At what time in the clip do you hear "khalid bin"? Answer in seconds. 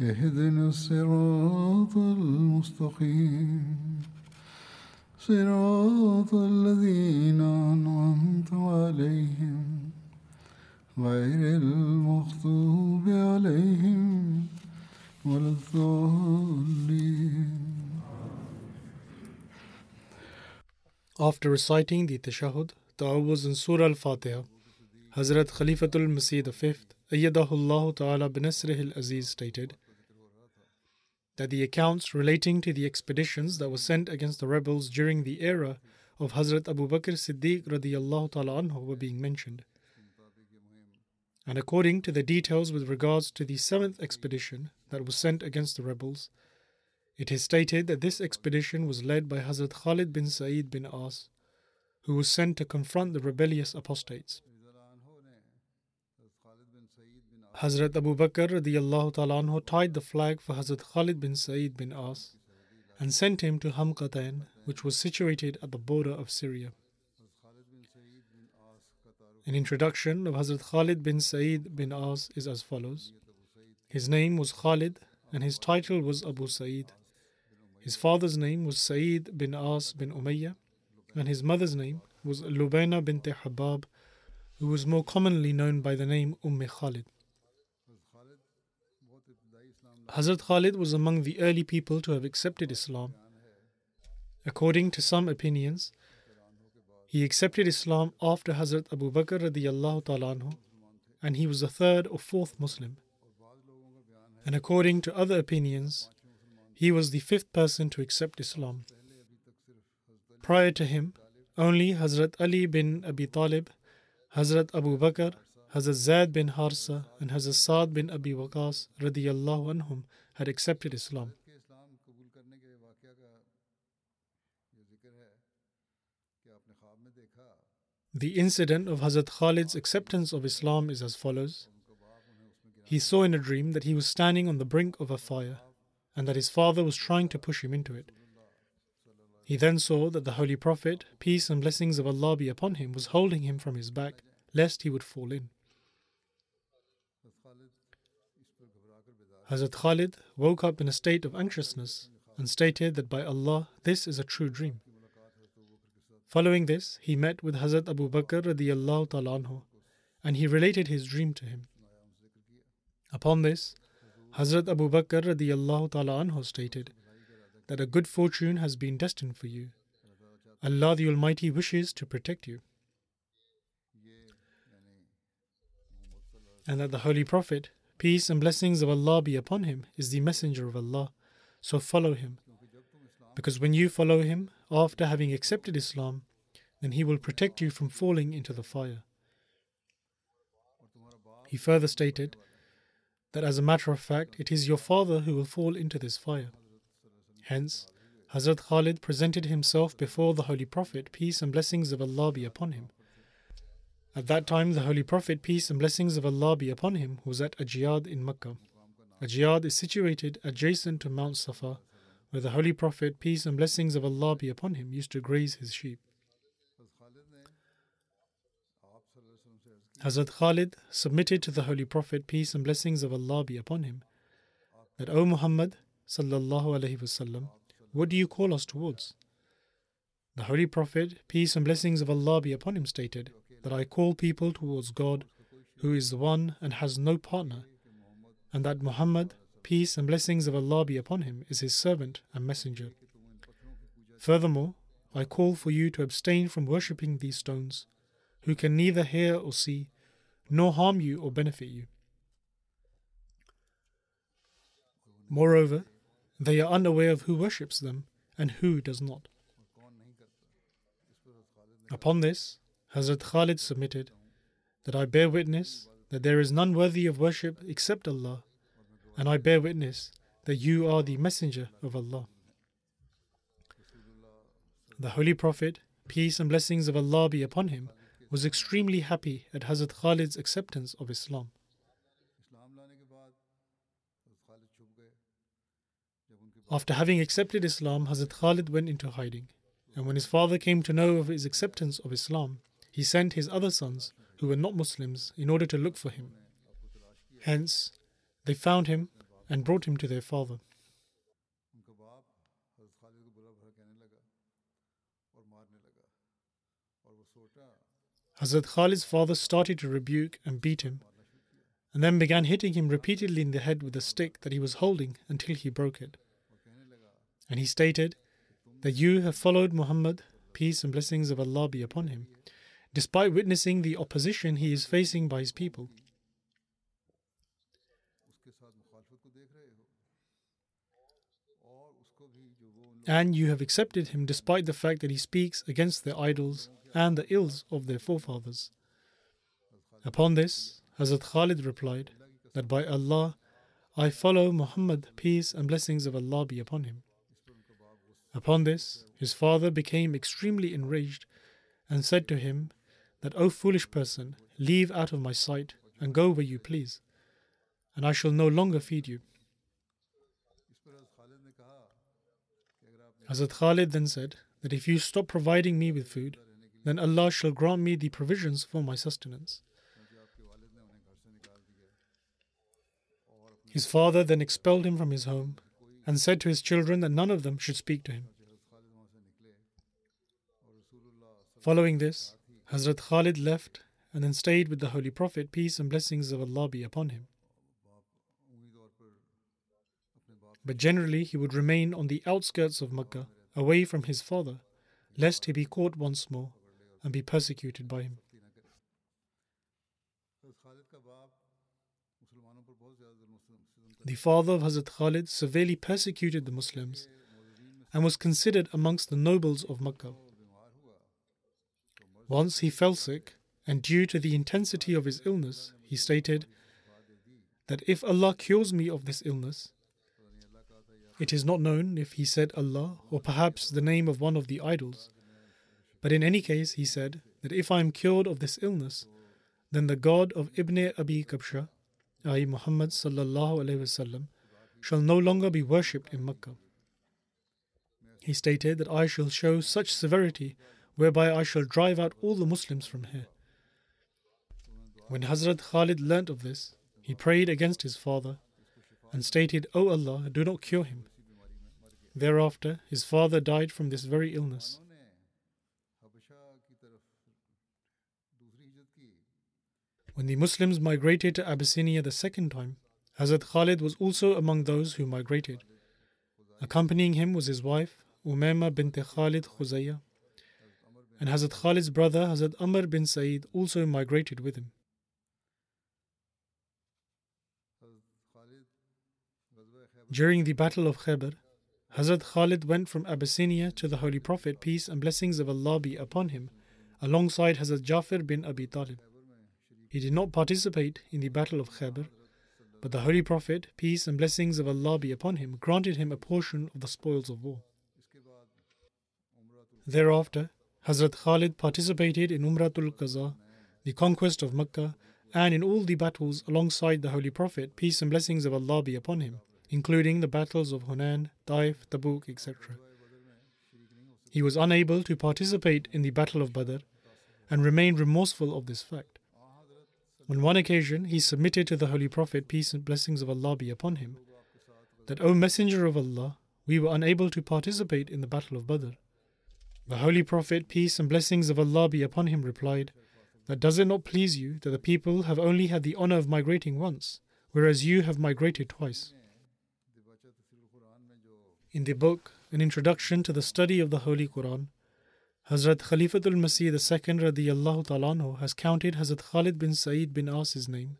49.72-50.28, 60.92-61.36, 70.68-71.20, 549.18-549.74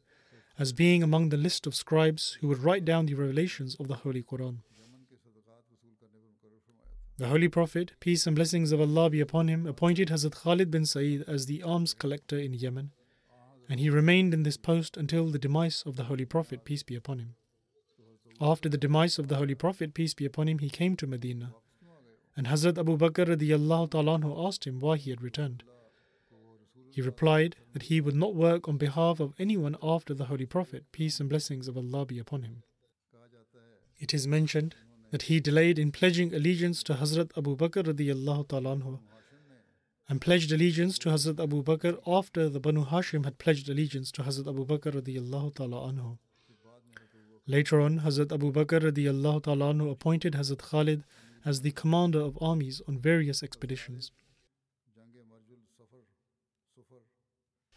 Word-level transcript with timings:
as 0.58 0.74
being 0.74 1.02
among 1.02 1.30
the 1.30 1.38
list 1.38 1.66
of 1.66 1.74
scribes 1.74 2.36
who 2.40 2.48
would 2.48 2.62
write 2.62 2.84
down 2.84 3.06
the 3.06 3.14
revelations 3.14 3.74
of 3.80 3.88
the 3.88 3.96
Holy 3.96 4.22
Quran. 4.22 4.58
The 7.16 7.28
Holy 7.28 7.46
Prophet, 7.46 7.92
peace 8.00 8.26
and 8.26 8.34
blessings 8.34 8.72
of 8.72 8.80
Allah 8.80 9.08
be 9.08 9.20
upon 9.20 9.46
him, 9.46 9.66
appointed 9.66 10.08
Hazrat 10.08 10.34
Khalid 10.34 10.68
bin 10.72 10.84
Sa'id 10.84 11.22
as 11.28 11.46
the 11.46 11.62
alms 11.62 11.94
collector 11.94 12.36
in 12.36 12.54
Yemen, 12.54 12.90
and 13.68 13.78
he 13.78 13.88
remained 13.88 14.34
in 14.34 14.42
this 14.42 14.56
post 14.56 14.96
until 14.96 15.28
the 15.28 15.38
demise 15.38 15.84
of 15.86 15.94
the 15.94 16.04
Holy 16.04 16.24
Prophet, 16.24 16.64
peace 16.64 16.82
be 16.82 16.96
upon 16.96 17.20
him. 17.20 17.36
After 18.40 18.68
the 18.68 18.76
demise 18.76 19.16
of 19.20 19.28
the 19.28 19.36
Holy 19.36 19.54
Prophet, 19.54 19.94
peace 19.94 20.12
be 20.12 20.24
upon 20.24 20.48
him, 20.48 20.58
he 20.58 20.68
came 20.68 20.96
to 20.96 21.06
Medina, 21.06 21.54
and 22.36 22.48
Hazrat 22.48 22.78
Abu 22.78 22.98
Bakr 22.98 23.28
radiallahu 23.28 24.48
asked 24.48 24.66
him 24.66 24.80
why 24.80 24.96
he 24.96 25.10
had 25.10 25.22
returned. 25.22 25.62
He 26.90 27.00
replied 27.00 27.54
that 27.74 27.84
he 27.84 28.00
would 28.00 28.16
not 28.16 28.34
work 28.34 28.66
on 28.66 28.76
behalf 28.76 29.20
of 29.20 29.34
anyone 29.38 29.76
after 29.80 30.14
the 30.14 30.24
Holy 30.24 30.46
Prophet, 30.46 30.90
peace 30.90 31.20
and 31.20 31.28
blessings 31.28 31.68
of 31.68 31.76
Allah 31.76 32.06
be 32.06 32.18
upon 32.18 32.42
him. 32.42 32.64
It 34.00 34.12
is 34.12 34.26
mentioned 34.26 34.74
that 35.14 35.30
he 35.30 35.38
delayed 35.38 35.78
in 35.78 35.92
pledging 35.92 36.34
allegiance 36.34 36.82
to 36.82 36.94
Hazrat 36.94 37.30
Abu 37.38 37.56
Bakr 37.56 37.84
radiallahu 37.84 38.48
ta'ala 38.48 38.98
and 40.08 40.20
pledged 40.20 40.50
allegiance 40.50 40.98
to 40.98 41.08
Hazrat 41.08 41.38
Abu 41.38 41.62
Bakr 41.62 41.96
after 42.04 42.48
the 42.48 42.58
Banu 42.58 42.84
Hashim 42.84 43.24
had 43.24 43.38
pledged 43.38 43.68
allegiance 43.68 44.10
to 44.10 44.24
Hazrat 44.24 44.48
Abu 44.48 44.66
Bakr 44.66 44.92
radiallahu 45.00 45.54
ta'ala 45.54 45.76
anhu. 45.92 46.18
Later 47.46 47.80
on, 47.80 48.00
Hazrat 48.00 48.32
Abu 48.32 48.50
Bakr 48.52 48.80
radiallahu 48.90 49.44
ta'ala 49.44 49.72
anhu 49.72 49.88
appointed 49.92 50.32
Hazrat 50.32 50.58
Khalid 50.58 51.04
as 51.44 51.60
the 51.60 51.70
commander 51.70 52.20
of 52.20 52.36
armies 52.40 52.82
on 52.88 52.98
various 52.98 53.44
expeditions. 53.44 54.10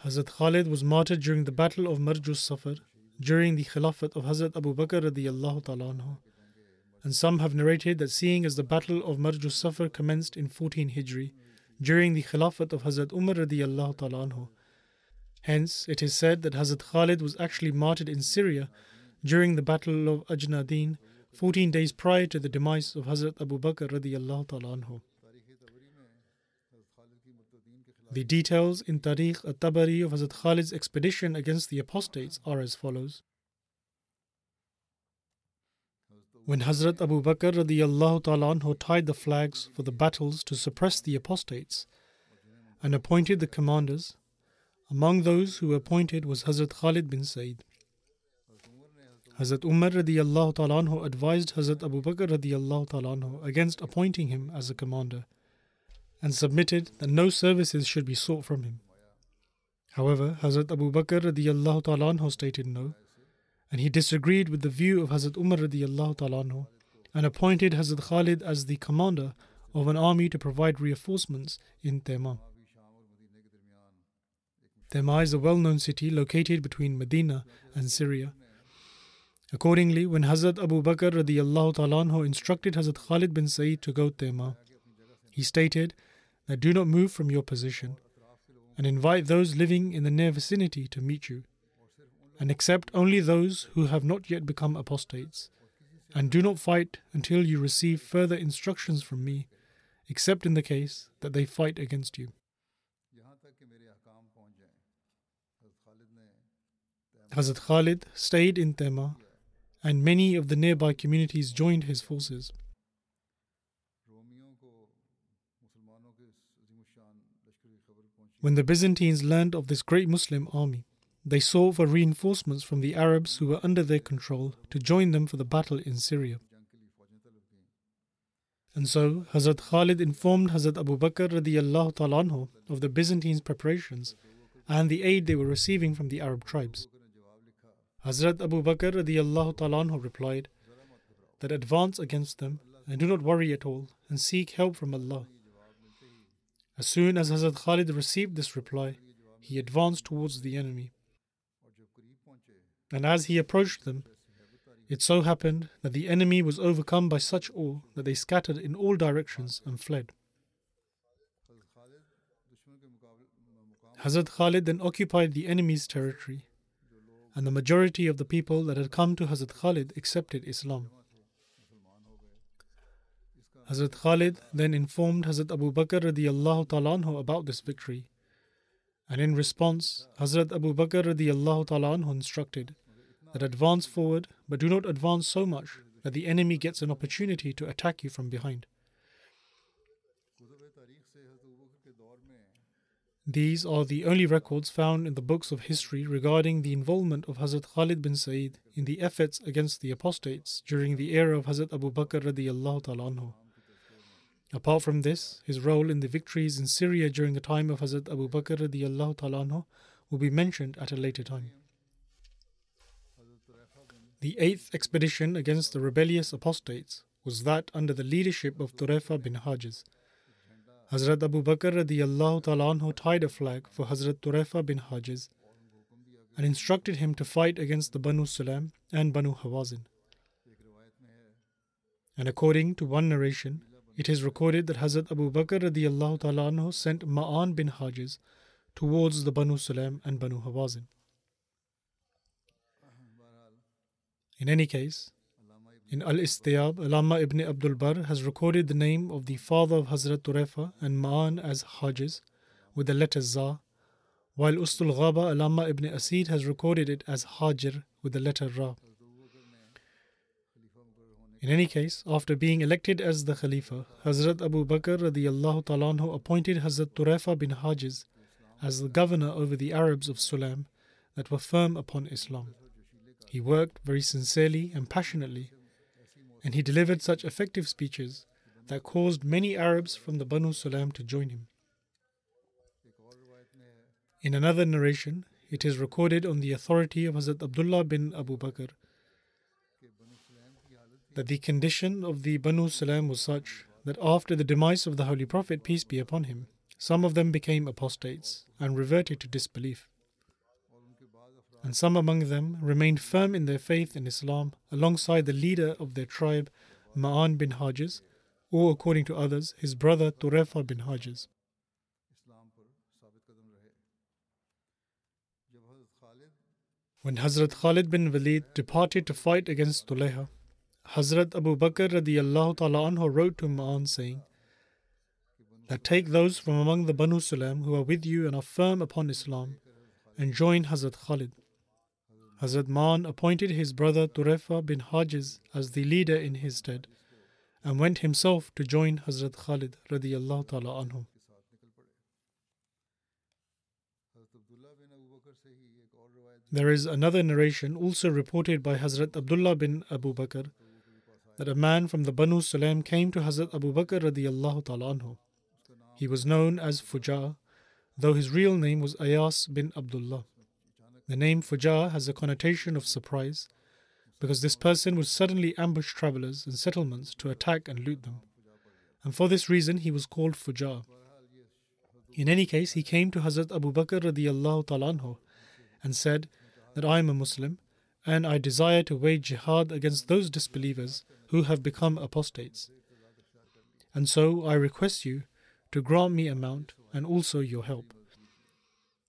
Hazrat 0.04 0.32
Khalid 0.38 0.68
was 0.68 0.84
martyred 0.84 1.20
during 1.20 1.44
the 1.44 1.52
Battle 1.52 1.86
of 1.86 2.00
Marjus 2.00 2.38
Safar 2.38 2.78
during 3.20 3.58
the 3.58 3.66
Khilafat 3.66 4.16
of 4.16 4.24
Hazrat 4.24 4.58
Abu 4.58 4.74
Bakr 4.74 5.12
radiallahu 5.12 5.64
ta'ala 5.66 5.94
anhu. 5.94 6.18
And 7.04 7.16
some 7.16 7.40
have 7.40 7.56
narrated 7.56 8.00
that 8.00 8.12
seeing 8.12 8.46
as 8.46 8.56
the 8.56 8.64
Battle 8.64 9.04
of 9.04 9.18
Marjus 9.18 9.54
Safar 9.54 9.90
commenced 9.90 10.36
in 10.36 10.48
14 10.48 10.92
Hijri 10.92 11.32
during 11.82 12.14
the 12.14 12.24
Khilafat 12.24 12.74
of 12.74 12.84
Hazrat 12.84 13.14
Umar 13.14 13.36
radiallahu 13.36 13.98
ta'ala 13.98 14.28
anhu. 14.28 14.50
Hence, 15.42 15.86
it 15.88 16.02
is 16.02 16.16
said 16.16 16.42
that 16.42 16.54
Hazrat 16.54 16.84
Khalid 16.92 17.22
was 17.22 17.40
actually 17.40 17.72
martyred 17.72 18.10
in 18.10 18.22
Syria 18.22 18.70
during 19.24 19.56
the 19.56 19.62
Battle 19.62 20.10
of 20.10 20.26
Ajnadin 20.26 20.98
14 21.34 21.72
days 21.72 21.92
prior 21.92 22.26
to 22.28 22.40
the 22.40 22.50
demise 22.50 22.96
of 22.96 23.06
Hazrat 23.06 23.40
Abu 23.40 23.60
Bakr 23.60 23.90
radiallahu 23.90 24.48
ta'ala 24.48 24.78
anhu. 24.78 25.02
The 28.12 28.24
details 28.24 28.82
in 28.82 29.00
Tarikh 29.00 29.48
at-Tabari 29.48 30.04
of 30.04 30.12
Hazrat 30.12 30.34
Khalid's 30.42 30.74
expedition 30.74 31.36
against 31.36 31.70
the 31.70 31.78
apostates 31.80 32.40
are 32.46 32.60
as 32.60 32.74
follows. 32.74 33.22
When 36.48 36.62
Hazrat 36.62 37.02
Abu 37.02 37.22
Bakr 37.22 37.52
radiallahu 37.52 38.22
anhu 38.22 38.80
tied 38.80 39.06
the 39.06 39.14
flags 39.14 39.70
for 39.74 39.84
the 39.84 39.92
battles 39.92 40.46
to 40.46 40.56
suppress 40.56 41.02
the 41.02 41.14
apostates 41.14 41.88
and 42.82 42.96
appointed 42.96 43.42
the 43.42 43.48
commanders, 43.48 44.16
among 44.90 45.24
those 45.24 45.58
who 45.58 45.68
were 45.68 45.76
appointed 45.76 46.24
was 46.24 46.44
Hazrat 46.44 46.70
Khalid 46.70 47.10
bin 47.10 47.26
Said. 47.26 47.66
Hazrat 49.38 49.66
Umar 49.66 49.90
radiallahu 49.90 50.54
anhu 50.54 51.06
advised 51.06 51.56
Hazrat 51.56 51.84
Abu 51.84 52.02
Bakr 52.02 52.30
radiallahu 52.30 52.88
anhu 52.92 53.44
against 53.44 53.82
appointing 53.82 54.30
him 54.30 54.50
as 54.56 54.70
a 54.70 54.74
commander 54.74 55.26
and 56.22 56.34
submitted 56.34 56.92
that 57.00 57.10
no 57.10 57.30
services 57.30 57.86
should 57.86 58.06
be 58.06 58.16
sought 58.16 58.46
from 58.46 58.64
him. 58.64 58.80
However, 59.96 60.38
Hazrat 60.42 60.72
Abu 60.72 60.94
Bakr 60.94 61.20
radiallahu 61.30 61.84
anhu 61.84 62.32
stated 62.32 62.68
no, 62.68 62.94
and 63.72 63.82
he 63.82 63.90
disagreed 63.90 64.50
with 64.50 64.62
the 64.62 64.70
view 64.70 65.02
of 65.02 65.10
Hazrat 65.10 65.38
Umar 65.38 65.58
radiallahu 65.58 66.18
ta'ala 66.18 66.68
and 67.14 67.26
appointed 67.26 67.74
Hazrat 67.74 68.02
Khalid 68.02 68.42
as 68.42 68.66
the 68.66 68.78
commander 68.78 69.34
of 69.74 69.88
an 69.88 69.98
army 69.98 70.30
to 70.30 70.40
provide 70.40 70.80
reinforcements 70.80 71.60
in 71.84 72.02
Tema. 72.02 72.38
Tema 74.90 75.18
is 75.18 75.34
a 75.34 75.40
well-known 75.40 75.80
city 75.80 76.10
located 76.10 76.62
between 76.62 76.98
Medina 76.98 77.44
and 77.76 77.92
Syria. 77.92 78.34
Accordingly, 79.52 80.06
when 80.06 80.24
Hazrat 80.24 80.62
Abu 80.62 80.82
Bakr 80.82 81.12
radiallahu 81.12 81.76
ta'ala 81.76 82.24
instructed 82.24 82.76
Hazrat 82.76 83.08
Khalid 83.08 83.34
bin 83.34 83.48
Sa'id 83.48 83.82
to 83.82 83.92
go 83.92 84.10
to 84.10 84.16
Tema, 84.16 84.56
he 85.30 85.44
stated 85.44 85.94
that 86.48 86.62
do 86.62 86.72
not 86.72 86.88
move 86.88 87.12
from 87.12 87.30
your 87.30 87.44
position 87.44 87.98
and 88.78 88.88
invite 88.88 89.26
those 89.26 89.56
living 89.56 89.92
in 89.92 90.04
the 90.04 90.12
near 90.12 90.32
vicinity 90.32 90.88
to 90.88 91.02
meet 91.02 91.30
you 91.30 91.44
and 92.40 92.52
accept 92.52 92.92
only 92.94 93.20
those 93.20 93.68
who 93.74 93.88
have 93.88 94.04
not 94.04 94.30
yet 94.30 94.46
become 94.46 94.76
apostates. 94.76 95.50
And 96.16 96.30
do 96.30 96.42
not 96.42 96.60
fight 96.60 97.00
until 97.14 97.46
you 97.46 97.60
receive 97.60 98.02
further 98.02 98.36
instructions 98.36 99.04
from 99.04 99.24
me 99.24 99.48
except 100.10 100.46
in 100.46 100.54
the 100.54 100.62
case 100.62 101.10
that 101.20 101.34
they 101.34 101.46
fight 101.46 101.78
against 101.78 102.18
you. 102.18 102.32
Hazrat 107.32 107.60
Khalid 107.68 108.06
stayed 108.14 108.58
in 108.58 108.74
Tema 108.74 109.16
and 109.84 110.04
many 110.04 110.36
of 110.36 110.48
the 110.48 110.56
nearby 110.56 110.94
communities 110.94 111.52
joined 111.52 111.84
his 111.84 112.02
forces. 112.02 112.52
When 118.40 118.56
the 118.56 118.64
Byzantines 118.64 119.24
learned 119.24 119.56
of 119.56 119.68
this 119.68 119.82
great 119.82 120.08
Muslim 120.08 120.48
army, 120.54 120.87
they 121.30 121.42
sought 121.42 121.76
for 121.76 121.86
reinforcements 121.86 122.64
from 122.64 122.80
the 122.80 122.96
Arabs 122.96 123.38
who 123.38 123.48
were 123.48 123.60
under 123.62 123.84
their 123.84 124.00
control 124.00 124.56
to 124.70 124.80
join 124.80 125.12
them 125.12 125.28
for 125.28 125.36
the 125.36 125.44
battle 125.44 125.78
in 125.80 125.98
Syria. 125.98 126.40
And 128.74 128.88
so 128.88 129.26
Hazrat 129.34 129.58
Khalid 129.58 130.00
informed 130.00 130.52
Hazrat 130.52 130.78
Abu 130.80 130.98
Bakr 130.98 131.28
anhu 131.28 132.48
of 132.70 132.80
the 132.80 132.88
Byzantines' 132.88 133.42
preparations 133.42 134.16
and 134.70 134.90
the 134.90 135.04
aid 135.04 135.26
they 135.26 135.36
were 135.36 135.46
receiving 135.48 135.94
from 135.96 136.08
the 136.08 136.22
Arab 136.22 136.46
tribes. 136.46 136.88
Hazrat 138.06 138.42
Abu 138.42 138.64
Bakr 138.64 138.94
anhu 138.94 140.02
replied 140.02 140.48
that 141.42 141.52
advance 141.52 142.00
against 142.00 142.38
them 142.38 142.62
and 142.88 143.00
do 143.00 143.06
not 143.06 143.22
worry 143.22 143.52
at 143.52 143.66
all 143.66 143.90
and 144.08 144.22
seek 144.22 144.52
help 144.52 144.78
from 144.78 144.94
Allah. 144.94 145.28
As 146.78 146.88
soon 146.88 147.18
as 147.18 147.32
Hazrat 147.32 147.56
Khalid 147.56 147.90
received 147.90 148.38
this 148.38 148.56
reply, 148.56 148.98
he 149.42 149.60
advanced 149.60 150.06
towards 150.06 150.42
the 150.42 150.56
enemy. 150.56 150.94
And 152.92 153.06
as 153.06 153.26
he 153.26 153.38
approached 153.38 153.86
them, 153.86 154.04
it 154.90 155.02
so 155.02 155.22
happened 155.22 155.70
that 155.82 155.94
the 155.94 156.08
enemy 156.08 156.42
was 156.42 156.60
overcome 156.60 157.10
by 157.10 157.18
such 157.18 157.52
awe 157.54 157.82
that 157.96 158.06
they 158.06 158.14
scattered 158.14 158.58
in 158.58 158.74
all 158.76 158.96
directions 158.96 159.62
and 159.66 159.80
fled. 159.80 160.14
Hazrat 164.04 164.30
Khalid 164.30 164.66
then 164.66 164.80
occupied 164.82 165.34
the 165.34 165.48
enemy's 165.48 165.88
territory, 165.88 166.46
and 167.36 167.46
the 167.46 167.52
majority 167.52 168.08
of 168.08 168.18
the 168.18 168.26
people 168.26 168.64
that 168.66 168.78
had 168.78 168.92
come 168.92 169.16
to 169.16 169.26
Hazrat 169.26 169.54
Khalid 169.60 169.92
accepted 169.98 170.48
Islam. 170.48 170.92
Hazrat 173.70 173.92
Khalid 173.92 174.38
then 174.54 174.74
informed 174.74 175.26
Hazrat 175.26 175.52
Abu 175.52 175.74
Bakr 175.74 176.00
radiallahu 176.02 176.70
ta'ala 176.70 177.00
anhu 177.00 177.20
about 177.20 177.46
this 177.48 177.60
victory. 177.60 178.06
And 179.10 179.22
in 179.22 179.36
response, 179.36 180.08
Hazrat 180.20 180.54
Abu 180.54 180.74
Bakr 180.74 181.04
radiallahu 181.04 181.66
anhu 181.68 182.12
instructed 182.12 182.76
that 183.34 183.44
advance 183.44 183.86
forward, 183.86 184.28
but 184.50 184.60
do 184.60 184.68
not 184.68 184.86
advance 184.86 185.28
so 185.28 185.46
much 185.46 185.80
that 186.04 186.14
the 186.14 186.28
enemy 186.28 186.58
gets 186.58 186.82
an 186.82 186.92
opportunity 186.92 187.54
to 187.54 187.68
attack 187.68 188.04
you 188.04 188.10
from 188.10 188.30
behind. 188.30 188.66
These 193.30 193.66
are 193.66 193.84
the 193.84 194.06
only 194.06 194.26
records 194.26 194.70
found 194.70 195.06
in 195.06 195.16
the 195.16 195.22
books 195.22 195.52
of 195.52 195.64
history 195.64 196.08
regarding 196.08 196.62
the 196.62 196.72
involvement 196.72 197.26
of 197.28 197.40
Hazrat 197.40 197.74
Khalid 197.74 198.02
bin 198.02 198.16
Sa'id 198.16 198.58
in 198.74 198.86
the 198.86 199.02
efforts 199.02 199.42
against 199.42 199.82
the 199.82 199.92
apostates 199.92 200.64
during 200.66 200.96
the 200.96 201.14
era 201.14 201.38
of 201.38 201.46
Hazrat 201.46 201.74
Abu 201.74 201.92
Bakr 201.92 202.22
radiallahu 202.22 202.84
ta'ala 202.84 203.12
anhu. 203.12 203.34
Apart 204.54 204.82
from 204.84 205.02
this, 205.02 205.42
his 205.46 205.60
role 205.60 205.90
in 205.90 206.00
the 206.00 206.08
victories 206.08 206.58
in 206.58 206.68
Syria 206.68 207.10
during 207.10 207.34
the 207.34 207.42
time 207.42 207.70
of 207.70 207.82
Hazrat 207.82 208.10
Abu 208.10 208.30
Bakr 208.30 208.58
anhu 208.58 209.66
will 210.10 210.18
be 210.18 210.30
mentioned 210.30 210.78
at 210.80 210.92
a 210.92 210.96
later 210.96 211.24
time. 211.24 211.52
The 214.22 214.40
eighth 214.40 214.74
expedition 214.74 215.36
against 215.36 215.74
the 215.74 215.82
rebellious 215.82 216.32
apostates 216.32 217.04
was 217.26 217.44
that 217.44 217.70
under 217.74 217.94
the 217.94 218.06
leadership 218.06 218.60
of 218.60 218.76
Turefa 218.76 219.22
bin 219.22 219.36
Hajiz. 219.36 219.84
Hazrat 220.92 221.22
Abu 221.22 221.44
Bakr 221.44 221.84
anhu 221.84 222.96
tied 222.96 223.24
a 223.26 223.30
flag 223.30 223.68
for 223.70 223.88
Hazrat 223.88 224.22
Turefa 224.22 224.66
bin 224.66 224.80
Hajiz 224.80 225.28
and 226.38 226.46
instructed 226.46 226.98
him 226.98 227.14
to 227.16 227.26
fight 227.26 227.60
against 227.60 227.92
the 227.92 228.00
Banu 228.00 228.24
Sulaim 228.24 228.72
and 228.94 229.12
Banu 229.12 229.36
Hawazin. 229.36 229.82
And 232.18 232.30
according 232.30 232.76
to 232.76 232.86
one 232.86 233.10
narration, 233.10 233.62
it 233.98 234.08
is 234.08 234.24
recorded 234.24 234.68
that 234.68 234.78
Hazrat 234.78 235.12
Abu 235.12 235.32
Bakr 235.32 235.60
radiallahu 235.60 236.20
anhu 236.20 236.72
sent 236.72 237.08
Ma'an 237.08 237.56
bin 237.56 237.70
Hajiz 237.70 238.20
towards 238.76 239.24
the 239.24 239.32
Banu 239.32 239.56
Sulaim 239.56 240.00
and 240.06 240.20
Banu 240.20 240.42
Hawazin. 240.44 240.84
In 244.40 244.50
any 244.50 244.68
case, 244.68 245.10
in 245.90 246.04
Al 246.04 246.16
Istiyab, 246.16 246.78
Alama 246.78 247.20
ibn 247.20 247.42
Abdul 247.42 247.74
Bar 247.74 248.04
has 248.04 248.22
recorded 248.22 248.68
the 248.68 248.76
name 248.76 249.10
of 249.10 249.26
the 249.26 249.38
father 249.38 249.78
of 249.78 249.88
Hazrat 249.88 250.20
Turefa 250.20 250.74
and 250.80 251.00
Ma'an 251.04 251.40
as 251.44 251.64
Hajiz 251.64 252.22
with 252.76 252.86
the 252.86 252.94
letter 252.94 253.22
Za, 253.22 253.60
while 254.36 254.54
Usdul 254.54 254.96
Ghaba, 254.96 255.32
Alama 255.32 255.68
ibn 255.68 255.86
Asid 255.86 256.28
has 256.28 256.46
recorded 256.46 256.88
it 256.88 257.04
as 257.08 257.26
Hajir 257.26 257.84
with 258.04 258.14
the 258.14 258.20
letter 258.20 258.48
Ra. 258.48 258.76
In 261.40 261.50
any 261.50 261.68
case, 261.68 262.04
after 262.08 262.36
being 262.36 262.62
elected 262.62 263.00
as 263.00 263.26
the 263.26 263.36
Khalifa, 263.36 263.86
Hazrat 264.04 264.44
Abu 264.44 264.66
Bakr 264.66 264.98
radiallahu 264.98 266.16
appointed 266.16 266.58
Hazrat 266.58 266.96
Turefa 266.96 267.38
bin 267.38 267.52
Hajiz 267.52 268.06
as 268.62 268.82
the 268.82 268.90
governor 268.90 269.30
over 269.30 269.56
the 269.56 269.72
Arabs 269.72 270.10
of 270.10 270.18
Sulaim 270.18 270.66
that 271.16 271.30
were 271.30 271.38
firm 271.38 271.78
upon 271.78 272.08
Islam. 272.08 272.56
He 273.30 273.40
worked 273.40 273.80
very 273.86 274.02
sincerely 274.02 274.72
and 274.74 274.90
passionately, 274.90 275.52
and 276.44 276.56
he 276.56 276.64
delivered 276.64 277.04
such 277.04 277.24
effective 277.24 277.68
speeches 277.68 278.26
that 278.68 278.82
caused 278.82 279.24
many 279.24 279.56
Arabs 279.56 279.96
from 279.96 280.18
the 280.18 280.26
Banu 280.26 280.54
Sulaim 280.54 280.92
to 280.94 281.04
join 281.04 281.30
him. 281.30 281.48
In 284.24 284.34
another 284.34 284.66
narration, 284.66 285.26
it 285.52 285.64
is 285.64 285.78
recorded 285.78 286.26
on 286.26 286.40
the 286.40 286.52
authority 286.52 287.06
of 287.06 287.14
Hazrat 287.14 287.44
Abdullah 287.44 287.84
bin 287.84 288.16
Abu 288.16 288.38
Bakr 288.38 288.70
that 291.18 291.26
the 291.26 291.40
condition 291.40 292.06
of 292.06 292.22
the 292.22 292.38
Banu 292.38 292.68
Sulaim 292.68 293.10
was 293.10 293.20
such 293.20 293.66
that 293.86 293.98
after 294.00 294.36
the 294.36 294.44
demise 294.44 294.86
of 294.86 294.98
the 294.98 295.06
Holy 295.06 295.26
Prophet, 295.26 295.64
peace 295.64 295.84
be 295.84 295.98
upon 295.98 296.26
him, 296.26 296.46
some 296.78 297.04
of 297.04 297.16
them 297.16 297.32
became 297.32 297.68
apostates 297.68 298.46
and 298.60 298.78
reverted 298.78 299.20
to 299.22 299.28
disbelief. 299.28 299.88
And 301.64 301.76
some 301.76 301.98
among 301.98 302.30
them 302.30 302.60
remained 302.62 303.02
firm 303.02 303.34
in 303.34 303.46
their 303.46 303.58
faith 303.58 303.96
in 303.96 304.06
Islam 304.06 304.54
alongside 304.72 305.26
the 305.26 305.34
leader 305.34 305.76
of 305.80 305.96
their 305.96 306.06
tribe, 306.06 306.52
Ma'an 306.96 307.36
bin 307.36 307.54
Hajiz, 307.54 308.02
or 308.52 308.70
according 308.72 309.06
to 309.06 309.16
others, 309.16 309.56
his 309.58 309.74
brother 309.74 310.12
Turefa 310.12 310.68
bin 310.68 310.82
Hajiz. 310.82 311.26
When 317.02 317.18
Hazrat 317.18 317.54
Khalid 317.62 317.90
bin 317.90 318.12
Walid 318.12 318.44
departed 318.54 319.08
to 319.08 319.16
fight 319.16 319.50
against 319.50 319.88
Tulayha, 319.88 320.28
Hazrat 320.96 321.36
Abu 321.36 321.58
Bakr 321.58 321.90
radiallahu 321.90 322.58
ta'ala 322.58 322.90
anhu 322.92 323.14
wrote 323.14 323.38
to 323.40 323.46
Ma'an 323.46 323.88
saying, 323.88 324.22
that 325.68 325.84
take 325.84 326.08
those 326.08 326.40
from 326.40 326.54
among 326.56 326.86
the 326.86 326.94
Banu 326.94 327.20
Sulaim 327.20 327.66
who 327.66 327.76
are 327.76 327.82
with 327.82 328.06
you 328.06 328.26
and 328.26 328.36
are 328.36 328.42
firm 328.42 328.82
upon 328.82 329.10
Islam 329.10 329.58
and 330.18 330.34
join 330.34 330.64
Hazrat 330.66 330.98
Khalid. 331.06 331.34
Hazrat 332.42 332.70
Ma'an 332.70 333.06
appointed 333.08 333.52
his 333.52 333.74
brother 333.74 334.08
Turefa 334.08 334.66
bin 334.66 334.80
Hajiz 334.80 335.40
as 335.54 335.72
the 335.72 335.84
leader 335.84 336.16
in 336.16 336.36
his 336.36 336.58
stead 336.58 336.88
and 337.64 337.80
went 337.80 338.00
himself 338.00 338.50
to 338.56 338.64
join 338.64 339.02
Hazrat 339.06 339.36
Khalid 339.36 339.76
radiallahu 339.92 340.48
ta'ala 340.48 340.86
anhu. 340.86 341.06
There 346.50 346.70
is 346.70 346.86
another 346.86 347.24
narration 347.24 347.76
also 347.76 348.10
reported 348.10 348.64
by 348.64 348.78
Hazrat 348.78 349.18
Abdullah 349.18 349.56
bin 349.56 349.84
Abu 349.92 350.14
Bakr 350.14 350.52
that 351.38 351.48
a 351.48 351.56
man 351.56 351.88
from 351.88 352.04
the 352.04 352.12
Banu 352.12 352.42
Sulaim 352.42 352.84
came 352.84 353.12
to 353.12 353.20
Hazrat 353.22 353.54
Abu 353.54 353.72
Bakr 353.74 354.02
radiallahu 354.02 354.66
ta'ala 354.66 354.96
anhu. 354.96 355.18
He 355.96 356.08
was 356.08 356.26
known 356.26 356.60
as 356.60 356.82
Fujar, 356.82 357.36
though 357.98 358.14
his 358.14 358.32
real 358.32 358.56
name 358.56 358.80
was 358.80 358.96
Ayas 358.96 359.52
bin 359.52 359.72
Abdullah. 359.78 360.26
The 361.08 361.16
name 361.16 361.42
Fujar 361.42 361.92
has 361.92 362.08
a 362.08 362.14
connotation 362.14 362.76
of 362.76 362.88
surprise 362.88 363.48
because 364.20 364.42
this 364.42 364.56
person 364.56 364.96
would 364.96 365.08
suddenly 365.08 365.56
ambush 365.58 365.94
travelers 365.94 366.46
and 366.46 366.56
settlements 366.56 367.14
to 367.16 367.30
attack 367.30 367.68
and 367.68 367.80
loot 367.80 368.04
them. 368.04 368.22
And 369.04 369.16
for 369.16 369.30
this 369.30 369.48
reason 369.48 369.78
he 369.78 369.92
was 369.92 370.08
called 370.08 370.34
Fujar. 370.34 370.86
In 372.14 372.28
any 372.28 372.48
case, 372.48 372.72
he 372.72 372.82
came 372.82 373.12
to 373.12 373.20
Hazrat 373.20 373.56
Abu 373.56 373.72
Bakr 373.72 374.02
radiallahu 374.02 374.66
ta'ala 374.66 375.18
and 375.84 375.96
said 375.96 376.28
that 376.74 376.84
I 376.84 376.98
am 376.98 377.10
a 377.10 377.14
Muslim 377.14 377.60
and 378.08 378.26
I 378.26 378.40
desire 378.40 378.82
to 378.84 378.96
wage 378.96 379.28
jihad 379.28 379.72
against 379.72 380.08
those 380.08 380.32
disbelievers 380.32 381.06
who 381.30 381.44
have 381.44 381.62
become 381.64 381.98
apostates. 381.98 382.70
And 383.94 384.08
so 384.08 384.46
I 384.46 384.54
request 384.54 385.06
you 385.06 385.24
to 385.72 385.82
grant 385.82 386.14
me 386.14 386.28
a 386.28 386.36
mount 386.36 386.74
and 386.94 387.06
also 387.06 387.40
your 387.40 387.66
help. 387.66 387.94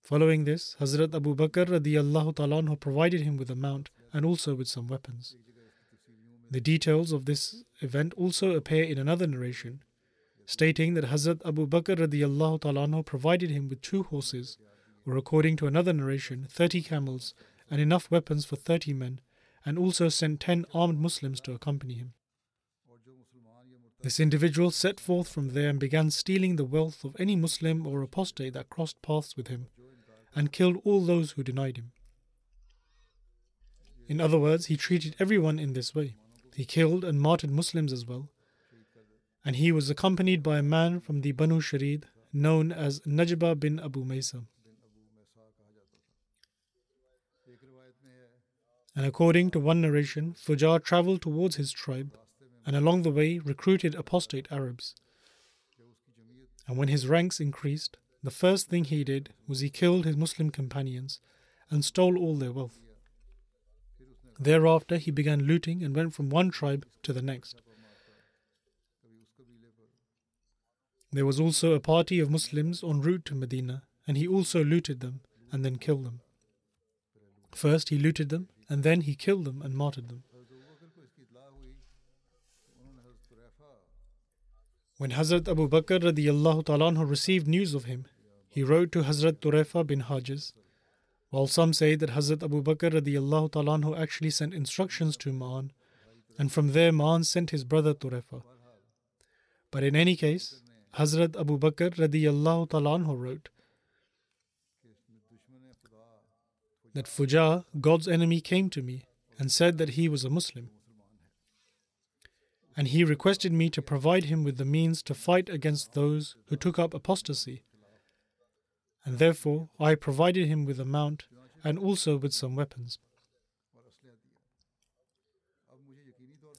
Following 0.00 0.44
this, 0.44 0.74
Hazrat 0.80 1.14
Abu 1.14 1.34
Bakr 1.34 1.66
radiallahu 1.66 2.36
ta'ala 2.36 2.76
provided 2.76 3.20
him 3.20 3.36
with 3.36 3.50
a 3.50 3.54
mount 3.54 3.90
and 4.12 4.24
also 4.24 4.54
with 4.54 4.66
some 4.66 4.88
weapons. 4.88 5.36
The 6.50 6.60
details 6.62 7.12
of 7.12 7.26
this 7.26 7.62
event 7.82 8.14
also 8.14 8.52
appear 8.52 8.84
in 8.84 8.96
another 8.96 9.26
narration, 9.26 9.82
stating 10.46 10.94
that 10.94 11.04
Hazrat 11.04 11.42
Abu 11.44 11.66
Bakr 11.66 11.96
radiallahu 11.96 12.62
ta'ala 12.62 13.02
provided 13.02 13.50
him 13.50 13.68
with 13.68 13.82
two 13.82 14.04
horses, 14.04 14.56
or 15.06 15.16
according 15.18 15.56
to 15.56 15.66
another 15.66 15.92
narration, 15.92 16.46
30 16.50 16.82
camels 16.82 17.34
and 17.70 17.80
enough 17.80 18.10
weapons 18.10 18.46
for 18.46 18.56
30 18.56 18.94
men, 18.94 19.20
and 19.64 19.78
also 19.78 20.08
sent 20.08 20.40
10 20.40 20.66
armed 20.72 20.98
Muslims 20.98 21.40
to 21.42 21.52
accompany 21.52 21.94
him. 21.94 22.14
This 24.00 24.20
individual 24.20 24.70
set 24.70 25.00
forth 25.00 25.28
from 25.28 25.50
there 25.50 25.68
and 25.68 25.80
began 25.80 26.10
stealing 26.10 26.56
the 26.56 26.64
wealth 26.64 27.04
of 27.04 27.16
any 27.18 27.34
Muslim 27.34 27.86
or 27.86 28.00
apostate 28.02 28.54
that 28.54 28.70
crossed 28.70 29.02
paths 29.02 29.36
with 29.36 29.48
him, 29.48 29.66
and 30.34 30.52
killed 30.52 30.78
all 30.84 31.04
those 31.04 31.32
who 31.32 31.42
denied 31.42 31.76
him. 31.76 31.92
In 34.06 34.20
other 34.20 34.38
words, 34.38 34.66
he 34.66 34.76
treated 34.76 35.16
everyone 35.18 35.58
in 35.58 35.72
this 35.72 35.94
way. 35.94 36.14
He 36.54 36.64
killed 36.64 37.04
and 37.04 37.20
martyred 37.20 37.50
Muslims 37.50 37.92
as 37.92 38.06
well. 38.06 38.30
And 39.44 39.56
he 39.56 39.70
was 39.72 39.90
accompanied 39.90 40.42
by 40.42 40.58
a 40.58 40.62
man 40.62 41.00
from 41.00 41.20
the 41.20 41.32
Banu 41.32 41.60
Sharid 41.60 42.04
known 42.32 42.72
as 42.72 43.00
Najba 43.00 43.58
bin 43.58 43.78
Abu 43.80 44.04
Maysa. 44.04 44.46
And 48.98 49.06
according 49.06 49.52
to 49.52 49.60
one 49.60 49.80
narration, 49.80 50.34
Fujar 50.34 50.82
traveled 50.82 51.22
towards 51.22 51.54
his 51.54 51.70
tribe 51.70 52.18
and 52.66 52.74
along 52.74 53.02
the 53.02 53.12
way 53.12 53.38
recruited 53.38 53.94
apostate 53.94 54.48
Arabs. 54.50 54.96
And 56.66 56.76
when 56.76 56.88
his 56.88 57.06
ranks 57.06 57.38
increased, 57.38 57.96
the 58.24 58.32
first 58.32 58.68
thing 58.68 58.82
he 58.82 59.04
did 59.04 59.32
was 59.46 59.60
he 59.60 59.70
killed 59.70 60.04
his 60.04 60.16
Muslim 60.16 60.50
companions 60.50 61.20
and 61.70 61.84
stole 61.84 62.18
all 62.18 62.34
their 62.34 62.50
wealth. 62.50 62.80
Thereafter, 64.40 64.96
he 64.96 65.12
began 65.12 65.46
looting 65.46 65.84
and 65.84 65.94
went 65.94 66.12
from 66.12 66.28
one 66.28 66.50
tribe 66.50 66.84
to 67.04 67.12
the 67.12 67.22
next. 67.22 67.62
There 71.12 71.24
was 71.24 71.38
also 71.38 71.74
a 71.74 71.78
party 71.78 72.18
of 72.18 72.32
Muslims 72.32 72.82
en 72.82 73.00
route 73.00 73.24
to 73.26 73.36
Medina, 73.36 73.84
and 74.08 74.16
he 74.16 74.26
also 74.26 74.64
looted 74.64 74.98
them 74.98 75.20
and 75.52 75.64
then 75.64 75.76
killed 75.76 76.04
them. 76.04 76.20
First, 77.52 77.90
he 77.90 77.96
looted 77.96 78.30
them, 78.30 78.48
and 78.68 78.82
then 78.82 79.02
he 79.02 79.14
killed 79.14 79.44
them 79.44 79.62
and 79.62 79.74
martyred 79.74 80.08
them. 80.08 80.24
When 84.98 85.12
Hazrat 85.12 85.46
Abu 85.46 85.68
Bakr 85.68 86.00
radiallahu 86.00 86.66
ta'ala 86.66 87.04
received 87.04 87.46
news 87.46 87.72
of 87.72 87.84
him, 87.84 88.06
he 88.48 88.64
wrote 88.64 88.90
to 88.92 89.02
Hazrat 89.02 89.34
Turefa 89.34 89.86
bin 89.86 90.02
Hajiz. 90.02 90.52
While 91.30 91.46
some 91.46 91.72
say 91.72 91.94
that 91.94 92.10
Hazrat 92.10 92.42
Abu 92.42 92.62
Bakr 92.64 92.90
radiallahu 92.92 93.52
ta'ala 93.52 93.96
actually 93.96 94.30
sent 94.30 94.54
instructions 94.54 95.16
to 95.18 95.32
Ma'an, 95.32 95.70
and 96.36 96.50
from 96.50 96.72
there 96.72 96.90
Ma'an 96.90 97.24
sent 97.24 97.50
his 97.50 97.62
brother 97.62 97.94
Turefa. 97.94 98.42
But 99.70 99.84
in 99.84 99.94
any 99.94 100.16
case, 100.16 100.62
Hazrat 100.96 101.38
Abu 101.38 101.58
Bakr 101.58 101.94
radiallahu 101.94 102.70
ta'ala 102.70 102.98
wrote 103.14 103.50
that 106.94 107.06
Fujar, 107.06 107.64
God's 107.80 108.08
enemy, 108.08 108.40
came 108.40 108.70
to 108.70 108.82
me 108.82 109.04
and 109.38 109.52
said 109.52 109.78
that 109.78 109.90
he 109.90 110.08
was 110.08 110.24
a 110.24 110.30
Muslim 110.30 110.70
and 112.78 112.86
he 112.86 113.02
requested 113.02 113.52
me 113.52 113.68
to 113.68 113.82
provide 113.82 114.26
him 114.26 114.44
with 114.44 114.56
the 114.56 114.64
means 114.64 115.02
to 115.02 115.12
fight 115.12 115.48
against 115.48 115.94
those 115.94 116.36
who 116.46 116.54
took 116.54 116.78
up 116.78 116.94
apostasy. 116.94 117.64
And 119.04 119.18
therefore 119.18 119.68
I 119.80 119.96
provided 119.96 120.46
him 120.46 120.64
with 120.64 120.78
a 120.78 120.84
mount 120.84 121.24
and 121.64 121.76
also 121.76 122.16
with 122.16 122.32
some 122.32 122.54
weapons. 122.54 123.00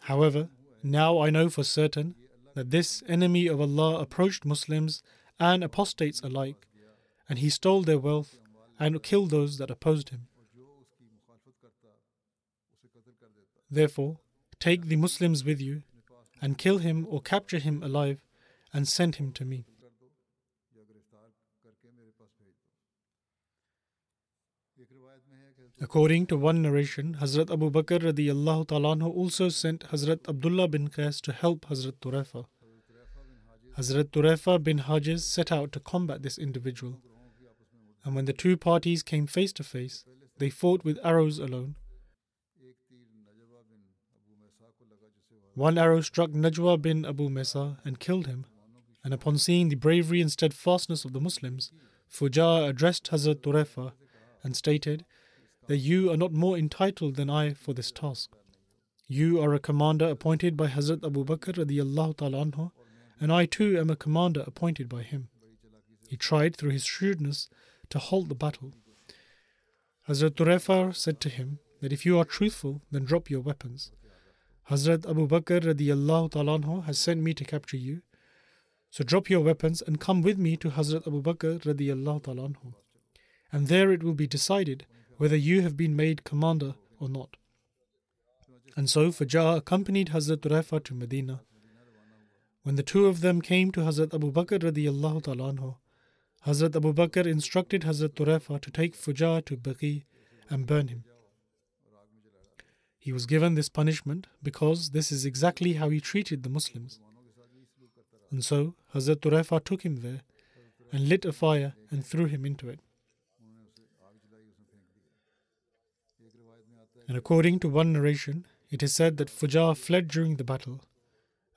However, 0.02 0.50
now 0.84 1.22
I 1.22 1.30
know 1.30 1.48
for 1.48 1.64
certain 1.64 2.16
that 2.54 2.70
this 2.70 3.02
enemy 3.08 3.48
of 3.48 3.62
Allah 3.62 4.02
approached 4.02 4.44
Muslims 4.44 5.02
and 5.40 5.64
apostates 5.64 6.20
alike, 6.20 6.68
and 7.30 7.40
he 7.40 7.50
stole 7.50 7.84
their 7.84 7.98
wealth 7.98 8.36
and 8.80 9.04
kill 9.04 9.26
those 9.28 9.58
that 9.58 9.70
opposed 9.70 10.10
him. 10.10 10.28
Therefore, 13.70 14.20
take 14.60 14.88
the 14.88 14.96
Muslims 14.96 15.44
with 15.44 15.62
you 15.62 15.84
and 16.42 16.58
kill 16.58 16.80
him 16.80 17.06
or 17.10 17.22
capture 17.22 17.60
him 17.60 17.84
alive 17.84 18.20
and 18.74 18.88
send 18.88 19.16
him 19.16 19.32
to 19.34 19.46
me. 19.46 19.66
According 25.82 26.26
to 26.28 26.36
one 26.36 26.62
narration, 26.62 27.18
Hazrat 27.22 27.50
Abu 27.52 27.72
Bakr 27.72 28.00
radiallahu 28.00 29.16
also 29.16 29.48
sent 29.48 29.88
Hazrat 29.92 30.28
Abdullah 30.28 30.68
bin 30.68 30.90
Qais 30.90 31.22
to 31.22 31.32
help 31.32 31.68
Hazrat 31.68 31.94
Turefa. 32.02 32.46
Hazrat 33.78 34.10
Turefa 34.10 34.62
bin 34.62 34.80
Hajiz 34.80 35.22
set 35.22 35.54
out 35.54 35.72
to 35.72 35.80
combat 35.80 36.22
this 36.22 36.38
individual. 36.38 37.02
And 38.04 38.16
when 38.16 38.26
the 38.26 38.34
two 38.34 38.58
parties 38.58 39.04
came 39.04 39.28
face 39.28 39.54
to 39.54 39.64
face, 39.64 40.04
they 40.38 40.50
fought 40.50 40.84
with 40.84 41.00
arrows 41.04 41.40
alone. 41.40 41.76
One 45.54 45.78
arrow 45.78 46.02
struck 46.02 46.30
Najwa 46.30 46.82
bin 46.82 47.06
Abu 47.06 47.30
Mesa 47.30 47.80
and 47.84 48.00
killed 48.00 48.28
him. 48.28 48.46
And 49.04 49.14
upon 49.14 49.38
seeing 49.38 49.70
the 49.70 49.76
bravery 49.76 50.22
and 50.22 50.32
steadfastness 50.32 51.04
of 51.04 51.14
the 51.14 51.20
Muslims, 51.20 51.72
Fuja 52.10 52.68
addressed 52.70 53.12
Hazrat 53.12 53.42
Turefa 53.42 53.94
and 54.44 54.56
stated 54.56 55.06
that 55.68 55.78
you 55.78 56.12
are 56.12 56.18
not 56.18 56.32
more 56.34 56.58
entitled 56.58 57.16
than 57.16 57.30
I 57.30 57.54
for 57.54 57.74
this 57.74 57.92
task. 57.92 58.32
You 59.08 59.42
are 59.42 59.54
a 59.54 59.60
commander 59.60 60.08
appointed 60.08 60.56
by 60.56 60.68
Hazrat 60.68 61.06
Abu 61.06 61.26
Bakr 61.26 61.54
radiallahu 61.54 62.18
ta'ala 62.18 62.46
anhu, 62.46 62.72
and 63.20 63.32
I 63.32 63.46
too 63.46 63.78
am 63.78 63.90
a 63.90 63.96
commander 63.96 64.44
appointed 64.48 64.88
by 64.88 65.04
him. 65.04 65.30
He 66.08 66.16
tried 66.18 66.56
through 66.56 66.72
his 66.72 66.86
shrewdness 66.86 67.50
to 67.90 68.00
halt 68.00 68.30
the 68.30 68.36
battle. 68.36 68.72
Hazrat 70.08 70.32
Turefa 70.32 70.96
said 70.96 71.20
to 71.22 71.30
him 71.30 71.60
that 71.82 71.94
if 71.94 72.06
you 72.06 72.18
are 72.18 72.26
truthful, 72.26 72.82
then 72.92 73.06
drop 73.06 73.30
your 73.30 73.42
weapons. 73.42 73.92
Hazrat 74.70 75.10
Abu 75.10 75.28
Bakr 75.28 75.62
radiallahu 75.62 76.32
ta'ala 76.32 76.82
has 76.82 77.00
sent 77.00 77.22
me 77.22 77.34
to 77.34 77.44
capture 77.44 77.78
you. 77.78 78.02
So 78.92 79.04
drop 79.04 79.30
your 79.30 79.42
weapons 79.42 79.82
and 79.82 80.00
come 80.00 80.22
with 80.22 80.38
me 80.38 80.58
to 80.58 80.70
Hazrat 80.70 81.08
Abu 81.08 81.22
Bakr 81.22 81.62
radiallahu 81.64 82.24
ta'ala. 82.24 82.50
And 83.52 83.68
there 83.68 83.92
it 83.92 84.04
will 84.04 84.14
be 84.14 84.28
decided 84.28 84.86
whether 85.18 85.36
you 85.36 85.62
have 85.62 85.76
been 85.76 85.96
made 85.96 86.24
commander 86.24 86.76
or 87.00 87.10
not. 87.10 87.38
And 88.76 88.90
so 88.90 89.12
Fajah 89.12 89.58
accompanied 89.58 90.10
Hazrat 90.10 90.38
Turefa 90.38 90.84
to 90.84 90.94
Medina. 90.94 91.42
When 92.64 92.76
the 92.76 92.84
two 92.84 93.08
of 93.08 93.22
them 93.22 93.42
came 93.42 93.72
to 93.72 93.82
Hazrat 93.82 94.14
Abu 94.14 94.32
Bakr 94.32 94.60
radiallahu 94.60 95.24
ta'ala 95.24 95.76
Hazrat 96.46 96.76
Abu 96.76 96.94
Bakr 96.94 97.26
instructed 97.26 97.82
Hazrat 97.82 98.10
Turefa 98.10 98.62
to 98.62 98.72
take 98.72 98.96
Fujah 98.96 99.44
to 99.46 99.58
Baqi 99.58 100.04
and 100.50 100.66
burn 100.66 100.88
him. 100.88 101.04
He 102.98 103.12
was 103.12 103.26
given 103.26 103.56
this 103.56 103.70
punishment 103.70 104.28
because 104.42 104.92
this 104.92 105.12
is 105.12 105.26
exactly 105.26 105.74
how 105.74 105.90
he 105.90 106.00
treated 106.00 106.44
the 106.44 106.50
Muslims. 106.50 107.00
And 108.32 108.44
so 108.44 108.76
Hazrat 108.94 109.18
Turefa 109.18 109.64
took 109.64 109.82
him 109.82 109.98
there 110.02 110.22
and 110.92 111.10
lit 111.10 111.26
a 111.26 111.34
fire 111.34 111.74
and 111.90 112.06
threw 112.06 112.26
him 112.26 112.46
into 112.46 112.70
it. 112.70 112.80
And 117.08 117.18
according 117.18 117.60
to 117.60 117.70
one 117.70 117.92
narration, 117.92 118.46
it 118.70 118.84
is 118.84 118.94
said 118.94 119.18
that 119.18 119.30
Fujah 119.30 119.76
fled 119.76 120.08
during 120.08 120.36
the 120.36 120.44
battle, 120.44 120.82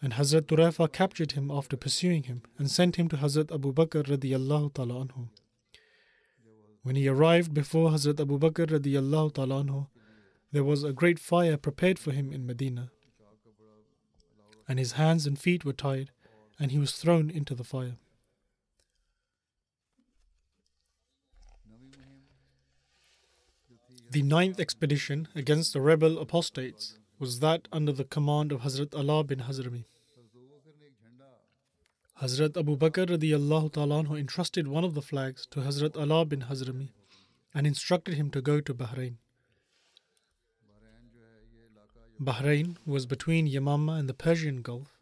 and 0.02 0.14
Hazrat 0.14 0.42
Turefa 0.42 0.90
captured 0.92 1.32
him 1.32 1.48
after 1.48 1.76
pursuing 1.76 2.24
him 2.24 2.42
and 2.58 2.68
sent 2.68 2.96
him 2.96 3.08
to 3.08 3.16
Hazrat 3.16 3.54
Abu 3.54 3.72
Bakr 3.72 4.02
radiallahu 4.02 4.74
ta'ala 4.74 5.06
anhu. 5.06 5.28
When 6.82 6.96
he 6.96 7.06
arrived 7.06 7.54
before 7.54 7.90
Hazrat 7.90 8.18
Abu 8.18 8.36
Bakr 8.40 8.66
radiallahu 8.66 9.34
ta'ala 9.34 9.62
anhu, 9.62 9.86
there 10.50 10.64
was 10.64 10.82
a 10.82 10.92
great 10.92 11.20
fire 11.20 11.56
prepared 11.56 12.00
for 12.00 12.10
him 12.10 12.32
in 12.32 12.44
Medina, 12.44 12.90
and 14.68 14.80
his 14.80 14.92
hands 14.92 15.24
and 15.24 15.38
feet 15.38 15.64
were 15.64 15.72
tied, 15.72 16.10
and 16.58 16.72
he 16.72 16.78
was 16.80 16.92
thrown 16.92 17.30
into 17.30 17.54
the 17.54 17.64
fire. 17.64 17.96
The 24.10 24.22
ninth 24.22 24.60
expedition 24.60 25.28
against 25.34 25.72
the 25.72 25.80
rebel 25.80 26.18
apostates 26.18 26.98
was 27.18 27.38
that 27.38 27.68
under 27.72 27.92
the 27.92 28.04
command 28.04 28.52
of 28.52 28.60
Hazrat 28.62 28.92
Ala 28.94 29.22
bin 29.24 29.38
Hazrami. 29.38 29.84
Hazrat 32.20 32.56
Abu 32.56 32.76
Bakr 32.76 33.06
radiallahu 33.06 33.72
ta'ala 33.72 34.04
entrusted 34.14 34.68
one 34.68 34.84
of 34.84 34.94
the 34.94 35.02
flags 35.02 35.46
to 35.50 35.60
Hazrat 35.60 35.96
Ala 35.96 36.24
bin 36.24 36.42
Hazrami 36.42 36.90
and 37.54 37.66
instructed 37.66 38.14
him 38.14 38.30
to 38.30 38.40
go 38.40 38.60
to 38.60 38.74
Bahrain. 38.74 39.14
Bahrain 42.20 42.76
was 42.86 43.06
between 43.06 43.48
Yamama 43.48 43.98
and 43.98 44.08
the 44.08 44.14
Persian 44.14 44.62
Gulf, 44.62 44.98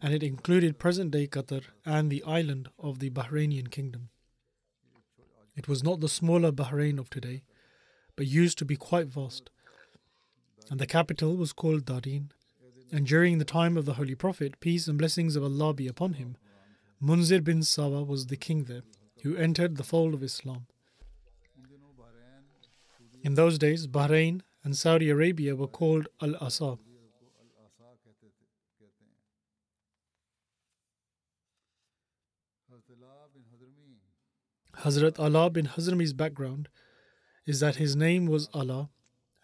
and 0.00 0.14
it 0.14 0.22
included 0.22 0.78
present 0.78 1.10
day 1.10 1.26
Qatar 1.26 1.64
and 1.84 2.08
the 2.10 2.22
island 2.22 2.68
of 2.78 3.00
the 3.00 3.10
Bahrainian 3.10 3.70
kingdom. 3.70 4.10
It 5.56 5.66
was 5.66 5.82
not 5.82 5.98
the 5.98 6.08
smaller 6.08 6.52
Bahrain 6.52 7.00
of 7.00 7.10
today, 7.10 7.42
but 8.14 8.28
used 8.28 8.58
to 8.58 8.64
be 8.64 8.76
quite 8.76 9.08
vast. 9.08 9.50
And 10.70 10.78
the 10.78 10.86
capital 10.86 11.36
was 11.36 11.52
called 11.52 11.86
Darin. 11.86 12.30
And 12.90 13.06
during 13.06 13.38
the 13.38 13.44
time 13.44 13.76
of 13.76 13.84
the 13.84 13.94
Holy 13.94 14.14
Prophet, 14.14 14.60
peace 14.60 14.88
and 14.88 14.96
blessings 14.96 15.36
of 15.36 15.42
Allah 15.42 15.74
be 15.74 15.86
upon 15.86 16.14
him, 16.14 16.36
Munzir 17.02 17.44
bin 17.44 17.62
Sawa 17.62 18.02
was 18.02 18.26
the 18.26 18.36
king 18.36 18.64
there, 18.64 18.82
who 19.22 19.36
entered 19.36 19.76
the 19.76 19.84
fold 19.84 20.14
of 20.14 20.22
Islam. 20.22 20.66
In 23.22 23.34
those 23.34 23.58
days, 23.58 23.86
Bahrain 23.86 24.40
and 24.64 24.76
Saudi 24.76 25.10
Arabia 25.10 25.54
were 25.54 25.66
called 25.66 26.08
Al 26.22 26.34
Asa. 26.36 26.78
Hazrat 34.78 35.18
Ala 35.18 35.50
bin 35.50 35.66
Hazrami's 35.66 36.12
background 36.12 36.68
is 37.44 37.60
that 37.60 37.76
his 37.76 37.96
name 37.96 38.26
was 38.26 38.48
Ala 38.54 38.90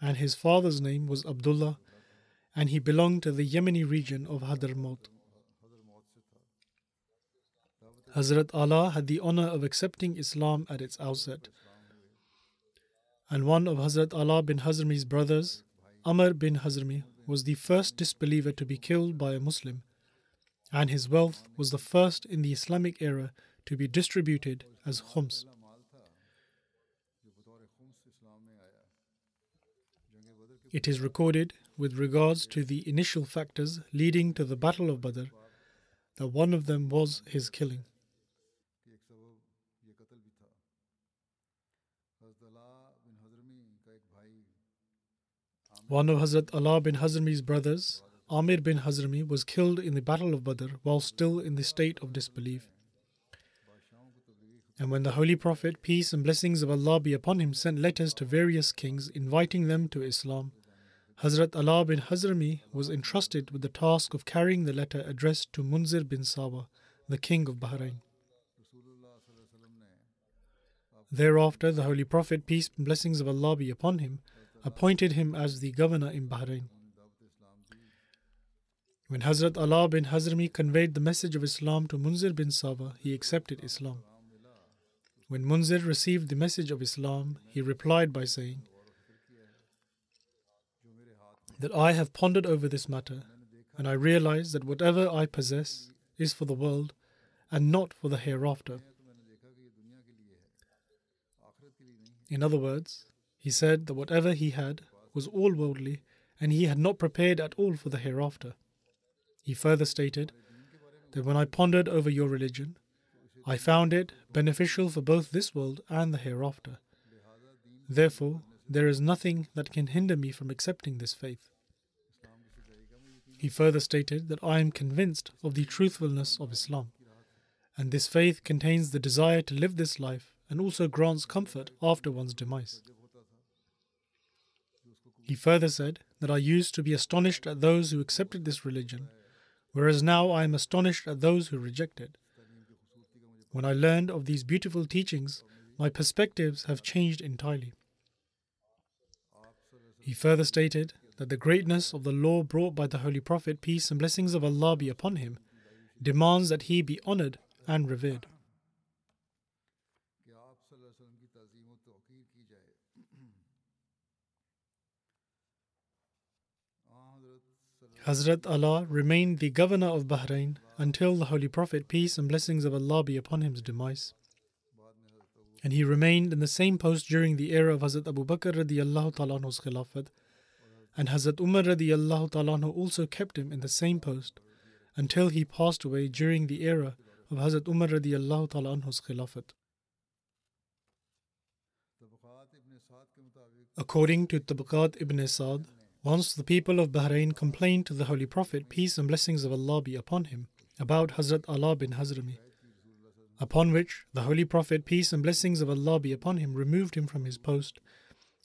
and 0.01 0.17
his 0.17 0.33
father's 0.33 0.79
name 0.79 1.07
was 1.07 1.25
Abdullah 1.25 1.77
and 2.55 2.69
he 2.69 2.79
belonged 2.79 3.21
to 3.23 3.31
the 3.31 3.47
Yemeni 3.47 3.87
region 3.87 4.25
of 4.27 4.41
Hadramaut. 4.41 5.09
Hazrat 8.15 8.49
Ala 8.53 8.91
had 8.91 9.07
the 9.07 9.19
honor 9.19 9.47
of 9.47 9.63
accepting 9.63 10.17
Islam 10.17 10.65
at 10.69 10.81
its 10.81 10.97
outset. 11.01 11.49
And 13.29 13.43
one 13.43 13.67
of 13.67 13.77
Hazrat 13.77 14.13
Ala 14.13 14.41
bin 14.41 14.59
Hazrami's 14.59 15.03
brothers, 15.03 15.63
Amr 16.05 16.33
bin 16.33 16.59
Hazrami, 16.59 17.03
was 17.27 17.43
the 17.43 17.55
first 17.55 17.97
disbeliever 17.97 18.53
to 18.53 18.65
be 18.65 18.77
killed 18.77 19.17
by 19.17 19.33
a 19.33 19.39
Muslim, 19.39 19.83
and 20.71 20.89
his 20.89 21.09
wealth 21.09 21.43
was 21.57 21.71
the 21.71 21.77
first 21.77 22.25
in 22.25 22.41
the 22.41 22.53
Islamic 22.53 23.01
era 23.01 23.33
to 23.65 23.75
be 23.75 23.87
distributed 23.87 24.63
as 24.85 25.01
khums. 25.01 25.43
It 30.71 30.87
is 30.87 31.01
recorded 31.01 31.53
with 31.77 31.97
regards 31.97 32.47
to 32.47 32.63
the 32.63 32.87
initial 32.87 33.25
factors 33.25 33.79
leading 33.93 34.33
to 34.33 34.43
the 34.43 34.55
Battle 34.55 34.89
of 34.89 35.01
Badr 35.01 35.25
that 36.17 36.27
one 36.27 36.53
of 36.53 36.65
them 36.65 36.89
was 36.89 37.21
his 37.27 37.49
killing. 37.49 37.85
One 45.87 46.09
of 46.09 46.17
Hazrat 46.17 46.51
Ala 46.51 46.81
bin 46.81 46.95
Hazrami's 46.95 47.43
brothers, 47.43 48.01
Amir 48.27 48.59
bin 48.59 48.79
Hazrami, 48.79 49.27
was 49.27 49.43
killed 49.43 49.77
in 49.77 49.93
the 49.93 50.01
Battle 50.01 50.33
of 50.33 50.43
Badr 50.43 50.77
while 50.81 50.99
still 50.99 51.39
in 51.39 51.55
the 51.55 51.63
state 51.63 51.99
of 52.01 52.11
disbelief. 52.11 52.67
And 54.79 54.89
when 54.89 55.03
the 55.03 55.11
Holy 55.11 55.35
Prophet, 55.35 55.83
peace 55.83 56.11
and 56.11 56.23
blessings 56.23 56.63
of 56.63 56.71
Allah 56.71 56.99
be 56.99 57.13
upon 57.13 57.39
him, 57.39 57.53
sent 57.53 57.77
letters 57.77 58.15
to 58.15 58.25
various 58.25 58.71
kings 58.71 59.09
inviting 59.09 59.67
them 59.67 59.87
to 59.89 60.01
Islam, 60.01 60.53
Hazrat 61.23 61.55
Ala 61.55 61.85
bin 61.85 62.01
Hazrami 62.01 62.61
was 62.73 62.89
entrusted 62.89 63.51
with 63.51 63.61
the 63.61 63.69
task 63.69 64.13
of 64.13 64.25
carrying 64.25 64.65
the 64.65 64.73
letter 64.73 65.01
addressed 65.07 65.53
to 65.53 65.63
Munzir 65.63 66.07
bin 66.07 66.25
Sawa, 66.25 66.67
the 67.07 67.17
king 67.17 67.47
of 67.47 67.55
Bahrain. 67.55 68.01
Thereafter, 71.09 71.71
the 71.71 71.83
Holy 71.83 72.03
Prophet, 72.03 72.45
peace 72.45 72.69
and 72.75 72.85
blessings 72.85 73.21
of 73.21 73.29
Allah 73.29 73.55
be 73.55 73.69
upon 73.69 73.99
him, 73.99 74.19
appointed 74.65 75.13
him 75.13 75.33
as 75.33 75.61
the 75.61 75.71
governor 75.71 76.11
in 76.11 76.27
Bahrain. 76.27 76.63
When 79.07 79.21
Hazrat 79.21 79.55
Ala 79.55 79.87
bin 79.87 80.05
Hazrami 80.05 80.51
conveyed 80.51 80.95
the 80.95 80.99
message 80.99 81.35
of 81.37 81.43
Islam 81.43 81.87
to 81.87 81.97
Munzir 81.97 82.35
bin 82.35 82.51
Sawa, 82.51 82.95
he 82.99 83.13
accepted 83.13 83.63
Islam. 83.63 83.99
When 85.29 85.45
Munzir 85.45 85.85
received 85.85 86.27
the 86.27 86.35
message 86.35 86.71
of 86.71 86.81
Islam, 86.81 87.37
he 87.45 87.61
replied 87.61 88.11
by 88.11 88.25
saying, 88.25 88.63
that 91.59 91.73
I 91.73 91.93
have 91.93 92.13
pondered 92.13 92.45
over 92.45 92.67
this 92.67 92.89
matter, 92.89 93.23
and 93.77 93.87
I 93.87 93.93
realize 93.93 94.51
that 94.51 94.63
whatever 94.63 95.07
I 95.09 95.25
possess 95.25 95.89
is 96.17 96.33
for 96.33 96.45
the 96.45 96.53
world 96.53 96.93
and 97.51 97.71
not 97.71 97.93
for 97.93 98.09
the 98.09 98.17
hereafter. 98.17 98.79
In 102.29 102.41
other 102.41 102.57
words, 102.57 103.05
he 103.37 103.51
said 103.51 103.85
that 103.85 103.93
whatever 103.93 104.33
he 104.33 104.49
had 104.51 104.81
was 105.13 105.27
all 105.27 105.53
worldly 105.53 106.01
and 106.39 106.51
he 106.51 106.65
had 106.65 106.79
not 106.79 106.97
prepared 106.97 107.39
at 107.39 107.53
all 107.57 107.75
for 107.75 107.89
the 107.89 107.99
hereafter. 107.99 108.53
He 109.41 109.53
further 109.53 109.85
stated 109.85 110.31
that 111.11 111.23
when 111.23 111.37
I 111.37 111.45
pondered 111.45 111.87
over 111.87 112.09
your 112.09 112.27
religion, 112.27 112.77
I 113.45 113.57
found 113.57 113.93
it 113.93 114.11
beneficial 114.33 114.89
for 114.89 115.01
both 115.01 115.31
this 115.31 115.53
world 115.53 115.81
and 115.87 116.13
the 116.13 116.17
hereafter. 116.17 116.79
Therefore, 117.87 118.41
there 118.67 118.87
is 118.87 118.99
nothing 118.99 119.47
that 119.53 119.71
can 119.71 119.87
hinder 119.87 120.17
me 120.17 120.31
from 120.31 120.49
accepting 120.49 120.97
this 120.97 121.13
faith. 121.13 121.49
He 123.37 123.49
further 123.49 123.79
stated 123.79 124.27
that 124.29 124.43
I 124.43 124.59
am 124.59 124.71
convinced 124.71 125.31
of 125.43 125.53
the 125.53 125.65
truthfulness 125.65 126.37
of 126.39 126.51
Islam, 126.51 126.91
and 127.77 127.91
this 127.91 128.07
faith 128.07 128.43
contains 128.43 128.91
the 128.91 128.99
desire 128.99 129.41
to 129.43 129.53
live 129.53 129.77
this 129.77 129.99
life 129.99 130.31
and 130.49 130.61
also 130.61 130.87
grants 130.87 131.25
comfort 131.25 131.71
after 131.81 132.11
one's 132.11 132.33
demise. 132.33 132.81
He 135.21 135.35
further 135.35 135.69
said 135.69 135.99
that 136.19 136.31
I 136.31 136.37
used 136.37 136.75
to 136.75 136.83
be 136.83 136.93
astonished 136.93 137.47
at 137.47 137.61
those 137.61 137.91
who 137.91 137.99
accepted 137.99 138.45
this 138.45 138.63
religion, 138.63 139.09
whereas 139.73 140.03
now 140.03 140.29
I 140.29 140.43
am 140.43 140.55
astonished 140.55 141.07
at 141.07 141.21
those 141.21 141.47
who 141.47 141.57
reject 141.57 141.99
it. 141.99 142.17
When 143.51 143.65
I 143.65 143.73
learned 143.73 144.11
of 144.11 144.25
these 144.25 144.43
beautiful 144.43 144.85
teachings, 144.85 145.43
my 145.77 145.89
perspectives 145.89 146.65
have 146.65 146.83
changed 146.83 147.21
entirely. 147.21 147.73
He 150.05 150.13
further 150.13 150.43
stated 150.43 150.93
that 151.17 151.29
the 151.29 151.35
greatness 151.35 151.91
of 151.91 152.03
the 152.03 152.11
law 152.11 152.43
brought 152.43 152.75
by 152.75 152.85
the 152.85 152.99
Holy 152.99 153.19
Prophet, 153.19 153.59
peace 153.59 153.89
and 153.89 153.97
blessings 153.97 154.35
of 154.35 154.43
Allah 154.43 154.75
be 154.75 154.87
upon 154.87 155.15
him, 155.15 155.39
demands 155.99 156.49
that 156.49 156.63
he 156.63 156.83
be 156.83 156.99
honored 157.07 157.39
and 157.67 157.89
revered. 157.89 158.27
Hazrat 168.05 168.45
Ala 168.45 168.85
remained 168.87 169.39
the 169.39 169.49
governor 169.49 169.87
of 169.87 170.03
Bahrain 170.07 170.57
until 170.77 171.15
the 171.15 171.25
Holy 171.25 171.47
Prophet, 171.47 171.87
peace 171.87 172.19
and 172.19 172.29
blessings 172.29 172.63
of 172.63 172.75
Allah 172.75 173.03
be 173.03 173.17
upon 173.17 173.41
him's 173.41 173.63
demise. 173.63 174.13
And 175.65 175.73
he 175.73 175.83
remained 175.83 176.31
in 176.31 176.41
the 176.41 176.47
same 176.47 176.77
post 176.77 177.07
during 177.07 177.37
the 177.37 177.51
era 177.51 177.73
of 177.73 177.81
Hazrat 177.81 178.07
Abu 178.07 178.23
Bakr 178.23 178.51
radiallahu 178.53 179.15
ta'ala 179.15 179.39
anhu's 179.39 179.59
khilafat, 179.59 180.09
and 180.95 181.09
Hazrat 181.09 181.41
Umar 181.41 181.63
radiallahu 181.63 182.29
ta'ala 182.33 182.69
also 182.69 183.07
kept 183.07 183.39
him 183.39 183.51
in 183.51 183.61
the 183.61 183.67
same 183.67 183.99
post 183.99 184.41
until 184.95 185.29
he 185.29 185.43
passed 185.43 185.83
away 185.83 186.07
during 186.07 186.45
the 186.45 186.61
era 186.61 186.95
of 187.31 187.39
Hazrat 187.39 187.67
Umar 187.67 187.87
radiallahu 187.87 188.51
ta'ala 188.51 188.77
anhu's 188.77 189.01
khilafat. 189.01 189.55
According 193.75 194.27
to 194.27 194.39
Tabaqat 194.39 195.01
ibn 195.01 195.27
Sa'd, 195.27 195.65
once 196.03 196.35
the 196.35 196.43
people 196.43 196.79
of 196.79 196.91
Bahrain 196.91 197.35
complained 197.35 197.87
to 197.87 197.95
the 197.95 198.05
Holy 198.05 198.27
Prophet, 198.27 198.69
peace 198.69 198.99
and 198.99 199.07
blessings 199.07 199.43
of 199.43 199.51
Allah 199.51 199.81
be 199.81 199.95
upon 199.95 200.25
him, 200.25 200.47
about 200.79 201.13
Hazrat 201.13 201.49
Ala 201.49 201.75
bin 201.75 201.93
Hazrami. 201.93 202.37
Upon 203.39 203.71
which 203.71 204.05
the 204.13 204.21
Holy 204.21 204.45
Prophet, 204.45 204.85
peace 204.85 205.11
and 205.11 205.21
blessings 205.21 205.59
of 205.61 205.69
Allah 205.69 205.99
be 205.99 206.13
upon 206.13 206.37
him, 206.37 206.53
removed 206.53 206.95
him 206.95 207.05
from 207.05 207.25
his 207.25 207.37
post 207.37 207.79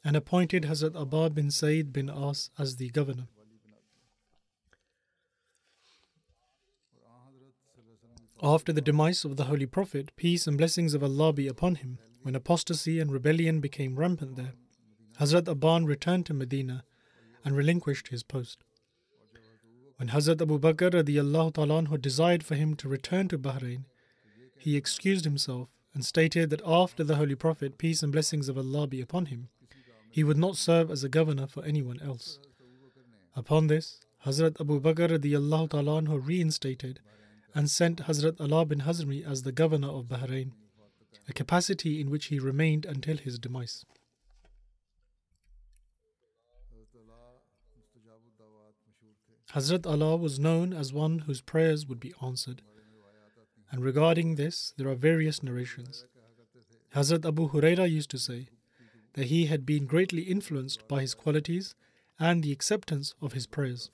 and 0.04 0.16
appointed 0.16 0.64
Hazrat 0.64 0.94
Abban 0.94 1.34
bin 1.34 1.50
Sa'id 1.50 1.92
bin 1.92 2.08
As 2.10 2.50
as 2.58 2.76
the 2.76 2.90
governor. 2.90 3.28
After 8.42 8.72
the 8.72 8.80
demise 8.80 9.24
of 9.26 9.36
the 9.36 9.44
Holy 9.44 9.66
Prophet, 9.66 10.12
peace 10.16 10.46
and 10.46 10.56
blessings 10.56 10.94
of 10.94 11.04
Allah 11.04 11.32
be 11.34 11.46
upon 11.46 11.74
him, 11.76 11.98
when 12.22 12.34
apostasy 12.34 12.98
and 12.98 13.12
rebellion 13.12 13.60
became 13.60 13.96
rampant 13.96 14.36
there, 14.36 14.54
Hazrat 15.20 15.44
Abban 15.44 15.86
returned 15.86 16.24
to 16.26 16.34
Medina 16.34 16.84
and 17.44 17.54
relinquished 17.54 18.08
his 18.08 18.22
post. 18.22 18.64
When 19.96 20.08
Hazrat 20.08 20.40
Abu 20.40 20.58
Bakr 20.58 20.94
desired 21.98 22.42
for 22.42 22.54
him 22.54 22.74
to 22.76 22.88
return 22.88 23.28
to 23.28 23.38
Bahrain, 23.38 23.84
he 24.60 24.76
excused 24.76 25.24
himself 25.24 25.68
and 25.94 26.04
stated 26.04 26.50
that 26.50 26.62
after 26.66 27.02
the 27.02 27.16
Holy 27.16 27.34
Prophet, 27.34 27.78
peace 27.78 28.02
and 28.02 28.12
blessings 28.12 28.48
of 28.48 28.58
Allah 28.58 28.86
be 28.86 29.00
upon 29.00 29.26
him, 29.26 29.48
he 30.10 30.22
would 30.22 30.36
not 30.36 30.56
serve 30.56 30.90
as 30.90 31.02
a 31.02 31.08
governor 31.08 31.46
for 31.46 31.64
anyone 31.64 32.00
else. 32.00 32.38
Upon 33.34 33.68
this, 33.68 34.00
Hazrat 34.26 34.60
Abu 34.60 34.80
Bakr 34.80 35.70
ta'ala 35.70 36.18
reinstated 36.18 37.00
and 37.54 37.70
sent 37.70 38.00
Hazrat 38.00 38.38
Ala 38.38 38.66
bin 38.66 38.80
Hazrami 38.80 39.26
as 39.26 39.42
the 39.42 39.52
governor 39.52 39.88
of 39.88 40.06
Bahrain, 40.06 40.52
a 41.26 41.32
capacity 41.32 42.00
in 42.00 42.10
which 42.10 42.26
he 42.26 42.38
remained 42.38 42.84
until 42.84 43.16
his 43.16 43.38
demise. 43.38 43.84
Hazrat 49.54 49.86
Ala 49.86 50.16
was 50.16 50.38
known 50.38 50.72
as 50.72 50.92
one 50.92 51.20
whose 51.20 51.40
prayers 51.40 51.86
would 51.86 51.98
be 51.98 52.14
answered. 52.22 52.62
And 53.70 53.84
regarding 53.84 54.34
this, 54.34 54.74
there 54.76 54.88
are 54.88 54.94
various 54.94 55.42
narrations. 55.42 56.04
Hazrat 56.94 57.24
Abu 57.24 57.50
Huraira 57.50 57.88
used 57.88 58.10
to 58.10 58.18
say 58.18 58.48
that 59.14 59.26
he 59.26 59.46
had 59.46 59.64
been 59.64 59.86
greatly 59.86 60.22
influenced 60.22 60.88
by 60.88 61.00
his 61.00 61.14
qualities 61.14 61.74
and 62.18 62.42
the 62.42 62.52
acceptance 62.52 63.14
of 63.22 63.32
his 63.32 63.46
prayers. 63.46 63.90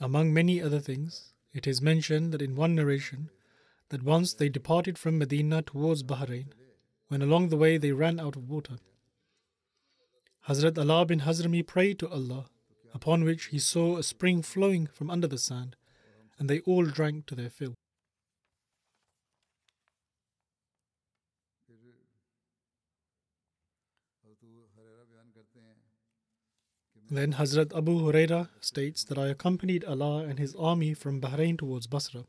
Among 0.00 0.32
many 0.32 0.60
other 0.62 0.80
things, 0.80 1.34
it 1.52 1.66
is 1.66 1.82
mentioned 1.82 2.32
that 2.32 2.42
in 2.42 2.56
one 2.56 2.74
narration 2.74 3.30
that 3.90 4.02
once 4.02 4.34
they 4.34 4.48
departed 4.48 4.98
from 4.98 5.18
Medina 5.18 5.62
towards 5.62 6.02
Bahrain, 6.02 6.46
when 7.08 7.22
along 7.22 7.48
the 7.48 7.56
way 7.56 7.76
they 7.76 7.92
ran 7.92 8.20
out 8.20 8.36
of 8.36 8.48
water. 8.48 8.78
Hazrat 10.48 10.78
Ala 10.78 11.04
bin 11.04 11.20
Hazrami 11.20 11.66
prayed 11.66 11.98
to 11.98 12.08
Allah, 12.08 12.46
upon 12.94 13.24
which 13.24 13.46
he 13.46 13.58
saw 13.58 13.96
a 13.96 14.02
spring 14.02 14.42
flowing 14.42 14.86
from 14.86 15.10
under 15.10 15.26
the 15.26 15.38
sand, 15.38 15.76
and 16.40 16.48
they 16.48 16.60
all 16.60 16.86
drank 16.86 17.26
to 17.26 17.34
their 17.36 17.50
fill. 17.50 17.74
Then 27.12 27.32
Hazrat 27.34 27.76
Abu 27.76 27.98
Huraira 28.00 28.48
states 28.60 29.02
that 29.04 29.18
I 29.18 29.26
accompanied 29.26 29.84
Ala 29.84 30.24
and 30.24 30.38
his 30.38 30.54
army 30.54 30.94
from 30.94 31.20
Bahrain 31.20 31.58
towards 31.58 31.88
Basra. 31.88 32.24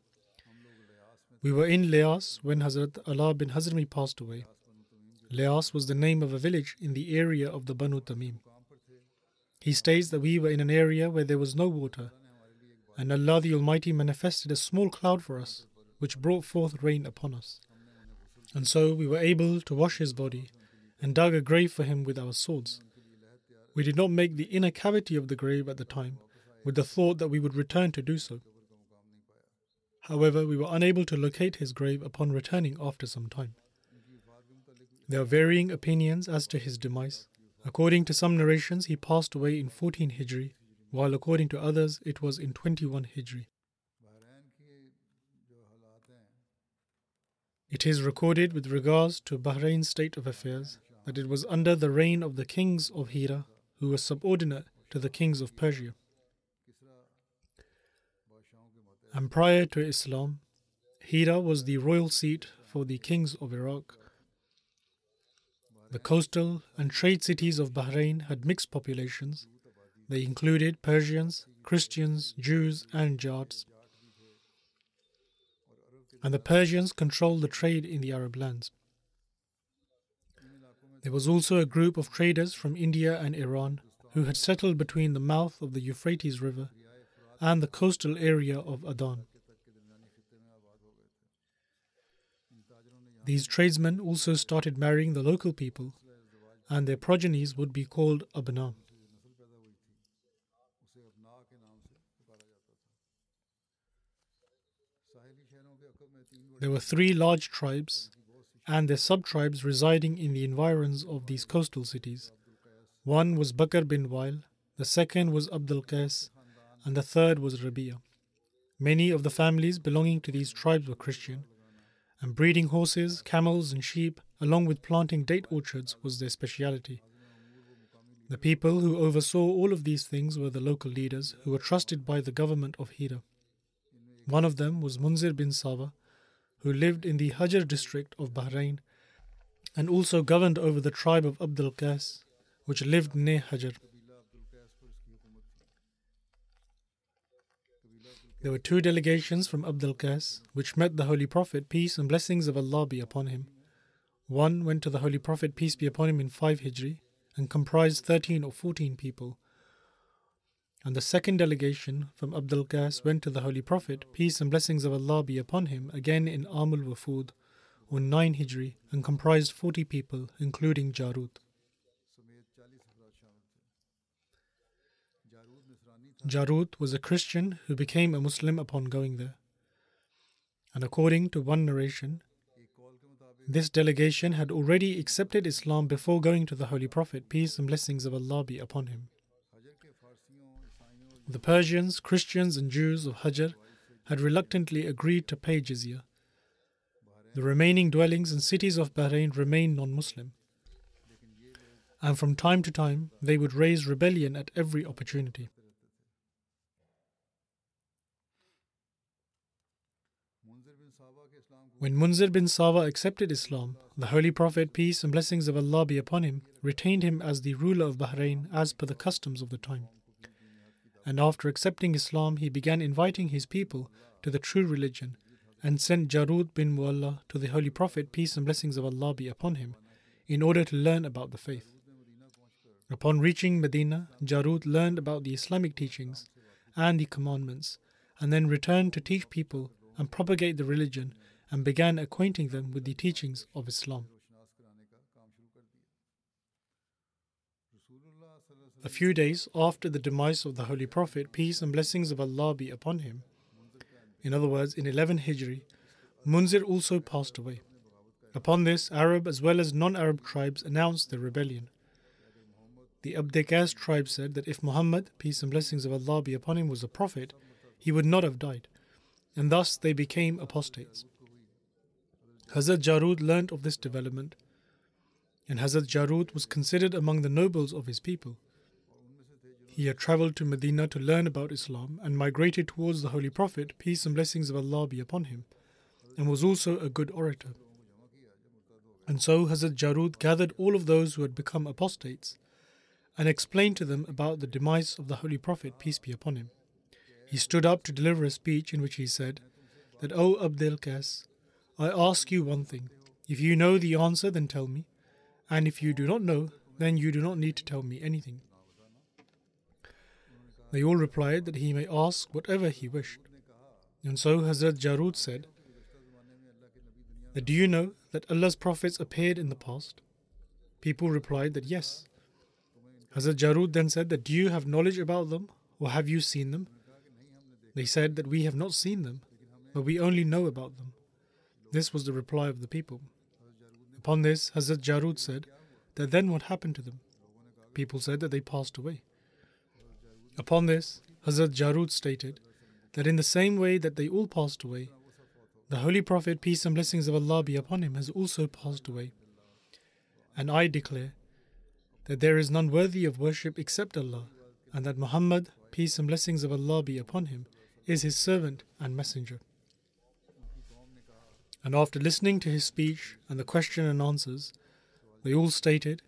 We 1.44 1.52
were 1.52 1.68
in 1.68 1.92
Leas 1.92 2.40
when 2.42 2.62
Hazrat 2.62 2.98
Ala 3.08 3.36
bin 3.36 3.52
Hazrami 3.52 3.88
passed 3.88 4.20
away. 4.20 4.46
Leas 5.30 5.72
was 5.72 5.86
the 5.86 5.96
name 5.96 6.24
of 6.24 6.34
a 6.34 6.40
village 6.40 6.76
in 6.82 6.94
the 6.94 7.16
area 7.16 7.48
of 7.48 7.68
the 7.68 7.76
Banu 7.76 8.02
Tamim. 8.02 8.40
He 9.60 9.74
states 9.74 10.10
that 10.10 10.20
we 10.20 10.40
were 10.40 10.50
in 10.50 10.60
an 10.60 10.72
area 10.72 11.12
where 11.12 11.24
there 11.24 11.38
was 11.38 11.56
no 11.56 11.68
water, 11.68 12.12
and 12.98 13.12
Allah 13.12 13.42
the 13.42 13.54
Almighty 13.54 13.92
manifested 13.92 14.52
a 14.52 14.56
small 14.56 14.90
cloud 14.90 15.24
for 15.24 15.40
us, 15.40 15.66
which 16.00 16.20
brought 16.20 16.46
forth 16.46 16.84
rain 16.84 17.06
upon 17.06 17.34
us. 17.34 17.60
And 18.54 18.68
so 18.68 18.94
we 18.94 19.08
were 19.08 19.18
able 19.18 19.62
to 19.62 19.76
wash 19.76 19.98
his 19.98 20.14
body 20.14 20.50
and 21.02 21.16
dug 21.16 21.34
a 21.34 21.42
grave 21.42 21.72
for 21.72 21.84
him 21.84 22.04
with 22.04 22.20
our 22.20 22.34
swords. 22.34 22.82
We 23.74 23.84
did 23.84 23.96
not 23.96 24.12
make 24.12 24.36
the 24.36 24.46
inner 24.46 24.72
cavity 24.72 25.16
of 25.16 25.28
the 25.28 25.36
grave 25.36 25.70
at 25.70 25.78
the 25.78 25.86
time, 25.86 26.18
with 26.64 26.76
the 26.76 26.84
thought 26.84 27.18
that 27.20 27.30
we 27.30 27.40
would 27.40 27.56
return 27.56 27.92
to 27.94 28.02
do 28.02 28.18
so. 28.18 28.42
However, 30.02 30.46
we 30.46 30.58
were 30.58 30.68
unable 30.70 31.06
to 31.06 31.18
locate 31.18 31.58
his 31.58 31.74
grave 31.74 32.02
upon 32.02 32.32
returning 32.32 32.76
after 32.82 33.08
some 33.08 33.28
time. 33.28 33.56
There 35.08 35.22
are 35.22 35.26
varying 35.26 35.72
opinions 35.72 36.28
as 36.28 36.48
to 36.48 36.60
his 36.60 36.78
demise. 36.78 37.28
According 37.64 38.06
to 38.06 38.14
some 38.14 38.38
narrations, 38.38 38.88
he 38.88 38.96
passed 38.96 39.36
away 39.36 39.60
in 39.60 39.70
14 39.70 40.12
Hijri, 40.12 40.54
while 40.92 41.14
according 41.14 41.50
to 41.50 41.60
others, 41.60 42.00
it 42.06 42.22
was 42.22 42.38
in 42.38 42.54
21 42.54 43.08
Hijri. 43.16 43.48
It 47.70 47.86
is 47.86 48.02
recorded 48.02 48.52
with 48.52 48.68
regards 48.68 49.22
to 49.22 49.40
Bahrain's 49.40 49.88
state 49.88 50.18
of 50.18 50.28
affairs 50.28 50.78
that 51.06 51.18
it 51.18 51.30
was 51.30 51.46
under 51.46 51.74
the 51.74 51.90
reign 51.90 52.22
of 52.22 52.36
the 52.36 52.46
kings 52.46 52.90
of 52.94 53.10
Hira, 53.10 53.46
who 53.80 53.90
were 53.90 53.98
subordinate 53.98 54.66
to 54.90 55.00
the 55.00 55.10
kings 55.10 55.40
of 55.40 55.56
Persia. 55.56 55.94
And 59.14 59.32
prior 59.32 59.66
to 59.68 59.80
Islam, 59.80 60.40
Hira 61.00 61.40
was 61.40 61.64
the 61.64 61.78
royal 61.78 62.10
seat 62.10 62.48
for 62.66 62.84
the 62.84 62.98
kings 62.98 63.36
of 63.36 63.54
Iraq. 63.54 63.98
The 65.92 66.00
coastal 66.00 66.64
and 66.78 66.92
trade 66.92 67.24
cities 67.24 67.60
of 67.60 67.74
Bahrain 67.74 68.28
had 68.28 68.46
mixed 68.46 68.72
populations. 68.72 69.48
They 70.12 70.26
included 70.26 70.82
Persians, 70.82 71.46
Christians, 71.64 72.36
Jews, 72.38 72.86
and 72.92 73.18
Jats. 73.18 73.66
And 76.22 76.34
the 76.34 76.38
Persians 76.38 76.92
controlled 76.92 77.40
the 77.40 77.48
trade 77.48 77.86
in 77.86 78.02
the 78.02 78.12
Arab 78.12 78.36
lands. 78.36 78.72
There 81.04 81.14
was 81.14 81.30
also 81.30 81.60
a 81.60 81.66
group 81.66 81.96
of 81.96 82.12
traders 82.12 82.54
from 82.54 82.76
India 82.76 83.18
and 83.22 83.34
Iran 83.34 83.80
who 84.12 84.26
had 84.26 84.36
settled 84.36 84.78
between 84.78 85.14
the 85.14 85.22
mouth 85.22 85.62
of 85.62 85.72
the 85.72 85.80
Euphrates 85.80 86.42
River 86.42 86.68
and 87.40 87.64
the 87.64 87.68
coastal 87.68 88.18
area 88.18 88.60
of 88.60 88.84
Adan. 88.84 89.28
These 93.24 93.48
tradesmen 93.48 94.02
also 94.02 94.34
started 94.34 94.78
marrying 94.78 95.14
the 95.14 95.24
local 95.24 95.54
people, 95.54 95.94
and 96.70 96.86
their 96.86 96.98
progenies 96.98 97.56
would 97.56 97.72
be 97.72 97.86
called 97.86 98.26
Abna. 98.36 98.74
There 106.62 106.70
were 106.70 106.80
three 106.80 107.12
large 107.12 107.50
tribes 107.50 108.12
and 108.68 108.88
their 108.88 108.96
sub 108.96 109.26
tribes 109.26 109.66
residing 109.66 110.20
in 110.20 110.34
the 110.34 110.44
environs 110.44 111.04
of 111.04 111.26
these 111.26 111.44
coastal 111.44 111.86
cities. 111.86 112.32
One 113.04 113.36
was 113.36 113.52
Bakr 113.52 113.88
bin 113.88 114.12
Wail, 114.12 114.44
the 114.78 114.86
second 114.86 115.32
was 115.32 115.50
Abdul 115.50 115.82
Qais, 115.82 116.30
and 116.86 116.96
the 116.96 117.02
third 117.02 117.40
was 117.40 117.64
Rabia. 117.64 117.98
Many 118.80 119.10
of 119.10 119.24
the 119.24 119.32
families 119.32 119.80
belonging 119.80 120.22
to 120.22 120.32
these 120.32 120.54
tribes 120.54 120.88
were 120.88 120.94
Christian, 120.94 121.46
and 122.22 122.36
breeding 122.36 122.68
horses, 122.68 123.24
camels, 123.24 123.74
and 123.74 123.84
sheep, 123.84 124.22
along 124.40 124.66
with 124.66 124.84
planting 124.84 125.24
date 125.24 125.48
orchards, 125.50 125.96
was 126.04 126.20
their 126.20 126.30
speciality. 126.30 127.02
The 128.30 128.38
people 128.38 128.82
who 128.82 129.00
oversaw 129.00 129.40
all 129.40 129.74
of 129.74 129.84
these 129.84 130.06
things 130.06 130.38
were 130.38 130.52
the 130.52 130.60
local 130.60 130.92
leaders 130.92 131.36
who 131.44 131.50
were 131.50 131.58
trusted 131.58 132.06
by 132.06 132.22
the 132.22 132.32
government 132.32 132.76
of 132.78 132.92
Hira. 132.92 133.24
One 134.28 134.46
of 134.46 134.58
them 134.58 134.80
was 134.80 135.00
Munzir 135.00 135.36
bin 135.36 135.52
Sawa, 135.52 135.94
who 136.64 136.72
lived 136.72 137.06
in 137.06 137.18
the 137.18 137.32
Hajar 137.32 137.68
district 137.68 138.16
of 138.20 138.34
Bahrain 138.34 138.80
and 139.76 139.90
also 139.90 140.22
governed 140.22 140.60
over 140.60 140.82
the 140.82 140.92
tribe 140.92 141.26
of 141.26 141.42
Abdul 141.42 141.72
Qais, 141.72 142.24
which 142.66 142.86
lived 142.86 143.16
near 143.16 143.44
Hajar. 143.50 143.74
There 148.42 148.52
were 148.52 148.58
two 148.58 148.82
delegations 148.82 149.48
from 149.48 149.64
Abdul 149.66 149.94
Qais 149.94 150.42
which 150.54 150.76
met 150.76 150.98
the 150.98 151.06
Holy 151.06 151.28
Prophet, 151.28 151.70
peace 151.70 151.98
and 151.98 152.10
blessings 152.10 152.48
of 152.48 152.58
Allah 152.58 152.88
be 152.88 153.00
upon 153.00 153.28
him. 153.28 153.48
One 154.28 154.66
went 154.66 154.82
to 154.84 154.90
the 154.90 155.00
Holy 155.00 155.20
Prophet, 155.20 155.56
peace 155.56 155.76
be 155.76 155.86
upon 155.86 156.10
him, 156.10 156.20
in 156.20 156.30
5 156.30 156.62
Hijri 156.62 156.98
and 157.38 157.50
comprised 157.50 158.06
13 158.06 158.44
or 158.44 158.52
14 158.52 158.96
people. 158.96 159.38
And 160.84 160.96
the 160.96 161.02
second 161.02 161.38
delegation 161.38 162.10
from 162.16 162.34
Abdul 162.34 162.66
Qais 162.66 163.06
went 163.06 163.22
to 163.24 163.30
the 163.30 163.42
Holy 163.42 163.62
Prophet, 163.62 164.06
peace 164.14 164.42
and 164.42 164.50
blessings 164.50 164.84
of 164.84 164.92
Allah 164.92 165.22
be 165.22 165.38
upon 165.38 165.68
him, 165.68 165.92
again 165.94 166.28
in 166.28 166.46
Amul 166.46 166.86
Wafud, 166.86 167.30
or 167.92 168.00
9 168.00 168.36
Hijri, 168.36 168.76
and 168.92 169.04
comprised 169.04 169.52
40 169.52 169.84
people, 169.84 170.30
including 170.40 170.92
Jarud. 170.92 171.30
Jarud 176.26 176.80
was 176.80 176.94
a 176.94 177.00
Christian 177.00 177.60
who 177.68 177.76
became 177.76 178.16
a 178.16 178.22
Muslim 178.22 178.58
upon 178.58 178.86
going 178.86 179.18
there. 179.18 179.36
And 180.74 180.84
according 180.84 181.30
to 181.30 181.42
one 181.42 181.66
narration, 181.66 182.22
this 183.48 183.70
delegation 183.70 184.34
had 184.34 184.50
already 184.50 185.00
accepted 185.00 185.46
Islam 185.46 185.88
before 185.88 186.22
going 186.22 186.46
to 186.48 186.56
the 186.56 186.68
Holy 186.68 186.88
Prophet, 186.88 187.28
peace 187.28 187.60
and 187.60 187.68
blessings 187.68 188.06
of 188.06 188.14
Allah 188.14 188.44
be 188.44 188.58
upon 188.58 188.88
him. 188.88 189.10
The 191.32 191.40
Persians, 191.40 192.02
Christians, 192.02 192.58
and 192.58 192.70
Jews 192.70 193.06
of 193.06 193.20
Hajar 193.20 193.54
had 194.08 194.20
reluctantly 194.20 194.86
agreed 194.86 195.30
to 195.30 195.38
pay 195.38 195.62
jizya. 195.62 196.02
The 197.36 197.42
remaining 197.42 197.90
dwellings 197.90 198.34
and 198.34 198.44
cities 198.44 198.78
of 198.78 198.94
Bahrain 198.94 199.34
remained 199.38 199.78
non 199.78 199.94
Muslim. 199.94 200.34
And 202.02 202.20
from 202.20 202.36
time 202.36 202.62
to 202.64 202.72
time, 202.72 203.12
they 203.22 203.38
would 203.38 203.54
raise 203.54 203.88
rebellion 203.88 204.36
at 204.36 204.52
every 204.58 204.86
opportunity. 204.86 205.48
When 211.80 211.96
Munzir 211.96 212.30
bin 212.30 212.50
Sawa 212.50 212.88
accepted 212.88 213.32
Islam, 213.32 213.78
the 213.98 214.08
Holy 214.08 214.32
Prophet, 214.32 214.74
peace 214.74 215.02
and 215.02 215.14
blessings 215.14 215.48
of 215.48 215.56
Allah 215.56 215.86
be 215.86 215.98
upon 215.98 216.24
him, 216.24 216.42
retained 216.62 217.04
him 217.04 217.22
as 217.22 217.42
the 217.42 217.54
ruler 217.54 217.86
of 217.86 217.98
Bahrain 217.98 218.50
as 218.52 218.74
per 218.74 218.86
the 218.86 218.96
customs 218.96 219.42
of 219.42 219.50
the 219.50 219.58
time. 219.58 219.88
And 221.06 221.20
after 221.20 221.48
accepting 221.48 221.96
Islam, 221.96 222.38
he 222.38 222.50
began 222.50 222.82
inviting 222.82 223.30
his 223.30 223.46
people 223.46 223.92
to 224.22 224.30
the 224.30 224.40
true 224.40 224.66
religion 224.66 225.18
and 225.64 225.80
sent 225.80 226.10
Jarud 226.10 226.54
bin 226.54 226.76
Mualla 226.76 227.20
to 227.30 227.38
the 227.38 227.48
Holy 227.48 227.70
Prophet, 227.70 228.12
peace 228.12 228.36
and 228.36 228.46
blessings 228.46 228.78
of 228.78 228.86
Allah 228.86 229.14
be 229.14 229.28
upon 229.28 229.56
him, 229.56 229.76
in 230.28 230.42
order 230.42 230.64
to 230.64 230.76
learn 230.76 231.06
about 231.06 231.32
the 231.32 231.38
faith. 231.38 231.76
Upon 232.90 233.20
reaching 233.20 233.62
Medina, 233.62 234.10
Jarud 234.24 234.66
learned 234.66 234.98
about 234.98 235.24
the 235.24 235.34
Islamic 235.34 235.76
teachings 235.76 236.30
and 236.76 237.00
the 237.00 237.06
commandments, 237.06 237.78
and 238.20 238.32
then 238.32 238.48
returned 238.48 238.94
to 238.94 239.02
teach 239.02 239.30
people 239.30 239.72
and 239.98 240.12
propagate 240.12 240.58
the 240.58 240.66
religion 240.66 241.14
and 241.50 241.64
began 241.64 242.00
acquainting 242.00 242.50
them 242.50 242.72
with 242.72 242.86
the 242.86 242.94
teachings 242.94 243.48
of 243.54 243.68
Islam. 243.68 244.08
A 248.84 248.90
few 248.90 249.14
days 249.14 249.48
after 249.54 249.90
the 249.90 250.00
demise 250.00 250.44
of 250.44 250.56
the 250.56 250.66
Holy 250.66 250.88
Prophet, 250.88 251.32
peace 251.32 251.62
and 251.62 251.72
blessings 251.72 252.10
of 252.10 252.20
Allah 252.20 252.56
be 252.56 252.72
upon 252.72 253.00
him, 253.00 253.24
in 254.24 254.34
other 254.34 254.48
words, 254.48 254.74
in 254.74 254.86
11 254.86 255.20
Hijri, 255.20 255.62
Munzir 256.26 256.64
also 256.64 257.00
passed 257.00 257.38
away. 257.38 257.62
Upon 258.34 258.64
this, 258.64 258.92
Arab 258.92 259.28
as 259.28 259.42
well 259.42 259.60
as 259.60 259.74
non 259.74 259.96
Arab 259.96 260.24
tribes 260.24 260.64
announced 260.64 261.10
their 261.10 261.20
rebellion. 261.20 261.70
The 263.02 263.18
Abdul 263.18 263.44
Qais 263.44 263.76
tribe 263.76 264.08
said 264.08 264.36
that 264.36 264.48
if 264.48 264.62
Muhammad, 264.62 265.10
peace 265.18 265.42
and 265.42 265.52
blessings 265.52 265.86
of 265.86 265.92
Allah 265.92 266.22
be 266.22 266.34
upon 266.34 266.58
him, 266.58 266.68
was 266.68 266.84
a 266.84 266.88
prophet, 266.88 267.34
he 267.78 267.92
would 267.92 268.06
not 268.06 268.24
have 268.24 268.38
died, 268.38 268.68
and 269.36 269.52
thus 269.52 269.76
they 269.76 269.94
became 269.94 270.40
apostates. 270.40 271.06
Hazrat 272.54 272.80
Jarud 272.80 273.22
learnt 273.22 273.52
of 273.52 273.64
this 273.64 273.78
development, 273.78 274.36
and 275.50 275.60
Hazrat 275.60 275.88
Jarud 275.88 276.34
was 276.34 276.46
considered 276.46 276.94
among 276.94 277.22
the 277.22 277.30
nobles 277.30 277.74
of 277.74 277.88
his 277.88 278.00
people. 278.00 278.38
He 279.74 279.88
had 279.88 279.98
travelled 279.98 280.36
to 280.36 280.46
Medina 280.46 280.86
to 280.88 281.00
learn 281.00 281.26
about 281.26 281.54
Islam 281.54 281.98
and 282.04 282.18
migrated 282.18 282.68
towards 282.68 283.02
the 283.02 283.10
Holy 283.10 283.30
Prophet, 283.30 283.72
peace 283.80 284.06
and 284.06 284.14
blessings 284.14 284.50
of 284.50 284.58
Allah 284.58 284.86
be 284.86 285.00
upon 285.00 285.26
him, 285.26 285.46
and 286.18 286.30
was 286.30 286.44
also 286.44 286.78
a 286.78 286.90
good 286.90 287.10
orator. 287.12 287.54
And 289.08 289.22
so 289.22 289.46
Hazrat 289.46 289.76
Jarud 289.76 290.20
gathered 290.20 290.54
all 290.58 290.76
of 290.76 290.88
those 290.88 291.16
who 291.16 291.22
had 291.22 291.34
become 291.34 291.66
apostates 291.66 292.38
and 293.18 293.30
explained 293.30 293.78
to 293.78 293.86
them 293.86 294.06
about 294.10 294.42
the 294.42 294.48
demise 294.48 295.00
of 295.00 295.08
the 295.08 295.18
Holy 295.18 295.38
Prophet, 295.38 295.80
peace 295.80 296.00
be 296.00 296.12
upon 296.12 296.36
him. 296.36 296.50
He 297.26 297.38
stood 297.38 297.66
up 297.66 297.84
to 297.84 297.94
deliver 297.94 298.26
a 298.26 298.30
speech 298.30 298.74
in 298.74 298.82
which 298.82 298.96
he 298.96 299.08
said 299.08 299.40
that, 300.02 300.12
O 300.12 300.38
Abdul 300.44 300.78
Qais, 300.78 301.28
I 301.80 301.90
ask 301.90 302.30
you 302.30 302.44
one 302.44 302.66
thing. 302.66 302.90
If 303.26 303.40
you 303.40 303.56
know 303.56 303.78
the 303.78 303.96
answer, 303.96 304.30
then 304.30 304.50
tell 304.50 304.68
me, 304.68 304.86
and 305.50 305.66
if 305.66 305.82
you 305.82 305.94
do 305.94 306.08
not 306.08 306.22
know, 306.22 306.50
then 306.78 306.98
you 306.98 307.12
do 307.12 307.22
not 307.22 307.38
need 307.38 307.56
to 307.56 307.64
tell 307.64 307.84
me 307.84 308.02
anything. 308.02 308.42
They 310.72 310.84
all 310.84 310.96
replied 310.96 311.46
that 311.46 311.56
he 311.56 311.74
may 311.74 311.88
ask 311.90 312.34
whatever 312.34 312.70
he 312.70 312.88
wished. 312.88 313.20
And 314.04 314.18
so 314.18 314.40
Hazrat 314.40 314.80
Jarud 314.80 315.16
said, 315.16 315.48
that 317.34 317.46
Do 317.46 317.54
you 317.54 317.68
know 317.68 317.92
that 318.12 318.30
Allah's 318.30 318.56
prophets 318.56 319.00
appeared 319.00 319.38
in 319.38 319.50
the 319.50 319.56
past? 319.56 320.02
People 320.82 321.10
replied 321.10 321.54
that 321.54 321.66
yes. 321.66 322.06
Hazrat 323.16 323.36
Jarud 323.36 323.74
then 323.74 323.90
said 323.90 324.10
that 324.10 324.24
Do 324.24 324.34
you 324.34 324.50
have 324.50 324.66
knowledge 324.66 325.00
about 325.00 325.30
them, 325.30 325.50
or 325.80 325.92
have 325.92 326.10
you 326.10 326.20
seen 326.20 326.52
them? 326.52 326.68
They 327.74 327.86
said 327.86 328.16
that 328.18 328.28
we 328.28 328.44
have 328.44 328.56
not 328.56 328.74
seen 328.74 329.04
them, 329.04 329.22
but 329.74 329.84
we 329.84 330.00
only 330.00 330.24
know 330.24 330.46
about 330.46 330.78
them. 330.78 330.94
This 331.72 331.94
was 331.94 332.06
the 332.06 332.14
reply 332.14 332.48
of 332.48 332.62
the 332.62 332.68
people. 332.68 333.02
Upon 333.98 334.24
this, 334.24 334.52
Hazrat 334.52 334.82
Jarud 334.82 335.20
said 335.20 335.48
that 335.96 336.12
then 336.12 336.32
what 336.32 336.44
happened 336.44 336.76
to 336.76 336.82
them? 336.82 337.00
People 337.74 338.00
said 338.00 338.20
that 338.20 338.32
they 338.32 338.42
passed 338.42 338.78
away. 338.78 339.04
Upon 340.42 340.66
this, 340.66 341.04
Hazrat 341.28 341.54
Jarud 341.54 341.92
stated 341.92 342.40
that 342.94 343.06
in 343.06 343.16
the 343.16 343.22
same 343.22 343.58
way 343.58 343.78
that 343.78 343.96
they 343.96 344.08
all 344.08 344.26
passed 344.26 344.64
away, 344.64 344.90
the 345.70 345.78
Holy 345.86 346.02
Prophet, 346.02 346.42
peace 346.42 346.66
and 346.66 346.74
blessings 346.74 347.08
of 347.08 347.14
Allah 347.14 347.44
be 347.44 347.56
upon 347.56 347.84
him, 347.84 347.94
has 347.94 348.10
also 348.10 348.48
passed 348.48 348.88
away. 348.88 349.12
And 350.36 350.50
I 350.50 350.66
declare 350.66 351.14
that 352.06 352.22
there 352.22 352.40
is 352.40 352.50
none 352.50 352.72
worthy 352.72 353.06
of 353.06 353.20
worship 353.20 353.60
except 353.60 353.96
Allah, 353.96 354.24
and 354.74 354.84
that 354.84 354.98
Muhammad, 354.98 355.50
peace 355.70 356.00
and 356.00 356.08
blessings 356.08 356.44
of 356.44 356.52
Allah 356.52 356.82
be 356.82 356.98
upon 356.98 357.28
him, 357.28 357.46
is 357.86 358.02
his 358.02 358.18
servant 358.18 358.64
and 358.80 358.98
messenger. 358.98 359.42
And 361.64 361.76
after 361.76 362.00
listening 362.00 362.40
to 362.40 362.50
his 362.50 362.66
speech 362.66 363.16
and 363.30 363.40
the 363.40 363.44
question 363.44 363.86
and 363.86 364.02
answers, 364.02 364.54
they 365.22 365.36
all 365.36 365.52
stated 365.52 366.02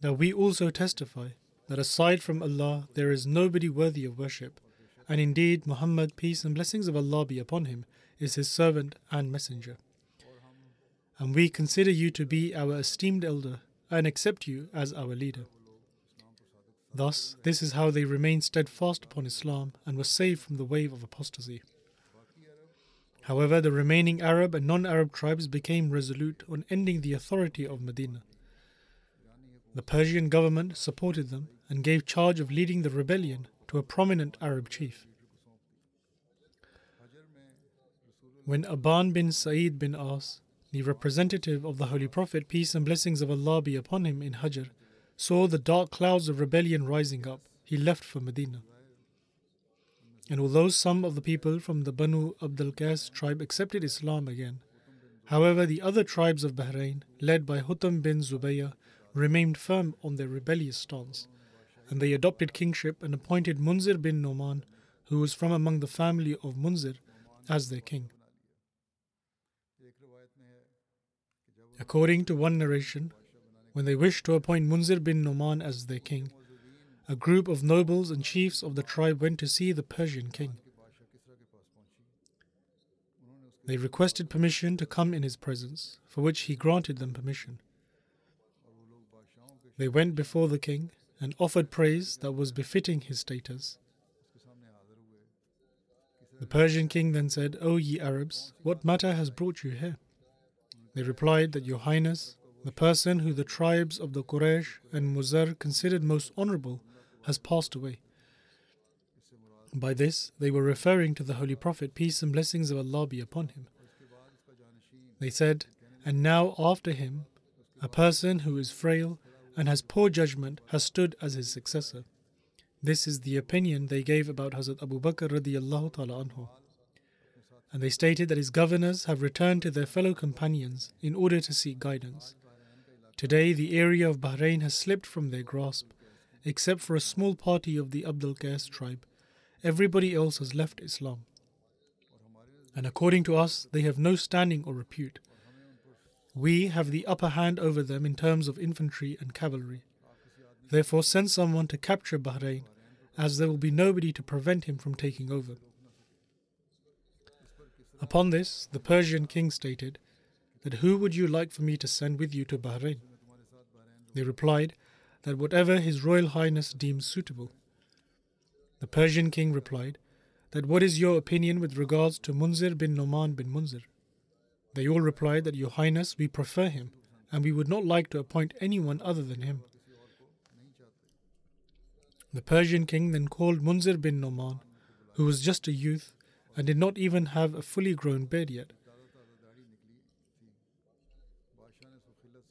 that 0.00 0.14
we 0.14 0.32
also 0.32 0.70
testify 0.70 1.28
that 1.74 1.80
aside 1.80 2.22
from 2.22 2.40
Allah 2.40 2.86
there 2.94 3.10
is 3.10 3.26
nobody 3.26 3.68
worthy 3.68 4.04
of 4.04 4.16
worship, 4.16 4.60
and 5.08 5.20
indeed 5.20 5.66
Muhammad, 5.66 6.14
peace 6.14 6.44
and 6.44 6.54
blessings 6.54 6.86
of 6.86 6.94
Allah 6.94 7.24
be 7.24 7.40
upon 7.40 7.64
him, 7.64 7.84
is 8.20 8.36
his 8.36 8.48
servant 8.48 8.94
and 9.10 9.32
messenger. 9.32 9.76
And 11.18 11.34
we 11.34 11.48
consider 11.48 11.90
you 11.90 12.12
to 12.12 12.24
be 12.24 12.54
our 12.54 12.76
esteemed 12.76 13.24
elder 13.24 13.58
and 13.90 14.06
accept 14.06 14.46
you 14.46 14.68
as 14.72 14.92
our 14.92 15.16
leader. 15.16 15.46
Thus, 16.94 17.34
this 17.42 17.60
is 17.60 17.72
how 17.72 17.90
they 17.90 18.04
remained 18.04 18.44
steadfast 18.44 19.06
upon 19.06 19.26
Islam 19.26 19.72
and 19.84 19.98
were 19.98 20.04
saved 20.04 20.42
from 20.42 20.58
the 20.58 20.64
wave 20.64 20.92
of 20.92 21.02
apostasy. 21.02 21.60
However, 23.22 23.60
the 23.60 23.72
remaining 23.72 24.22
Arab 24.22 24.54
and 24.54 24.64
non 24.64 24.86
Arab 24.86 25.10
tribes 25.12 25.48
became 25.48 25.90
resolute 25.90 26.44
on 26.48 26.64
ending 26.70 27.00
the 27.00 27.14
authority 27.14 27.66
of 27.66 27.82
Medina. 27.82 28.22
The 29.74 29.82
Persian 29.82 30.28
government 30.28 30.76
supported 30.76 31.30
them 31.30 31.48
and 31.68 31.84
gave 31.84 32.06
charge 32.06 32.40
of 32.40 32.50
leading 32.50 32.82
the 32.82 32.90
rebellion 32.90 33.48
to 33.68 33.78
a 33.78 33.82
prominent 33.82 34.36
Arab 34.40 34.68
chief. 34.68 35.06
When 38.44 38.64
Abban 38.64 39.12
bin 39.12 39.32
Sa'id 39.32 39.78
bin 39.78 39.94
As, 39.94 40.40
the 40.70 40.82
representative 40.82 41.64
of 41.64 41.78
the 41.78 41.86
Holy 41.86 42.08
Prophet, 42.08 42.48
peace 42.48 42.74
and 42.74 42.84
blessings 42.84 43.22
of 43.22 43.30
Allah 43.30 43.62
be 43.62 43.76
upon 43.76 44.04
him, 44.04 44.20
in 44.20 44.34
Hajar, 44.34 44.68
saw 45.16 45.46
the 45.46 45.58
dark 45.58 45.90
clouds 45.90 46.28
of 46.28 46.40
rebellion 46.40 46.84
rising 46.84 47.26
up, 47.26 47.40
he 47.64 47.76
left 47.76 48.04
for 48.04 48.20
Medina. 48.20 48.62
And 50.28 50.40
although 50.40 50.68
some 50.68 51.04
of 51.04 51.14
the 51.14 51.20
people 51.20 51.58
from 51.58 51.84
the 51.84 51.92
Banu 51.92 52.32
Abdul 52.42 52.72
Qais 52.72 53.10
tribe 53.10 53.40
accepted 53.40 53.84
Islam 53.84 54.28
again, 54.28 54.60
however, 55.26 55.64
the 55.64 55.80
other 55.80 56.04
tribes 56.04 56.44
of 56.44 56.56
Bahrain, 56.56 57.02
led 57.20 57.46
by 57.46 57.60
Hutam 57.60 58.02
bin 58.02 58.20
Zubayah, 58.20 58.72
remained 59.12 59.56
firm 59.56 59.94
on 60.02 60.16
their 60.16 60.28
rebellious 60.28 60.76
stance, 60.76 61.28
and 61.90 62.00
they 62.00 62.12
adopted 62.12 62.52
kingship 62.52 63.02
and 63.02 63.14
appointed 63.14 63.58
Munzir 63.58 64.00
bin 64.00 64.22
Noman, 64.22 64.64
who 65.08 65.20
was 65.20 65.34
from 65.34 65.52
among 65.52 65.80
the 65.80 65.86
family 65.86 66.34
of 66.42 66.56
Munzir, 66.56 66.96
as 67.48 67.68
their 67.68 67.80
king. 67.80 68.10
According 71.78 72.24
to 72.26 72.36
one 72.36 72.58
narration, 72.58 73.12
when 73.72 73.84
they 73.84 73.94
wished 73.94 74.24
to 74.26 74.34
appoint 74.34 74.68
Munzir 74.68 75.02
bin 75.02 75.22
Noman 75.22 75.60
as 75.60 75.86
their 75.86 75.98
king, 75.98 76.30
a 77.08 77.16
group 77.16 77.48
of 77.48 77.62
nobles 77.62 78.10
and 78.10 78.24
chiefs 78.24 78.62
of 78.62 78.76
the 78.76 78.82
tribe 78.82 79.20
went 79.20 79.38
to 79.40 79.48
see 79.48 79.72
the 79.72 79.82
Persian 79.82 80.30
king. 80.30 80.56
They 83.66 83.76
requested 83.76 84.30
permission 84.30 84.76
to 84.76 84.86
come 84.86 85.12
in 85.12 85.22
his 85.22 85.36
presence, 85.36 85.98
for 86.06 86.20
which 86.20 86.40
he 86.42 86.56
granted 86.56 86.98
them 86.98 87.12
permission. 87.12 87.60
They 89.76 89.88
went 89.88 90.14
before 90.14 90.48
the 90.48 90.58
king 90.58 90.90
and 91.24 91.34
offered 91.38 91.70
praise 91.70 92.18
that 92.18 92.32
was 92.32 92.52
befitting 92.52 93.00
his 93.00 93.20
status. 93.20 93.78
The 96.38 96.46
Persian 96.46 96.86
king 96.86 97.12
then 97.12 97.30
said, 97.30 97.56
O 97.62 97.78
ye 97.78 97.98
Arabs, 97.98 98.52
what 98.62 98.84
matter 98.84 99.14
has 99.14 99.30
brought 99.30 99.64
you 99.64 99.70
here? 99.70 99.96
They 100.94 101.02
replied 101.02 101.52
that 101.52 101.64
Your 101.64 101.78
Highness, 101.78 102.36
the 102.62 102.72
person 102.72 103.20
who 103.20 103.32
the 103.32 103.42
tribes 103.42 103.98
of 103.98 104.12
the 104.12 104.22
Quraysh 104.22 104.80
and 104.92 105.16
Muzar 105.16 105.58
considered 105.58 106.04
most 106.04 106.30
honorable, 106.36 106.82
has 107.22 107.38
passed 107.38 107.74
away. 107.74 108.00
By 109.72 109.94
this, 109.94 110.30
they 110.38 110.50
were 110.50 110.62
referring 110.62 111.14
to 111.14 111.22
the 111.22 111.34
Holy 111.34 111.54
Prophet, 111.54 111.94
peace 111.94 112.22
and 112.22 112.34
blessings 112.34 112.70
of 112.70 112.76
Allah 112.76 113.06
be 113.06 113.20
upon 113.20 113.48
him. 113.48 113.66
They 115.20 115.30
said, 115.30 115.64
And 116.04 116.22
now 116.22 116.54
after 116.58 116.92
him, 116.92 117.24
a 117.80 117.88
person 117.88 118.40
who 118.40 118.58
is 118.58 118.70
frail 118.70 119.18
and 119.56 119.68
has 119.68 119.82
poor 119.82 120.08
judgment 120.08 120.60
has 120.68 120.84
stood 120.84 121.16
as 121.22 121.34
his 121.34 121.50
successor. 121.50 122.04
This 122.82 123.06
is 123.06 123.20
the 123.20 123.36
opinion 123.36 123.86
they 123.86 124.02
gave 124.02 124.28
about 124.28 124.52
Hazrat 124.52 124.82
Abu 124.82 125.00
Bakr 125.00 125.28
ta'ala 125.28 126.24
anhu. 126.24 126.48
And 127.72 127.82
they 127.82 127.88
stated 127.88 128.28
that 128.28 128.38
his 128.38 128.50
governors 128.50 129.06
have 129.06 129.22
returned 129.22 129.62
to 129.62 129.70
their 129.70 129.86
fellow 129.86 130.14
companions 130.14 130.92
in 131.00 131.14
order 131.14 131.40
to 131.40 131.52
seek 131.52 131.78
guidance. 131.78 132.34
Today, 133.16 133.52
the 133.52 133.78
area 133.78 134.08
of 134.08 134.20
Bahrain 134.20 134.62
has 134.62 134.74
slipped 134.74 135.06
from 135.06 135.30
their 135.30 135.42
grasp, 135.42 135.92
except 136.44 136.80
for 136.80 136.94
a 136.94 137.00
small 137.00 137.34
party 137.34 137.76
of 137.76 137.90
the 137.90 138.04
Abdul 138.04 138.34
Qais 138.34 138.68
tribe. 138.68 139.06
Everybody 139.62 140.14
else 140.14 140.38
has 140.38 140.54
left 140.54 140.80
Islam. 140.80 141.24
And 142.76 142.86
according 142.86 143.22
to 143.24 143.36
us, 143.36 143.66
they 143.72 143.82
have 143.82 143.98
no 143.98 144.14
standing 144.16 144.64
or 144.66 144.74
repute. 144.74 145.20
We 146.34 146.66
have 146.68 146.90
the 146.90 147.06
upper 147.06 147.28
hand 147.30 147.60
over 147.60 147.82
them 147.82 148.04
in 148.04 148.14
terms 148.16 148.48
of 148.48 148.58
infantry 148.58 149.16
and 149.20 149.32
cavalry. 149.32 149.82
Therefore, 150.68 151.04
send 151.04 151.30
someone 151.30 151.68
to 151.68 151.78
capture 151.78 152.18
Bahrain, 152.18 152.64
as 153.16 153.38
there 153.38 153.46
will 153.46 153.58
be 153.58 153.70
nobody 153.70 154.12
to 154.12 154.22
prevent 154.22 154.64
him 154.64 154.76
from 154.76 154.96
taking 154.96 155.30
over. 155.30 155.56
Upon 158.00 158.30
this, 158.30 158.68
the 158.72 158.80
Persian 158.80 159.26
king 159.26 159.52
stated, 159.52 159.98
That 160.62 160.74
who 160.74 160.98
would 160.98 161.14
you 161.14 161.28
like 161.28 161.52
for 161.52 161.62
me 161.62 161.76
to 161.76 161.86
send 161.86 162.18
with 162.18 162.34
you 162.34 162.44
to 162.46 162.58
Bahrain? 162.58 162.98
They 164.14 164.22
replied, 164.24 164.74
That 165.22 165.38
whatever 165.38 165.78
His 165.78 166.02
Royal 166.04 166.28
Highness 166.28 166.72
deems 166.72 167.06
suitable. 167.06 167.52
The 168.80 168.88
Persian 168.88 169.30
king 169.30 169.52
replied, 169.52 169.98
That 170.50 170.66
what 170.66 170.82
is 170.82 171.00
your 171.00 171.16
opinion 171.16 171.60
with 171.60 171.78
regards 171.78 172.18
to 172.20 172.34
Munzir 172.34 172.76
bin 172.76 172.94
Noman 172.94 173.34
bin 173.34 173.52
Munzir? 173.52 173.82
They 174.74 174.88
all 174.88 175.00
replied 175.00 175.44
that 175.44 175.54
Your 175.54 175.70
Highness, 175.70 176.18
we 176.18 176.28
prefer 176.28 176.68
him, 176.68 176.90
and 177.30 177.44
we 177.44 177.52
would 177.52 177.68
not 177.68 177.84
like 177.84 178.10
to 178.10 178.18
appoint 178.18 178.54
anyone 178.60 179.00
other 179.04 179.22
than 179.22 179.42
him. 179.42 179.62
The 182.32 182.42
Persian 182.42 182.84
king 182.84 183.12
then 183.12 183.28
called 183.28 183.62
Munzir 183.62 184.00
bin 184.00 184.20
Noman, 184.20 184.58
who 185.12 185.24
was 185.24 185.40
just 185.40 185.68
a 185.68 185.72
youth 185.72 186.12
and 186.56 186.66
did 186.66 186.76
not 186.76 186.98
even 186.98 187.26
have 187.26 187.54
a 187.54 187.62
fully 187.62 187.94
grown 187.94 188.26
beard 188.26 188.50
yet. 188.50 188.72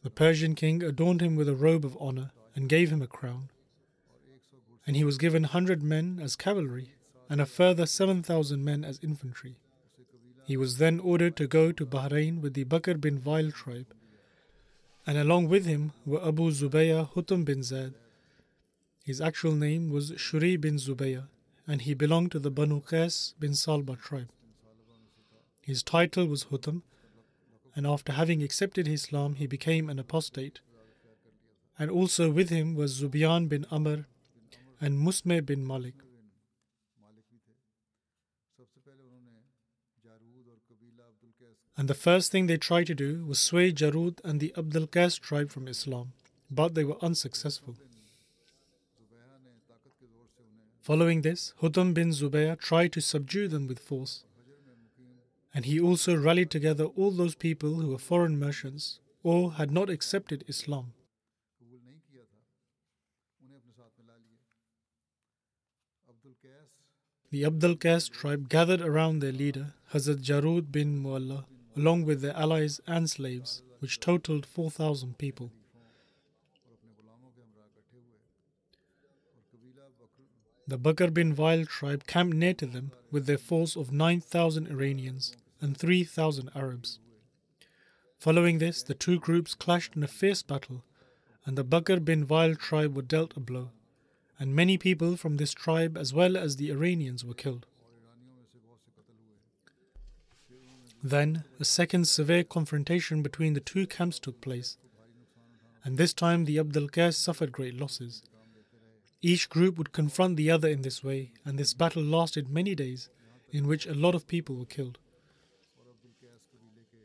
The 0.04 0.10
Persian 0.10 0.56
king 0.56 0.84
adorned 0.84 1.22
him 1.22 1.36
with 1.36 1.48
a 1.48 1.56
robe 1.56 1.86
of 1.86 1.98
honor 2.00 2.32
and 2.56 2.70
gave 2.70 2.92
him 2.92 3.02
a 3.02 3.08
crown. 3.08 3.50
And 4.86 4.96
he 4.96 5.04
was 5.04 5.18
given 5.18 5.46
hundred 5.46 5.82
men 5.82 6.20
as 6.22 6.36
cavalry 6.36 6.96
and 7.30 7.40
a 7.40 7.46
further 7.46 7.86
seven 7.86 8.22
thousand 8.22 8.64
men 8.64 8.84
as 8.84 9.00
infantry. 9.02 9.58
He 10.46 10.58
was 10.58 10.78
then 10.78 11.00
ordered 11.00 11.36
to 11.38 11.48
go 11.48 11.72
to 11.72 11.86
Bahrain 11.86 12.42
with 12.42 12.54
the 12.54 12.66
Bakr 12.66 13.00
bin 13.00 13.18
Vail 13.20 13.52
tribe, 13.52 13.94
and 15.08 15.18
along 15.18 15.48
with 15.48 15.66
him 15.66 15.94
were 16.06 16.26
Abu 16.26 16.52
Zubayah 16.52 17.10
Hutam 17.14 17.46
bin 17.46 17.64
Zaid. 17.64 17.94
His 19.06 19.22
actual 19.22 19.54
name 19.54 19.90
was 19.90 20.14
Shuri 20.18 20.56
bin 20.58 20.76
Zubayah, 20.76 21.28
and 21.68 21.82
he 21.82 21.94
belonged 21.94 22.32
to 22.32 22.40
the 22.40 22.52
Banu 22.52 22.82
Qais 22.82 23.34
bin 23.40 23.52
Salba 23.52 24.00
tribe. 24.00 24.30
His 25.62 25.82
title 25.82 26.26
was 26.26 26.46
Hutam, 26.46 26.82
and 27.76 27.88
after 27.88 28.14
having 28.14 28.44
accepted 28.44 28.88
Islam, 28.88 29.36
he 29.36 29.48
became 29.48 29.90
an 29.90 29.98
apostate. 29.98 30.60
And 31.80 31.90
also 31.90 32.30
with 32.30 32.50
him 32.50 32.76
was 32.76 33.02
Zubiyan 33.02 33.48
bin 33.50 33.66
Amr 33.72 34.06
and 34.80 35.00
Musme 35.00 35.46
bin 35.46 35.66
Malik. 35.66 35.96
And 41.76 41.88
the 41.88 41.96
first 41.96 42.32
thing 42.32 42.46
they 42.46 42.58
tried 42.58 42.88
to 42.88 42.96
do 42.96 43.26
was 43.26 43.40
sway 43.40 43.72
Jarud 43.72 44.20
and 44.24 44.40
the 44.40 44.54
Abdul 44.56 44.88
Qais 44.88 45.20
tribe 45.20 45.52
from 45.52 45.68
Islam, 45.68 46.14
but 46.52 46.76
they 46.76 46.84
were 46.84 47.04
unsuccessful. 47.04 47.76
Following 50.82 51.22
this, 51.22 51.54
Hutam 51.62 51.94
bin 51.94 52.10
Zubayah 52.12 52.60
tried 52.60 52.92
to 52.94 53.02
subdue 53.02 53.48
them 53.48 53.68
with 53.68 53.80
force. 53.80 54.24
And 55.54 55.66
he 55.66 55.80
also 55.80 56.16
rallied 56.16 56.52
together 56.52 56.86
all 56.86 57.12
those 57.12 57.36
people 57.36 57.76
who 57.76 57.90
were 57.90 57.98
foreign 57.98 58.38
merchants 58.38 59.00
or 59.24 59.54
had 59.54 59.72
not 59.72 59.90
accepted 59.90 60.44
Islam. 60.48 60.94
The 67.32 67.46
Abdul 67.46 67.78
Qais 67.78 68.12
tribe 68.12 68.48
gathered 68.48 68.82
around 68.82 69.20
their 69.20 69.32
leader, 69.32 69.74
Hazrat 69.92 70.22
Jarud 70.22 70.72
bin 70.72 71.02
Mualla, 71.02 71.46
along 71.76 72.06
with 72.06 72.22
their 72.22 72.36
allies 72.36 72.80
and 72.88 73.10
slaves, 73.10 73.62
which 73.80 74.00
totaled 74.00 74.46
4,000 74.46 75.18
people. 75.18 75.52
The 80.66 80.80
Bakr 80.80 81.14
bin 81.14 81.34
Vail 81.34 81.66
tribe 81.66 82.08
camped 82.08 82.36
near 82.38 82.54
to 82.54 82.66
them 82.66 82.92
with 83.12 83.26
their 83.26 83.38
force 83.38 83.76
of 83.76 83.92
9,000 83.92 84.68
Iranians 84.68 85.36
and 85.60 85.76
3,000 85.76 86.50
Arabs. 86.56 87.00
Following 88.18 88.60
this, 88.60 88.82
the 88.82 88.94
two 88.94 89.20
groups 89.20 89.56
clashed 89.56 89.98
in 89.98 90.04
a 90.04 90.08
fierce 90.08 90.42
battle, 90.42 90.86
and 91.46 91.58
the 91.58 91.66
Bakr 91.66 92.04
bin 92.04 92.24
Vail 92.24 92.56
tribe 92.56 92.96
were 92.96 93.02
dealt 93.02 93.36
a 93.36 93.42
blow, 93.42 93.72
and 94.40 94.56
many 94.56 94.78
people 94.78 95.18
from 95.18 95.36
this 95.36 95.54
tribe 95.54 95.98
as 95.98 96.14
well 96.14 96.38
as 96.38 96.56
the 96.56 96.72
Iranians 96.72 97.26
were 97.26 97.34
killed. 97.34 97.66
Then, 101.04 101.44
a 101.60 101.66
second 101.66 102.08
severe 102.08 102.46
confrontation 102.46 103.22
between 103.22 103.54
the 103.54 103.60
two 103.60 103.86
camps 103.86 104.20
took 104.20 104.40
place, 104.40 104.78
and 105.84 105.98
this 105.98 106.14
time 106.14 106.46
the 106.46 106.58
Abdul 106.58 106.88
Qais 106.88 107.16
suffered 107.16 107.52
great 107.52 107.78
losses. 107.78 108.24
Each 109.22 109.50
group 109.50 109.78
would 109.78 109.92
confront 109.92 110.38
the 110.38 110.50
other 110.50 110.70
in 110.70 110.82
this 110.82 111.04
way, 111.04 111.34
and 111.44 111.60
this 111.60 111.74
battle 111.74 112.02
lasted 112.04 112.50
many 112.50 112.74
days, 112.74 113.10
in 113.52 113.68
which 113.68 113.86
a 113.86 113.94
lot 113.94 114.16
of 114.16 114.28
people 114.28 114.56
were 114.56 114.66
killed. 114.66 114.98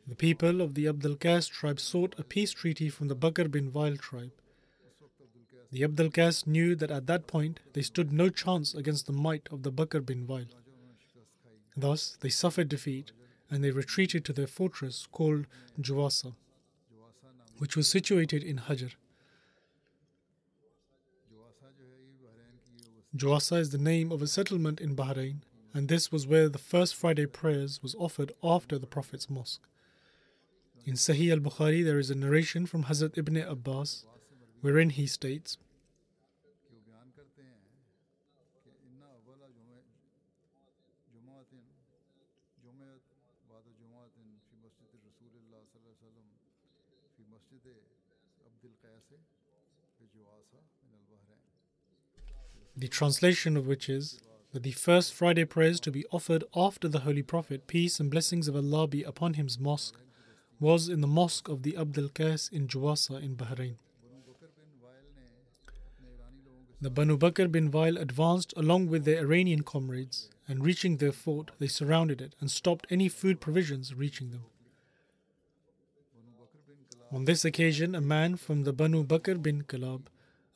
The 0.07 0.15
people 0.15 0.61
of 0.61 0.75
the 0.75 0.87
Abdul 0.87 1.17
Qais 1.17 1.49
tribe 1.49 1.81
sought 1.81 2.15
a 2.17 2.23
peace 2.23 2.51
treaty 2.51 2.89
from 2.89 3.09
the 3.09 3.17
Bakr 3.17 3.51
bin 3.51 3.69
Vail 3.69 3.97
tribe. 3.97 4.31
The 5.73 5.83
Abdul 5.83 6.09
Qais 6.09 6.47
knew 6.47 6.73
that 6.75 6.89
at 6.89 7.05
that 7.07 7.27
point 7.27 7.59
they 7.73 7.81
stood 7.81 8.13
no 8.13 8.29
chance 8.29 8.73
against 8.73 9.07
the 9.07 9.13
might 9.13 9.49
of 9.51 9.63
the 9.63 9.73
Bakr 9.73 10.05
bin 10.05 10.25
Vail. 10.25 10.47
Thus, 11.75 12.17
they 12.21 12.29
suffered 12.29 12.69
defeat 12.69 13.11
and 13.49 13.63
they 13.63 13.71
retreated 13.71 14.23
to 14.25 14.33
their 14.33 14.47
fortress 14.47 15.07
called 15.11 15.45
Juwasa, 15.79 16.33
which 17.57 17.75
was 17.75 17.87
situated 17.87 18.43
in 18.43 18.57
Hajar. 18.57 18.93
Juwasa 23.15 23.59
is 23.59 23.71
the 23.71 23.77
name 23.77 24.11
of 24.11 24.21
a 24.21 24.27
settlement 24.27 24.79
in 24.79 24.95
Bahrain, 24.95 25.41
and 25.73 25.87
this 25.87 26.11
was 26.11 26.27
where 26.27 26.47
the 26.47 26.59
first 26.59 26.95
Friday 26.95 27.25
prayers 27.25 27.81
was 27.81 27.95
offered 27.95 28.31
after 28.43 28.77
the 28.77 28.87
Prophet's 28.87 29.29
mosque. 29.29 29.61
In 30.85 30.93
Sahih 30.93 31.31
al 31.31 31.39
Bukhari, 31.39 31.83
there 31.83 31.99
is 31.99 32.09
a 32.09 32.15
narration 32.15 32.65
from 32.65 32.83
Hazrat 32.85 33.17
Ibn 33.17 33.37
Abbas 33.37 34.05
wherein 34.61 34.91
he 34.91 35.07
states, 35.07 35.57
The 52.79 52.87
translation 52.87 53.57
of 53.57 53.67
which 53.67 53.89
is 53.89 54.21
that 54.53 54.63
the 54.63 54.71
first 54.71 55.13
Friday 55.13 55.43
prayers 55.43 55.81
to 55.81 55.91
be 55.91 56.05
offered 56.11 56.45
after 56.55 56.87
the 56.87 56.99
Holy 56.99 57.21
Prophet, 57.21 57.67
peace 57.67 57.99
and 57.99 58.09
blessings 58.09 58.47
of 58.47 58.55
Allah 58.55 58.87
be 58.87 59.03
upon 59.03 59.33
him's 59.33 59.59
mosque, 59.59 59.99
was 60.61 60.87
in 60.87 61.01
the 61.01 61.07
mosque 61.07 61.49
of 61.49 61.63
the 61.63 61.75
Abdul 61.75 62.07
Qais 62.07 62.49
in 62.53 62.69
Juwasa 62.69 63.21
in 63.21 63.35
Bahrain. 63.35 63.75
The 66.79 66.89
Banu 66.89 67.17
Bakr 67.17 67.51
bin 67.51 67.69
Vail 67.69 67.97
advanced 67.97 68.53
along 68.55 68.87
with 68.87 69.03
their 69.03 69.19
Iranian 69.19 69.63
comrades, 69.63 70.29
and 70.47 70.63
reaching 70.63 70.97
their 70.97 71.11
fort, 71.11 71.51
they 71.59 71.67
surrounded 71.67 72.21
it 72.21 72.33
and 72.39 72.49
stopped 72.49 72.87
any 72.89 73.09
food 73.09 73.41
provisions 73.41 73.93
reaching 73.93 74.29
them. 74.29 74.45
On 77.11 77.25
this 77.25 77.43
occasion, 77.43 77.93
a 77.93 77.99
man 77.99 78.37
from 78.37 78.63
the 78.63 78.71
Banu 78.71 79.03
Bakr 79.03 79.43
bin 79.43 79.63
Kalab, 79.63 80.03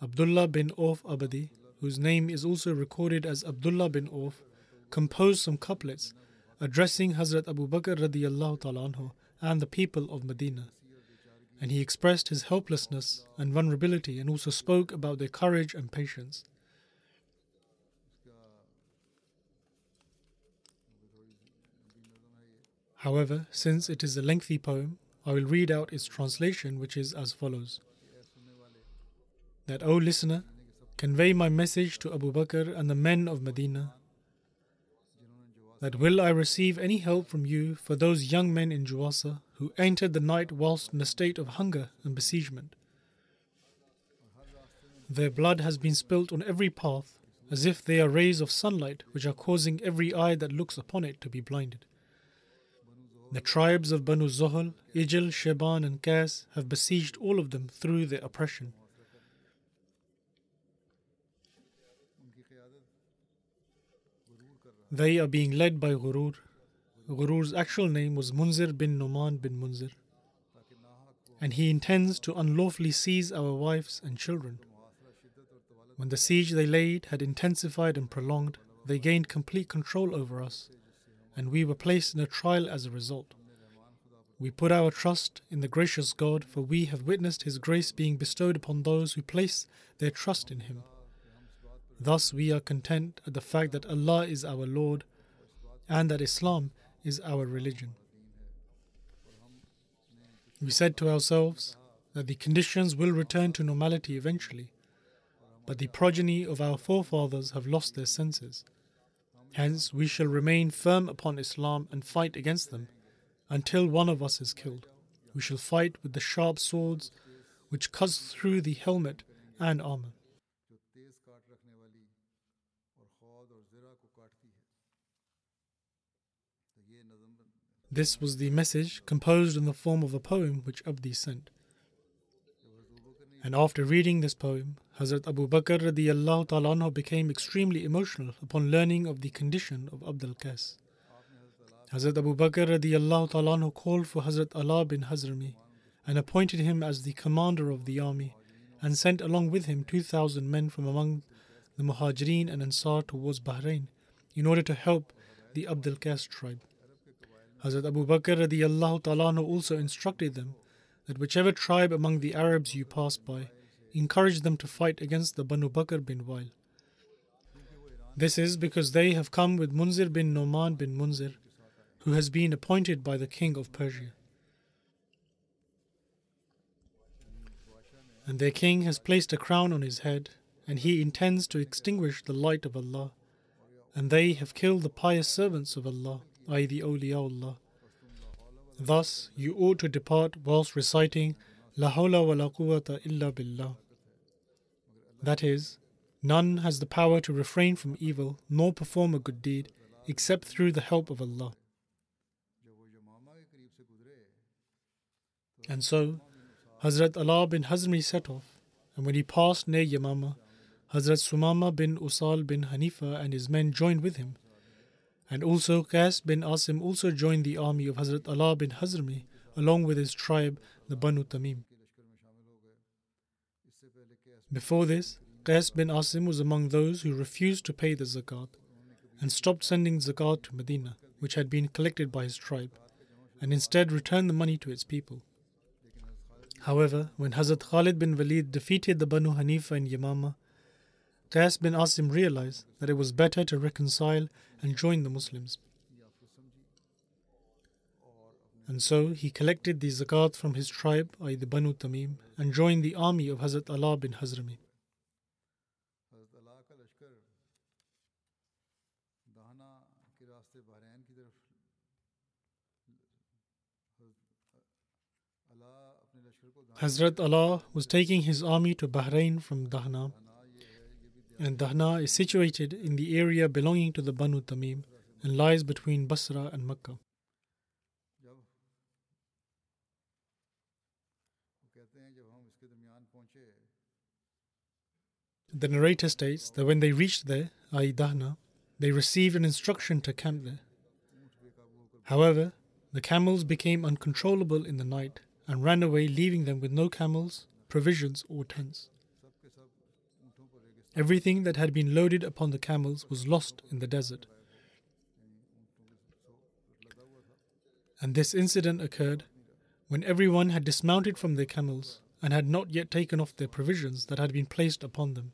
Abdullah 0.02 0.48
bin 0.48 0.72
Of 0.78 1.04
Abadi, 1.04 1.50
whose 1.84 2.00
name 2.00 2.30
is 2.30 2.46
also 2.46 2.74
recorded 2.74 3.26
as 3.26 3.44
Abdullah 3.44 3.90
bin 3.90 4.08
Auf, 4.08 4.42
composed 4.90 5.42
some 5.42 5.58
couplets 5.58 6.14
addressing 6.62 7.16
Hazrat 7.16 7.46
Abu 7.46 7.68
Bakr 7.68 7.98
radiallahu 8.00 8.60
anhu 8.62 9.12
and 9.42 9.62
the 9.62 9.66
people 9.66 10.10
of 10.10 10.24
Medina. 10.24 10.70
And 11.60 11.74
he 11.74 11.82
expressed 11.82 12.30
his 12.30 12.44
helplessness 12.44 13.28
and 13.38 13.52
vulnerability 13.52 14.18
and 14.18 14.30
also 14.30 14.50
spoke 14.50 14.94
about 14.94 15.20
their 15.20 15.28
courage 15.28 15.74
and 15.74 15.92
patience. 15.92 16.46
However, 23.00 23.48
since 23.52 23.90
it 23.90 24.06
is 24.06 24.16
a 24.16 24.22
lengthy 24.22 24.58
poem, 24.58 25.00
I 25.26 25.34
will 25.34 25.44
read 25.44 25.70
out 25.70 25.92
its 25.92 26.06
translation, 26.06 26.80
which 26.80 26.96
is 26.96 27.12
as 27.12 27.34
follows 27.34 27.82
That, 29.68 29.84
O 29.84 29.98
listener, 29.98 30.46
convey 30.98 31.34
my 31.34 31.50
message 31.50 32.00
to 32.00 32.14
Abu 32.14 32.32
Bakr 32.32 32.78
and 32.78 32.89
the 32.89 32.96
men 32.96 33.28
of 33.28 33.41
Medina 33.41 33.94
that 35.84 35.96
will 35.96 36.22
I 36.22 36.30
receive 36.30 36.78
any 36.78 37.00
help 37.00 37.28
from 37.28 37.46
you 37.46 37.76
for 37.76 37.94
those 37.94 38.32
young 38.32 38.54
men 38.54 38.72
in 38.72 38.86
Juwasa 38.86 39.41
who 39.56 39.74
entered 39.78 40.14
the 40.14 40.22
night 40.22 40.50
whilst 40.50 40.94
in 40.94 41.02
a 41.02 41.06
state 41.06 41.38
of 41.38 41.60
hunger 41.60 41.89
and 42.06 42.16
besiegement. 42.16 42.78
Their 45.10 45.30
blood 45.30 45.60
has 45.60 45.78
been 45.78 45.94
spilt 45.94 46.32
on 46.32 46.41
every 46.48 46.70
path, 46.70 47.20
as 47.52 47.66
if 47.66 47.84
they 47.84 48.00
are 48.00 48.08
rays 48.08 48.39
of 48.39 48.50
sunlight 48.50 49.04
which 49.12 49.26
are 49.26 49.34
causing 49.34 49.82
every 49.84 50.14
eye 50.14 50.36
that 50.36 50.54
looks 50.54 50.78
upon 50.78 51.04
it 51.04 51.20
to 51.20 51.30
be 51.30 51.41
blinded. 51.41 51.84
The 53.34 53.41
tribes 53.41 53.91
of 53.91 54.06
Banu 54.06 54.30
Zohal, 54.30 54.74
Ijil, 54.96 55.34
Sheban, 55.34 55.86
and 55.86 56.02
Qas 56.02 56.46
have 56.56 56.70
besieged 56.70 57.18
all 57.18 57.39
of 57.39 57.52
them 57.52 57.68
through 57.68 58.06
their 58.06 58.24
oppression. 58.24 58.72
They 64.96 65.18
are 65.18 65.26
being 65.26 65.54
led 65.54 65.80
by 65.80 65.96
Ghurur. 65.96 66.36
Ghurur's 67.10 67.52
actual 67.52 67.89
name 67.89 68.14
was 68.16 68.32
Munzir 68.32 68.78
bin 68.78 69.00
Numan 69.00 69.41
bin 69.41 69.60
Munzir, 69.60 69.89
and 71.41 71.54
he 71.54 71.72
intends 71.72 72.20
to 72.20 72.36
unlawfully 72.36 72.91
seize 72.91 73.32
our 73.32 73.54
wives 73.54 74.00
and 74.06 74.20
children. 74.20 74.60
When 75.96 76.10
the 76.10 76.16
siege 76.16 76.52
they 76.52 76.68
laid 76.68 77.08
had 77.10 77.24
intensified 77.24 77.98
and 77.98 78.08
prolonged, 78.08 78.60
they 78.86 79.00
gained 79.00 79.28
complete 79.28 79.68
control 79.68 80.14
over 80.14 80.39
us, 80.44 80.70
and 81.36 81.50
we 81.50 81.66
were 81.66 81.74
placed 81.74 82.14
in 82.14 82.20
a 82.22 82.28
trial 82.28 82.70
as 82.70 82.86
a 82.86 82.91
result. 82.91 83.34
We 84.39 84.52
put 84.52 84.72
our 84.72 84.91
trust 84.91 85.41
in 85.50 85.62
the 85.62 85.68
gracious 85.68 86.14
God, 86.14 86.46
for 86.46 86.62
we 86.62 86.86
have 86.86 87.08
witnessed 87.08 87.44
His 87.44 87.58
grace 87.58 87.91
being 87.91 88.18
bestowed 88.18 88.56
upon 88.56 88.84
those 88.84 89.14
who 89.14 89.24
place 89.24 89.66
their 89.98 90.12
trust 90.12 90.52
in 90.52 90.60
Him. 90.60 90.84
Thus, 92.04 92.34
we 92.34 92.51
are 92.51 92.60
content 92.60 93.22
at 93.26 93.34
the 93.34 93.39
fact 93.39 93.72
that 93.72 93.86
Allah 93.86 94.26
is 94.26 94.43
our 94.43 94.66
Lord 94.66 95.06
and 95.88 96.12
that 96.12 96.22
Islam 96.22 96.72
is 97.01 97.22
our 97.22 97.45
religion. 97.45 97.95
We 100.62 100.72
said 100.72 100.97
to 100.97 101.10
ourselves 101.10 101.78
that 102.14 102.28
the 102.28 102.36
conditions 102.36 102.93
will 102.93 103.12
return 103.12 103.54
to 103.54 103.64
normality 103.64 104.18
eventually, 104.18 104.68
but 105.66 105.78
the 105.78 105.88
progeny 105.88 106.45
of 106.45 106.60
our 106.60 106.78
forefathers 106.78 107.51
have 107.51 107.68
lost 107.68 107.95
their 107.95 108.06
senses. 108.06 108.66
Hence, 109.54 109.93
we 109.93 110.08
shall 110.08 110.28
remain 110.28 110.72
firm 110.72 111.08
upon 111.08 111.39
Islam 111.39 111.88
and 111.89 112.04
fight 112.04 112.36
against 112.36 112.70
them 112.70 112.89
until 113.49 113.88
one 113.88 114.10
of 114.10 114.22
us 114.22 114.41
is 114.41 114.54
killed. 114.54 114.88
We 115.34 115.41
shall 115.41 115.58
fight 115.58 115.95
with 116.04 116.12
the 116.12 116.20
sharp 116.20 116.60
swords 116.60 117.12
which 117.70 117.93
cuts 117.93 118.18
through 118.18 118.62
the 118.62 118.74
helmet 118.74 119.24
and 119.58 119.82
armor. 119.82 120.12
This 127.96 128.20
was 128.20 128.38
the 128.38 128.50
message 128.50 129.06
composed 129.06 129.56
in 129.56 129.66
the 129.66 129.72
form 129.72 130.02
of 130.02 130.16
a 130.16 130.20
poem 130.20 130.62
which 130.64 130.82
Abdi 130.88 131.14
sent. 131.14 131.52
And 133.44 133.54
after 133.54 133.86
reading 133.86 134.20
this 134.22 134.34
poem, 134.34 134.78
Hazrat 135.00 135.28
Abu 135.28 135.48
Bakr 135.48 135.80
radiallahu 135.80 136.48
ta'ala 136.48 136.89
became 136.89 137.30
extremely 137.30 137.84
emotional 137.84 138.34
upon 138.41 138.72
learning 138.72 139.06
of 139.06 139.22
the 139.22 139.30
condition 139.30 139.89
of 139.91 140.02
Abdul 140.02 140.34
Qais. 140.34 140.78
Hazrat 141.94 142.18
Abu 142.18 142.36
Bakr 142.36 142.68
radiallahu 142.80 143.30
ta'ala 143.30 143.70
called 143.70 144.08
for 144.08 144.24
Hazrat 144.24 144.56
Ala 144.56 144.86
bin 144.86 145.02
Hazrami 145.02 145.54
and 146.08 146.18
appointed 146.18 146.62
him 146.62 146.82
as 146.82 147.04
the 147.04 147.14
commander 147.14 147.70
of 147.70 147.86
the 147.86 148.00
army 148.00 148.36
and 148.82 148.98
sent 148.98 149.22
along 149.22 149.52
with 149.52 149.66
him 149.66 149.84
2,000 149.84 150.50
men 150.50 150.68
from 150.72 150.88
among 150.88 151.22
the 151.78 151.84
Muhajirin 151.84 152.52
and 152.52 152.64
Ansar 152.64 153.04
towards 153.04 153.39
Bahrain 153.39 153.86
in 154.34 154.48
order 154.48 154.64
to 154.64 154.74
help 154.74 155.14
the 155.54 155.68
Abdul 155.68 155.98
Qais 155.98 156.28
tribe. 156.28 156.62
Hazrat 157.64 157.88
Abu 157.88 158.05
Bakr 158.05 158.45
radiallahu 158.45 159.03
ta'ala 159.03 159.41
also 159.41 159.78
instructed 159.78 160.34
them 160.34 160.55
that 161.07 161.18
whichever 161.18 161.51
tribe 161.51 161.93
among 161.93 162.20
the 162.20 162.36
Arabs 162.36 162.76
you 162.76 162.84
pass 162.84 163.16
by, 163.16 163.49
encourage 163.93 164.41
them 164.41 164.57
to 164.57 164.68
fight 164.68 165.01
against 165.01 165.36
the 165.36 165.43
Banu 165.45 165.70
Bakr 165.70 166.05
bin 166.05 166.26
Wail. 166.26 166.47
This 168.18 168.38
is 168.38 168.57
because 168.57 168.91
they 168.91 169.14
have 169.14 169.32
come 169.32 169.55
with 169.57 169.74
Munzir 169.74 170.11
bin 170.11 170.34
Noman 170.34 170.76
bin 170.76 170.97
Munzir, 170.97 171.36
who 171.99 172.11
has 172.11 172.30
been 172.30 172.51
appointed 172.51 173.03
by 173.03 173.16
the 173.16 173.28
king 173.28 173.57
of 173.57 173.72
Persia. 173.72 174.11
And 178.26 178.39
their 178.39 178.51
king 178.51 178.84
has 178.84 178.99
placed 178.99 179.34
a 179.34 179.38
crown 179.38 179.74
on 179.74 179.82
his 179.82 179.99
head, 179.99 180.30
and 180.68 180.80
he 180.80 181.01
intends 181.01 181.47
to 181.47 181.59
extinguish 181.59 182.24
the 182.24 182.34
light 182.34 182.66
of 182.66 182.76
Allah. 182.76 183.11
And 183.95 184.09
they 184.09 184.34
have 184.34 184.53
killed 184.53 184.84
the 184.84 184.89
pious 184.89 185.28
servants 185.28 185.76
of 185.76 185.86
Allah, 185.86 186.22
i.e., 186.50 186.66
the 186.66 186.82
awliyaullah. 186.82 187.56
Thus, 188.80 189.30
you 189.36 189.56
ought 189.56 189.80
to 189.80 189.88
depart 189.88 190.38
whilst 190.44 190.76
reciting 190.76 191.36
La 191.76 191.91
hawla 191.91 192.26
wa 192.26 192.34
la 192.34 192.50
quwwata 192.50 193.00
illa 193.06 193.32
billah. 193.32 193.76
That 195.22 195.44
is, 195.44 195.78
none 196.22 196.58
has 196.58 196.80
the 196.80 196.86
power 196.86 197.22
to 197.22 197.34
refrain 197.34 197.76
from 197.76 197.98
evil 198.00 198.39
nor 198.50 198.74
perform 198.74 199.16
a 199.16 199.20
good 199.20 199.41
deed 199.41 199.72
except 200.08 200.46
through 200.46 200.74
the 200.74 200.82
help 200.82 201.10
of 201.10 201.22
Allah. 201.22 201.54
And 205.70 205.84
so, 205.84 206.20
Hazrat 206.84 207.16
Ala 207.16 207.48
bin 207.48 207.64
Hazrami 207.64 208.04
set 208.04 208.30
off, 208.30 208.44
and 208.96 209.06
when 209.06 209.16
he 209.16 209.24
passed 209.24 209.68
near 209.68 209.86
Yamama, 209.86 210.36
Hazrat 210.94 211.24
Sumama 211.24 211.74
bin 211.74 211.98
Usal 211.98 212.46
bin 212.46 212.66
Hanifa 212.66 213.18
and 213.20 213.32
his 213.32 213.50
men 213.50 213.72
joined 213.72 214.02
with 214.02 214.18
him, 214.18 214.36
and 215.34 215.44
also 215.44 215.82
Qais 215.82 216.24
bin 216.24 216.42
Asim 216.42 216.80
also 216.80 217.10
joined 217.10 217.44
the 217.44 217.58
army 217.58 217.88
of 217.88 217.96
Hazrat 217.96 218.28
Ala 218.28 218.56
bin 218.56 218.70
Hazrami 218.70 219.24
along 219.58 219.82
with 219.82 219.98
his 219.98 220.14
tribe, 220.14 220.60
the 220.88 220.96
Banu 220.96 221.24
Tamim. 221.24 221.64
Before 224.52 224.86
this, 224.86 225.18
Qais 225.44 225.74
bin 225.74 225.88
Asim 225.88 226.28
was 226.28 226.40
among 226.40 226.70
those 226.70 227.02
who 227.02 227.16
refused 227.16 227.66
to 227.66 227.74
pay 227.74 227.96
the 227.96 228.04
zakat 228.04 228.50
and 229.20 229.32
stopped 229.32 229.64
sending 229.64 229.98
zakat 229.98 230.44
to 230.44 230.56
Medina, 230.56 230.98
which 231.18 231.34
had 231.34 231.50
been 231.50 231.68
collected 231.68 232.12
by 232.12 232.26
his 232.26 232.38
tribe, 232.38 232.76
and 233.42 233.52
instead 233.52 233.92
returned 233.92 234.30
the 234.30 234.40
money 234.42 234.60
to 234.60 234.70
its 234.70 234.84
people. 234.84 235.24
However, 236.62 237.10
when 237.18 237.32
Hazrat 237.32 237.72
Khalid 237.72 237.98
bin 237.98 238.16
Walid 238.16 238.52
defeated 238.52 239.00
the 239.00 239.08
Banu 239.08 239.34
Hanifa 239.34 239.78
in 239.78 239.88
Yamama, 239.88 240.36
Qais 241.34 241.60
bin 241.60 241.74
Asim 241.74 242.12
realized 242.12 242.64
that 242.80 242.92
it 242.92 242.94
was 242.94 243.12
better 243.12 243.44
to 243.44 243.58
reconcile 243.58 244.28
and 244.62 244.78
join 244.78 245.02
the 245.02 245.10
Muslims. 245.10 245.58
And 248.68 248.84
so 248.84 249.08
he 249.08 249.32
collected 249.32 249.80
the 249.80 249.88
zakat 249.88 250.36
from 250.36 250.54
his 250.54 250.70
tribe, 250.70 251.10
i.e., 251.20 251.34
the 251.34 251.48
Banu 251.48 251.74
Tamim, 251.74 252.18
and 252.38 252.54
joined 252.54 252.84
the 252.84 252.94
army 252.94 253.30
of 253.30 253.40
Hazrat 253.40 253.68
Ala 253.68 253.98
bin 253.98 254.14
Hazrami. 254.14 254.60
Hazrat 266.80 267.20
Ala 267.20 267.64
was 267.74 267.88
taking 267.88 268.22
his 268.22 268.44
army 268.44 268.76
to 268.76 268.88
Bahrain 268.88 269.42
from 269.42 269.68
Dahna 269.68 270.12
and 271.44 271.58
Dahna 271.58 272.02
is 272.02 272.12
situated 272.14 272.72
in 272.72 272.96
the 272.96 273.20
area 273.20 273.50
belonging 273.50 273.91
to 273.94 274.02
the 274.02 274.14
Banu 274.14 274.39
Tamim 274.39 274.84
and 275.22 275.36
lies 275.36 275.62
between 275.62 276.08
Basra 276.08 276.50
and 276.54 276.66
Mecca. 276.66 276.98
The 285.56 285.68
narrator 285.68 286.10
states 286.10 286.50
that 286.52 286.66
when 286.66 286.80
they 286.80 286.94
reached 286.94 287.28
there, 287.28 287.52
i.e., 287.74 287.91
Dahna, 287.91 288.38
they 288.80 288.91
received 288.91 289.36
an 289.36 289.46
instruction 289.46 290.00
to 290.02 290.14
camp 290.14 290.46
there. 290.46 290.62
However, 292.04 292.54
the 292.94 293.02
camels 293.02 293.44
became 293.44 293.84
uncontrollable 293.84 294.66
in 294.66 294.78
the 294.78 294.86
night 294.86 295.20
and 295.46 295.64
ran 295.64 295.84
away, 295.84 296.08
leaving 296.08 296.46
them 296.46 296.62
with 296.62 296.72
no 296.72 296.88
camels, 296.88 297.48
provisions, 297.68 298.24
or 298.30 298.46
tents. 298.46 298.89
Everything 300.96 301.44
that 301.44 301.58
had 301.58 301.74
been 301.74 301.96
loaded 301.96 302.24
upon 302.24 302.52
the 302.52 302.60
camels 302.60 303.10
was 303.10 303.28
lost 303.28 303.62
in 303.72 303.80
the 303.80 303.88
desert. 303.88 304.26
And 308.00 308.14
this 308.14 308.34
incident 308.34 308.82
occurred 308.82 309.24
when 309.88 310.04
everyone 310.04 310.50
had 310.50 310.64
dismounted 310.64 311.18
from 311.18 311.36
their 311.36 311.46
camels 311.46 312.02
and 312.22 312.32
had 312.32 312.48
not 312.48 312.70
yet 312.70 312.91
taken 312.91 313.20
off 313.20 313.36
their 313.36 313.48
provisions 313.48 314.06
that 314.08 314.20
had 314.20 314.34
been 314.34 314.46
placed 314.46 314.84
upon 314.84 315.14
them. 315.14 315.32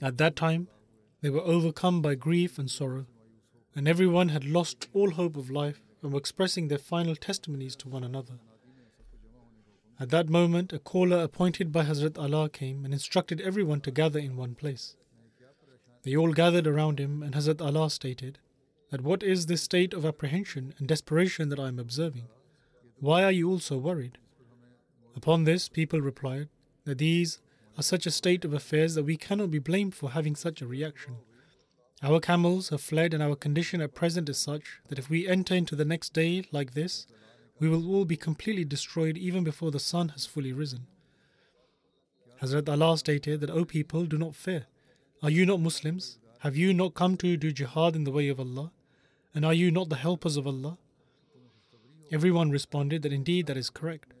At 0.00 0.18
that 0.18 0.36
time, 0.36 0.68
they 1.20 1.30
were 1.30 1.40
overcome 1.40 2.02
by 2.02 2.14
grief 2.16 2.58
and 2.58 2.70
sorrow, 2.70 3.06
and 3.74 3.88
everyone 3.88 4.30
had 4.30 4.44
lost 4.44 4.88
all 4.92 5.12
hope 5.12 5.36
of 5.36 5.50
life 5.50 5.80
and 6.02 6.12
were 6.12 6.18
expressing 6.18 6.68
their 6.68 6.78
final 6.78 7.14
testimonies 7.16 7.76
to 7.76 7.88
one 7.88 8.04
another. 8.04 8.34
At 10.02 10.10
that 10.10 10.28
moment, 10.28 10.72
a 10.72 10.80
caller 10.80 11.22
appointed 11.22 11.70
by 11.70 11.84
Hazrat 11.84 12.18
Ala 12.18 12.48
came 12.48 12.84
and 12.84 12.92
instructed 12.92 13.40
everyone 13.40 13.80
to 13.82 13.92
gather 13.92 14.18
in 14.18 14.36
one 14.36 14.56
place. 14.56 14.96
They 16.02 16.16
all 16.16 16.32
gathered 16.32 16.66
around 16.66 16.98
him, 16.98 17.22
and 17.22 17.36
Hazrat 17.36 17.60
Ala 17.60 17.88
stated, 17.88 18.40
That 18.90 19.02
what 19.02 19.22
is 19.22 19.46
this 19.46 19.62
state 19.62 19.94
of 19.94 20.04
apprehension 20.04 20.74
and 20.76 20.88
desperation 20.88 21.50
that 21.50 21.60
I 21.60 21.68
am 21.68 21.78
observing? 21.78 22.26
Why 22.98 23.22
are 23.22 23.30
you 23.30 23.48
all 23.48 23.60
so 23.60 23.78
worried? 23.78 24.18
Upon 25.14 25.44
this, 25.44 25.68
people 25.68 26.00
replied 26.00 26.48
that 26.84 26.98
these 26.98 27.38
are 27.78 27.84
such 27.84 28.04
a 28.04 28.10
state 28.10 28.44
of 28.44 28.52
affairs 28.52 28.96
that 28.96 29.04
we 29.04 29.16
cannot 29.16 29.52
be 29.52 29.60
blamed 29.60 29.94
for 29.94 30.10
having 30.10 30.34
such 30.34 30.60
a 30.60 30.66
reaction. 30.66 31.18
Our 32.02 32.18
camels 32.18 32.70
have 32.70 32.80
fled, 32.80 33.14
and 33.14 33.22
our 33.22 33.36
condition 33.36 33.80
at 33.80 33.94
present 33.94 34.28
is 34.28 34.38
such 34.38 34.80
that 34.88 34.98
if 34.98 35.08
we 35.08 35.28
enter 35.28 35.54
into 35.54 35.76
the 35.76 35.84
next 35.84 36.12
day 36.12 36.42
like 36.50 36.74
this, 36.74 37.06
we 37.60 37.68
will 37.68 37.88
all 37.92 38.04
be 38.04 38.16
completely 38.16 38.64
destroyed 38.64 39.16
even 39.16 39.44
before 39.44 39.70
the 39.70 39.78
sun 39.78 40.10
has 40.10 40.26
fully 40.26 40.52
risen. 40.52 40.86
Hazrat 42.42 42.68
Ala 42.68 42.98
stated 42.98 43.40
that, 43.40 43.50
O 43.50 43.64
people, 43.64 44.04
do 44.04 44.18
not 44.18 44.34
fear. 44.34 44.66
Are 45.22 45.30
you 45.30 45.46
not 45.46 45.60
Muslims? 45.60 46.18
Have 46.40 46.56
you 46.56 46.74
not 46.74 46.94
come 46.94 47.16
to 47.18 47.36
do 47.36 47.52
jihad 47.52 47.94
in 47.94 48.02
the 48.02 48.10
way 48.10 48.28
of 48.28 48.40
Allah? 48.40 48.72
And 49.32 49.44
are 49.44 49.54
you 49.54 49.70
not 49.70 49.88
the 49.88 49.96
helpers 49.96 50.36
of 50.36 50.46
Allah? 50.46 50.76
Everyone 52.10 52.50
responded 52.50 53.02
that 53.02 53.12
indeed 53.12 53.46
that 53.46 53.56
is 53.56 53.70
correct. 53.70 54.12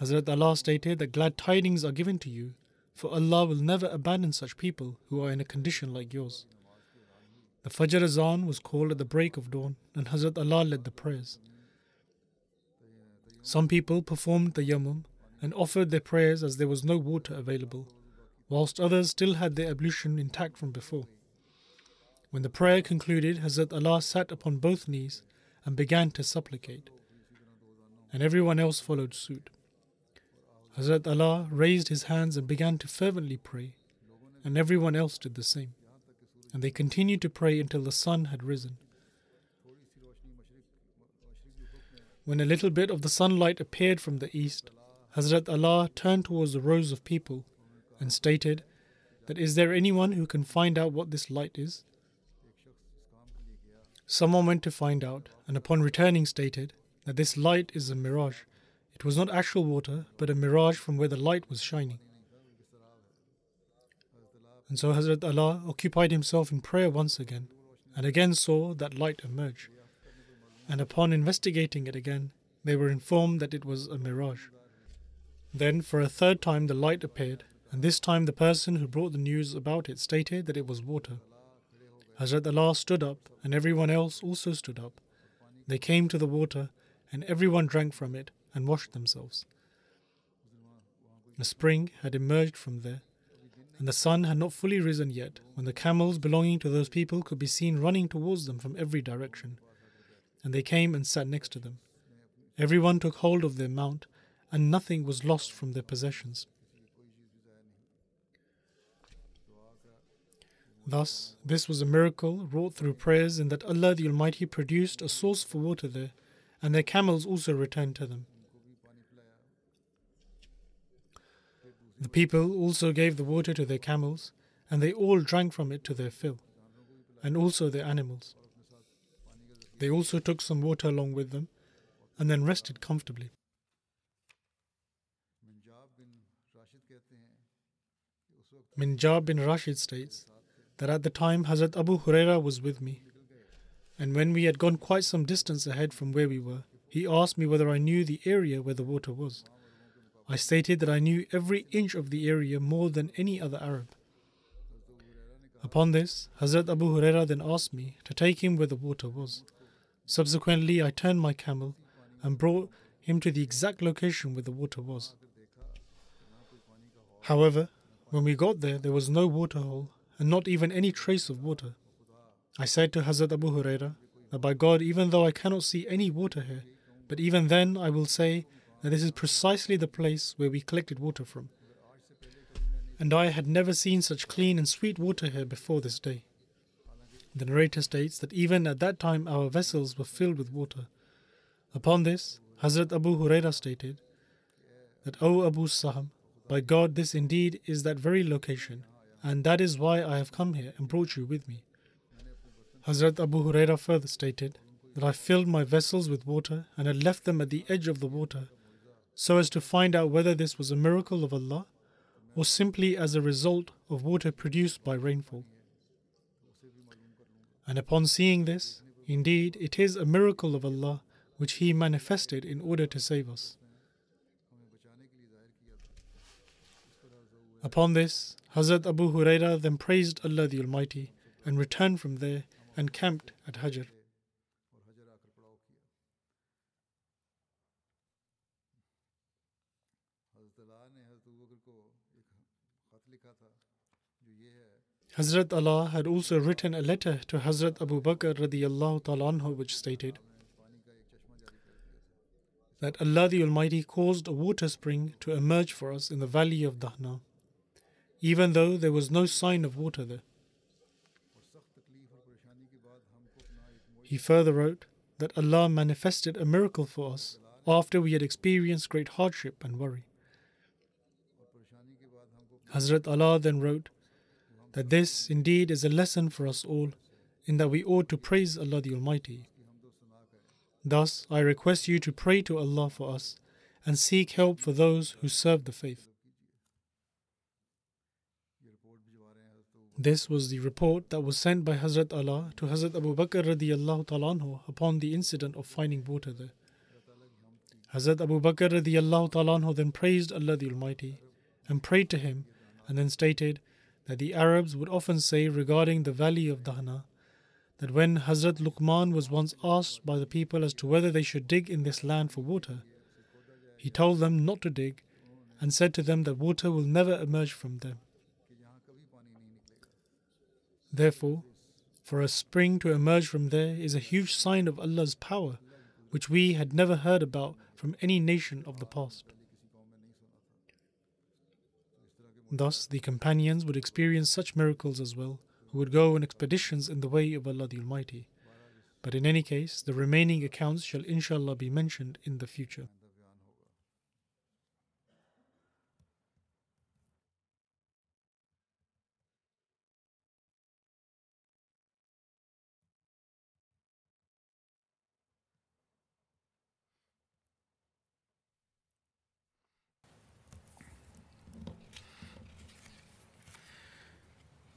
Hazrat 0.00 0.28
Ala 0.28 0.56
stated 0.56 0.98
that 0.98 1.12
glad 1.12 1.38
tidings 1.38 1.84
are 1.84 1.92
given 1.92 2.18
to 2.18 2.28
you, 2.28 2.54
for 2.94 3.12
Allah 3.12 3.46
will 3.46 3.56
never 3.56 3.86
abandon 3.86 4.32
such 4.32 4.56
people 4.56 4.98
who 5.08 5.22
are 5.22 5.30
in 5.30 5.40
a 5.40 5.44
condition 5.44 5.94
like 5.94 6.12
yours. 6.12 6.46
The 7.62 7.70
Fajr 7.70 8.02
Azan 8.02 8.46
was 8.46 8.58
called 8.58 8.90
at 8.90 8.98
the 8.98 9.04
break 9.04 9.36
of 9.36 9.50
dawn, 9.50 9.76
and 9.94 10.08
Hazrat 10.08 10.36
Ala 10.36 10.64
led 10.64 10.84
the 10.84 10.90
prayers. 10.90 11.38
Some 13.46 13.68
people 13.68 14.02
performed 14.02 14.54
the 14.54 14.64
Yamum 14.64 15.04
and 15.40 15.54
offered 15.54 15.92
their 15.92 16.00
prayers 16.00 16.42
as 16.42 16.56
there 16.56 16.66
was 16.66 16.82
no 16.82 16.98
water 16.98 17.32
available, 17.32 17.86
whilst 18.48 18.80
others 18.80 19.10
still 19.10 19.34
had 19.34 19.54
their 19.54 19.70
ablution 19.70 20.18
intact 20.18 20.56
from 20.58 20.72
before. 20.72 21.06
When 22.32 22.42
the 22.42 22.50
prayer 22.50 22.82
concluded, 22.82 23.38
Hazrat 23.38 23.72
Ala 23.72 24.02
sat 24.02 24.32
upon 24.32 24.56
both 24.56 24.88
knees 24.88 25.22
and 25.64 25.76
began 25.76 26.10
to 26.10 26.24
supplicate, 26.24 26.90
and 28.12 28.20
everyone 28.20 28.58
else 28.58 28.80
followed 28.80 29.14
suit. 29.14 29.48
Hazrat 30.76 31.06
Ala 31.06 31.46
raised 31.48 31.86
his 31.86 32.10
hands 32.10 32.36
and 32.36 32.48
began 32.48 32.78
to 32.78 32.88
fervently 32.88 33.36
pray, 33.36 33.74
and 34.42 34.58
everyone 34.58 34.96
else 34.96 35.18
did 35.18 35.36
the 35.36 35.44
same. 35.44 35.76
And 36.52 36.64
they 36.64 36.72
continued 36.72 37.22
to 37.22 37.30
pray 37.30 37.60
until 37.60 37.82
the 37.82 37.92
sun 37.92 38.24
had 38.24 38.42
risen. 38.42 38.78
When 42.26 42.40
a 42.40 42.44
little 42.44 42.70
bit 42.70 42.90
of 42.90 43.02
the 43.02 43.08
sunlight 43.08 43.60
appeared 43.60 44.00
from 44.00 44.18
the 44.18 44.36
east, 44.36 44.70
Hazrat 45.16 45.48
Ala 45.48 45.88
turned 45.94 46.24
towards 46.24 46.54
the 46.54 46.60
rows 46.60 46.90
of 46.90 47.04
people 47.04 47.44
and 48.00 48.12
stated 48.12 48.64
that 49.26 49.38
is 49.38 49.54
there 49.54 49.72
anyone 49.72 50.10
who 50.10 50.26
can 50.26 50.42
find 50.42 50.76
out 50.76 50.92
what 50.92 51.12
this 51.12 51.30
light 51.30 51.56
is? 51.56 51.84
Someone 54.08 54.44
went 54.44 54.64
to 54.64 54.72
find 54.72 55.04
out, 55.04 55.28
and 55.46 55.56
upon 55.56 55.82
returning 55.82 56.26
stated 56.26 56.72
that 57.04 57.14
this 57.14 57.36
light 57.36 57.70
is 57.74 57.90
a 57.90 57.94
mirage. 57.94 58.38
It 58.92 59.04
was 59.04 59.16
not 59.16 59.32
actual 59.32 59.64
water, 59.64 60.06
but 60.16 60.28
a 60.28 60.34
mirage 60.34 60.78
from 60.78 60.96
where 60.96 61.06
the 61.06 61.16
light 61.16 61.48
was 61.48 61.62
shining. 61.62 62.00
And 64.68 64.80
so 64.80 64.92
Hazrat 64.92 65.22
Ala 65.22 65.62
occupied 65.68 66.10
himself 66.10 66.50
in 66.50 66.60
prayer 66.60 66.90
once 66.90 67.20
again, 67.20 67.46
and 67.94 68.04
again 68.04 68.34
saw 68.34 68.74
that 68.74 68.98
light 68.98 69.20
emerge. 69.22 69.70
And 70.68 70.80
upon 70.80 71.12
investigating 71.12 71.86
it 71.86 71.94
again, 71.94 72.32
they 72.64 72.76
were 72.76 72.90
informed 72.90 73.40
that 73.40 73.54
it 73.54 73.64
was 73.64 73.86
a 73.86 73.98
mirage. 73.98 74.48
Then, 75.54 75.80
for 75.80 76.00
a 76.00 76.08
third 76.08 76.42
time, 76.42 76.66
the 76.66 76.74
light 76.74 77.04
appeared, 77.04 77.44
and 77.70 77.82
this 77.82 78.00
time 78.00 78.24
the 78.26 78.32
person 78.32 78.76
who 78.76 78.88
brought 78.88 79.12
the 79.12 79.18
news 79.18 79.54
about 79.54 79.88
it 79.88 79.98
stated 79.98 80.46
that 80.46 80.56
it 80.56 80.66
was 80.66 80.82
water. 80.82 81.18
Hazrat 82.20 82.46
Ala 82.46 82.74
stood 82.74 83.02
up, 83.02 83.28
and 83.44 83.54
everyone 83.54 83.90
else 83.90 84.22
also 84.22 84.52
stood 84.52 84.78
up. 84.78 85.00
They 85.66 85.78
came 85.78 86.08
to 86.08 86.18
the 86.18 86.26
water, 86.26 86.70
and 87.12 87.24
everyone 87.24 87.66
drank 87.66 87.92
from 87.92 88.14
it 88.14 88.30
and 88.54 88.66
washed 88.66 88.92
themselves. 88.92 89.46
A 91.38 91.44
spring 91.44 91.90
had 92.02 92.14
emerged 92.14 92.56
from 92.56 92.80
there, 92.80 93.02
and 93.78 93.86
the 93.86 93.92
sun 93.92 94.24
had 94.24 94.38
not 94.38 94.54
fully 94.54 94.80
risen 94.80 95.10
yet 95.10 95.40
when 95.54 95.66
the 95.66 95.72
camels 95.72 96.18
belonging 96.18 96.58
to 96.60 96.70
those 96.70 96.88
people 96.88 97.22
could 97.22 97.38
be 97.38 97.46
seen 97.46 97.78
running 97.78 98.08
towards 98.08 98.46
them 98.46 98.58
from 98.58 98.74
every 98.78 99.02
direction. 99.02 99.58
And 100.46 100.54
they 100.54 100.62
came 100.62 100.94
and 100.94 101.04
sat 101.04 101.26
next 101.26 101.50
to 101.52 101.58
them. 101.58 101.80
Everyone 102.56 103.00
took 103.00 103.16
hold 103.16 103.42
of 103.42 103.56
their 103.56 103.68
mount, 103.68 104.06
and 104.52 104.70
nothing 104.70 105.04
was 105.04 105.24
lost 105.24 105.50
from 105.50 105.72
their 105.72 105.82
possessions. 105.82 106.46
Thus, 110.86 111.34
this 111.44 111.68
was 111.68 111.82
a 111.82 111.84
miracle 111.84 112.46
wrought 112.46 112.74
through 112.74 112.94
prayers 112.94 113.40
in 113.40 113.48
that 113.48 113.64
Allah 113.64 113.96
the 113.96 114.06
Almighty 114.06 114.46
produced 114.46 115.02
a 115.02 115.08
source 115.08 115.42
for 115.42 115.58
water 115.58 115.88
there, 115.88 116.12
and 116.62 116.72
their 116.72 116.84
camels 116.84 117.26
also 117.26 117.52
returned 117.52 117.96
to 117.96 118.06
them. 118.06 118.26
The 122.00 122.08
people 122.08 122.52
also 122.52 122.92
gave 122.92 123.16
the 123.16 123.24
water 123.24 123.52
to 123.52 123.66
their 123.66 123.78
camels, 123.78 124.30
and 124.70 124.80
they 124.80 124.92
all 124.92 125.18
drank 125.18 125.52
from 125.52 125.72
it 125.72 125.82
to 125.82 125.92
their 125.92 126.12
fill, 126.12 126.38
and 127.20 127.36
also 127.36 127.68
their 127.68 127.84
animals. 127.84 128.36
They 129.78 129.90
also 129.90 130.18
took 130.18 130.40
some 130.40 130.60
water 130.62 130.88
along 130.88 131.12
with 131.12 131.30
them 131.30 131.48
and 132.18 132.30
then 132.30 132.44
rested 132.44 132.80
comfortably. 132.80 133.30
Minjab 138.78 139.24
bin 139.24 139.40
Rashid 139.40 139.78
states 139.78 140.26
that 140.76 140.90
at 140.90 141.02
the 141.02 141.10
time 141.10 141.44
Hazrat 141.44 141.78
Abu 141.78 141.98
Huraira 141.98 142.42
was 142.42 142.60
with 142.60 142.82
me, 142.82 143.00
and 143.98 144.14
when 144.14 144.34
we 144.34 144.44
had 144.44 144.58
gone 144.58 144.76
quite 144.76 145.04
some 145.04 145.24
distance 145.24 145.66
ahead 145.66 145.94
from 145.94 146.12
where 146.12 146.28
we 146.28 146.38
were, 146.38 146.64
he 146.88 147.06
asked 147.06 147.38
me 147.38 147.46
whether 147.46 147.70
I 147.70 147.78
knew 147.78 148.04
the 148.04 148.20
area 148.26 148.60
where 148.60 148.74
the 148.74 148.82
water 148.82 149.12
was. 149.12 149.44
I 150.28 150.36
stated 150.36 150.80
that 150.80 150.90
I 150.90 150.98
knew 150.98 151.24
every 151.32 151.66
inch 151.70 151.94
of 151.94 152.10
the 152.10 152.28
area 152.28 152.60
more 152.60 152.90
than 152.90 153.12
any 153.16 153.40
other 153.40 153.58
Arab. 153.62 153.88
Upon 155.62 155.92
this, 155.92 156.28
Hazrat 156.40 156.68
Abu 156.68 156.94
Huraira 156.94 157.26
then 157.26 157.40
asked 157.42 157.72
me 157.72 157.96
to 158.04 158.12
take 158.12 158.44
him 158.44 158.56
where 158.56 158.66
the 158.66 158.76
water 158.76 159.08
was. 159.08 159.42
Subsequently, 160.06 160.82
I 160.82 160.90
turned 160.90 161.20
my 161.20 161.32
camel 161.32 161.74
and 162.22 162.38
brought 162.38 162.70
him 163.00 163.20
to 163.20 163.32
the 163.32 163.42
exact 163.42 163.82
location 163.82 164.34
where 164.34 164.42
the 164.42 164.52
water 164.52 164.80
was. 164.80 165.14
However, 167.22 167.68
when 168.10 168.22
we 168.22 168.36
got 168.36 168.60
there, 168.60 168.78
there 168.78 168.92
was 168.92 169.10
no 169.10 169.26
waterhole 169.26 169.90
and 170.18 170.30
not 170.30 170.46
even 170.46 170.70
any 170.70 170.92
trace 170.92 171.28
of 171.28 171.42
water. 171.42 171.74
I 172.56 172.64
said 172.64 172.92
to 172.92 173.02
Hazrat 173.02 173.32
Abu 173.32 173.50
Huraira 173.50 173.96
that 174.30 174.38
by 174.38 174.54
God, 174.54 174.80
even 174.80 175.10
though 175.10 175.26
I 175.26 175.32
cannot 175.32 175.64
see 175.64 175.86
any 175.88 176.10
water 176.10 176.42
here, 176.42 176.62
but 177.08 177.20
even 177.20 177.48
then 177.48 177.76
I 177.76 177.90
will 177.90 178.06
say 178.06 178.46
that 178.82 178.90
this 178.90 179.02
is 179.02 179.10
precisely 179.10 179.76
the 179.76 179.88
place 179.88 180.34
where 180.36 180.50
we 180.50 180.60
collected 180.60 181.00
water 181.00 181.24
from. 181.24 181.48
And 182.98 183.12
I 183.12 183.26
had 183.26 183.46
never 183.46 183.72
seen 183.72 184.02
such 184.02 184.28
clean 184.28 184.56
and 184.56 184.68
sweet 184.68 184.98
water 184.98 185.26
here 185.26 185.44
before 185.44 185.80
this 185.80 185.98
day. 185.98 186.22
The 187.36 187.44
narrator 187.44 187.82
states 187.82 188.18
that 188.20 188.32
even 188.32 188.66
at 188.66 188.80
that 188.80 188.98
time 188.98 189.28
our 189.28 189.50
vessels 189.50 189.98
were 189.98 190.06
filled 190.06 190.38
with 190.38 190.50
water. 190.50 190.86
Upon 191.74 192.02
this, 192.02 192.40
Hazrat 192.62 192.92
Abu 192.92 193.18
Huraira 193.18 193.52
stated 193.52 194.00
that, 195.04 195.22
O 195.22 195.46
Abu 195.46 195.66
Saham, 195.66 196.08
by 196.48 196.62
God, 196.62 196.94
this 196.94 197.14
indeed 197.14 197.60
is 197.66 197.82
that 197.82 197.98
very 197.98 198.24
location, 198.24 198.84
and 199.22 199.44
that 199.44 199.60
is 199.60 199.78
why 199.78 200.02
I 200.02 200.16
have 200.16 200.32
come 200.32 200.54
here 200.54 200.72
and 200.78 200.88
brought 200.88 201.14
you 201.14 201.26
with 201.26 201.46
me. 201.46 201.62
Hazrat 202.86 203.20
Abu 203.20 203.44
Huraira 203.44 203.78
further 203.78 204.08
stated 204.08 204.58
that 204.94 205.04
I 205.04 205.12
filled 205.12 205.46
my 205.46 205.62
vessels 205.62 206.08
with 206.08 206.26
water 206.26 206.64
and 206.74 206.86
had 206.86 207.04
left 207.04 207.24
them 207.24 207.42
at 207.42 207.50
the 207.50 207.66
edge 207.68 207.86
of 207.86 208.00
the 208.00 208.06
water 208.06 208.48
so 209.14 209.36
as 209.36 209.50
to 209.50 209.60
find 209.60 209.94
out 209.94 210.10
whether 210.10 210.34
this 210.34 210.56
was 210.56 210.70
a 210.70 210.76
miracle 210.76 211.22
of 211.22 211.34
Allah 211.34 211.66
or 212.34 212.46
simply 212.46 212.96
as 212.96 213.14
a 213.14 213.20
result 213.20 213.72
of 213.90 214.04
water 214.04 214.32
produced 214.32 214.82
by 214.82 214.94
rainfall. 214.94 215.44
And 217.66 217.78
upon 217.78 218.06
seeing 218.06 218.44
this, 218.44 218.80
indeed 219.06 219.56
it 219.60 219.78
is 219.78 219.96
a 219.96 220.04
miracle 220.04 220.54
of 220.54 220.64
Allah 220.64 221.02
which 221.36 221.54
He 221.54 221.72
manifested 221.72 222.44
in 222.44 222.60
order 222.60 222.86
to 222.86 223.00
save 223.00 223.28
us. 223.28 223.56
Upon 227.62 227.94
this, 227.94 228.36
Hazrat 228.54 228.86
Abu 228.86 229.12
Huraira 229.12 229.60
then 229.60 229.76
praised 229.76 230.20
Allah 230.24 230.46
the 230.46 230.60
Almighty 230.60 231.12
and 231.44 231.58
returned 231.58 232.00
from 232.00 232.16
there 232.16 232.44
and 232.76 232.92
camped 232.92 233.32
at 233.46 233.56
Hajar. 233.56 233.86
Hazrat 245.16 245.50
Ala 245.50 245.88
had 245.88 246.06
also 246.06 246.38
written 246.38 246.74
a 246.74 246.82
letter 246.82 247.20
to 247.28 247.38
Hazrat 247.38 247.80
Abu 247.80 248.02
Bakr 248.02 248.34
radiallahu 248.34 249.00
anhu 249.02 249.56
which 249.56 249.74
stated 249.74 250.18
that 252.80 253.00
Allah 253.00 253.26
the 253.26 253.42
Almighty 253.42 253.82
caused 253.82 254.28
a 254.28 254.32
water 254.32 254.68
spring 254.68 255.14
to 255.20 255.32
emerge 255.32 255.72
for 255.72 255.90
us 255.90 256.10
in 256.10 256.18
the 256.18 256.26
valley 256.26 256.64
of 256.64 256.80
Dahna, 256.80 257.20
even 258.20 258.52
though 258.52 258.76
there 258.76 258.92
was 258.92 259.10
no 259.10 259.24
sign 259.24 259.64
of 259.64 259.78
water 259.78 260.04
there. 260.04 260.20
He 264.02 264.18
further 264.18 264.52
wrote 264.52 264.84
that 265.16 265.36
Allah 265.38 265.70
manifested 265.70 266.36
a 266.36 266.44
miracle 266.44 266.84
for 266.84 267.14
us 267.14 267.38
after 267.66 268.02
we 268.02 268.12
had 268.12 268.22
experienced 268.22 268.90
great 268.90 269.08
hardship 269.08 269.64
and 269.64 269.78
worry. 269.78 270.04
Hazrat 272.74 273.08
Ala 273.08 273.38
then 273.38 273.60
wrote 273.60 273.88
that 274.76 274.90
this 274.90 275.30
indeed 275.30 275.70
is 275.70 275.84
a 275.84 275.88
lesson 275.88 276.28
for 276.28 276.46
us 276.46 276.62
all 276.62 276.90
in 277.46 277.56
that 277.56 277.68
we 277.68 277.82
ought 277.82 278.10
to 278.10 278.18
praise 278.18 278.58
Allah 278.58 278.82
the 278.82 278.92
Almighty. 278.92 279.48
Thus, 280.84 281.26
I 281.30 281.38
request 281.38 281.88
you 281.88 281.98
to 281.98 282.12
pray 282.12 282.42
to 282.42 282.58
Allah 282.58 282.90
for 282.90 283.14
us 283.14 283.36
and 283.86 283.98
seek 283.98 284.32
help 284.32 284.60
for 284.60 284.72
those 284.72 285.12
who 285.22 285.28
serve 285.28 285.64
the 285.64 285.72
faith. 285.72 286.10
This 289.98 290.28
was 290.28 290.50
the 290.50 290.58
report 290.58 291.08
that 291.08 291.22
was 291.22 291.38
sent 291.38 291.64
by 291.64 291.76
Hazrat 291.76 292.12
Ala 292.12 292.50
to 292.56 292.66
Hazrat 292.66 292.94
Abu 292.94 293.16
Bakr 293.16 293.44
radiallahu 293.44 294.08
ta'ala 294.08 294.34
anhu 294.34 294.60
upon 294.68 294.98
the 294.98 295.14
incident 295.14 295.56
of 295.56 295.64
finding 295.64 296.04
water 296.04 296.32
there. 296.34 296.52
Hazrat 297.94 298.20
Abu 298.20 298.42
Bakr 298.42 298.68
radiallahu 298.78 299.32
ta'ala 299.32 299.58
anhu 299.58 299.74
then 299.74 299.90
praised 299.90 300.32
Allah 300.32 300.58
the 300.58 300.68
Almighty 300.68 301.18
and 301.66 301.82
prayed 301.82 302.10
to 302.10 302.18
Him 302.18 302.44
and 302.86 302.98
then 302.98 303.08
stated 303.08 303.58
that 304.06 304.18
the 304.18 304.34
Arabs 304.34 304.76
would 304.76 304.88
often 304.88 305.20
say 305.20 305.48
regarding 305.48 306.02
the 306.02 306.12
valley 306.12 306.48
of 306.48 306.62
Dahna 306.62 307.04
that 307.78 307.90
when 307.90 308.20
Hazrat 308.20 308.58
Luqman 308.58 309.12
was 309.12 309.30
once 309.30 309.54
asked 309.62 310.06
by 310.06 310.18
the 310.18 310.26
people 310.26 310.64
as 310.64 310.72
to 310.74 310.86
whether 310.86 311.10
they 311.10 311.22
should 311.22 311.46
dig 311.46 311.68
in 311.68 311.82
this 311.82 312.02
land 312.02 312.32
for 312.32 312.40
water, 312.40 312.82
he 313.76 313.90
told 313.90 314.18
them 314.18 314.44
not 314.44 314.60
to 314.62 314.70
dig 314.70 315.02
and 315.60 315.72
said 315.72 315.92
to 315.94 316.02
them 316.02 316.22
that 316.22 316.38
water 316.38 316.70
will 316.70 316.82
never 316.82 317.20
emerge 317.20 317.52
from 317.52 317.78
them. 317.78 317.98
Therefore, 320.92 321.42
for 322.02 322.20
a 322.20 322.28
spring 322.28 322.78
to 322.78 322.92
emerge 322.92 323.26
from 323.26 323.48
there 323.50 323.74
is 323.74 323.94
a 323.94 323.98
huge 323.98 324.34
sign 324.34 324.68
of 324.68 324.78
Allah's 324.78 325.14
power, 325.14 325.58
which 326.10 326.30
we 326.30 326.54
had 326.54 326.72
never 326.72 326.96
heard 326.96 327.22
about 327.22 327.56
from 327.74 327.96
any 328.00 328.20
nation 328.20 328.62
of 328.66 328.78
the 328.78 328.86
past. 328.86 329.24
Thus, 332.50 332.86
the 332.86 333.00
companions 333.00 333.64
would 333.64 333.76
experience 333.76 334.30
such 334.30 334.54
miracles 334.54 335.00
as 335.00 335.16
well, 335.16 335.40
who 335.72 335.78
would 335.78 335.92
go 335.92 336.14
on 336.14 336.22
expeditions 336.22 336.88
in 336.88 337.00
the 337.00 337.08
way 337.08 337.34
of 337.34 337.46
Allah 337.46 337.66
the 337.66 337.78
Almighty. 337.78 338.28
But 339.02 339.14
in 339.14 339.26
any 339.26 339.42
case, 339.42 339.82
the 339.82 339.94
remaining 339.94 340.44
accounts 340.44 340.82
shall 340.82 341.02
inshallah 341.02 341.56
be 341.56 341.70
mentioned 341.70 342.18
in 342.24 342.38
the 342.38 342.46
future. 342.46 342.88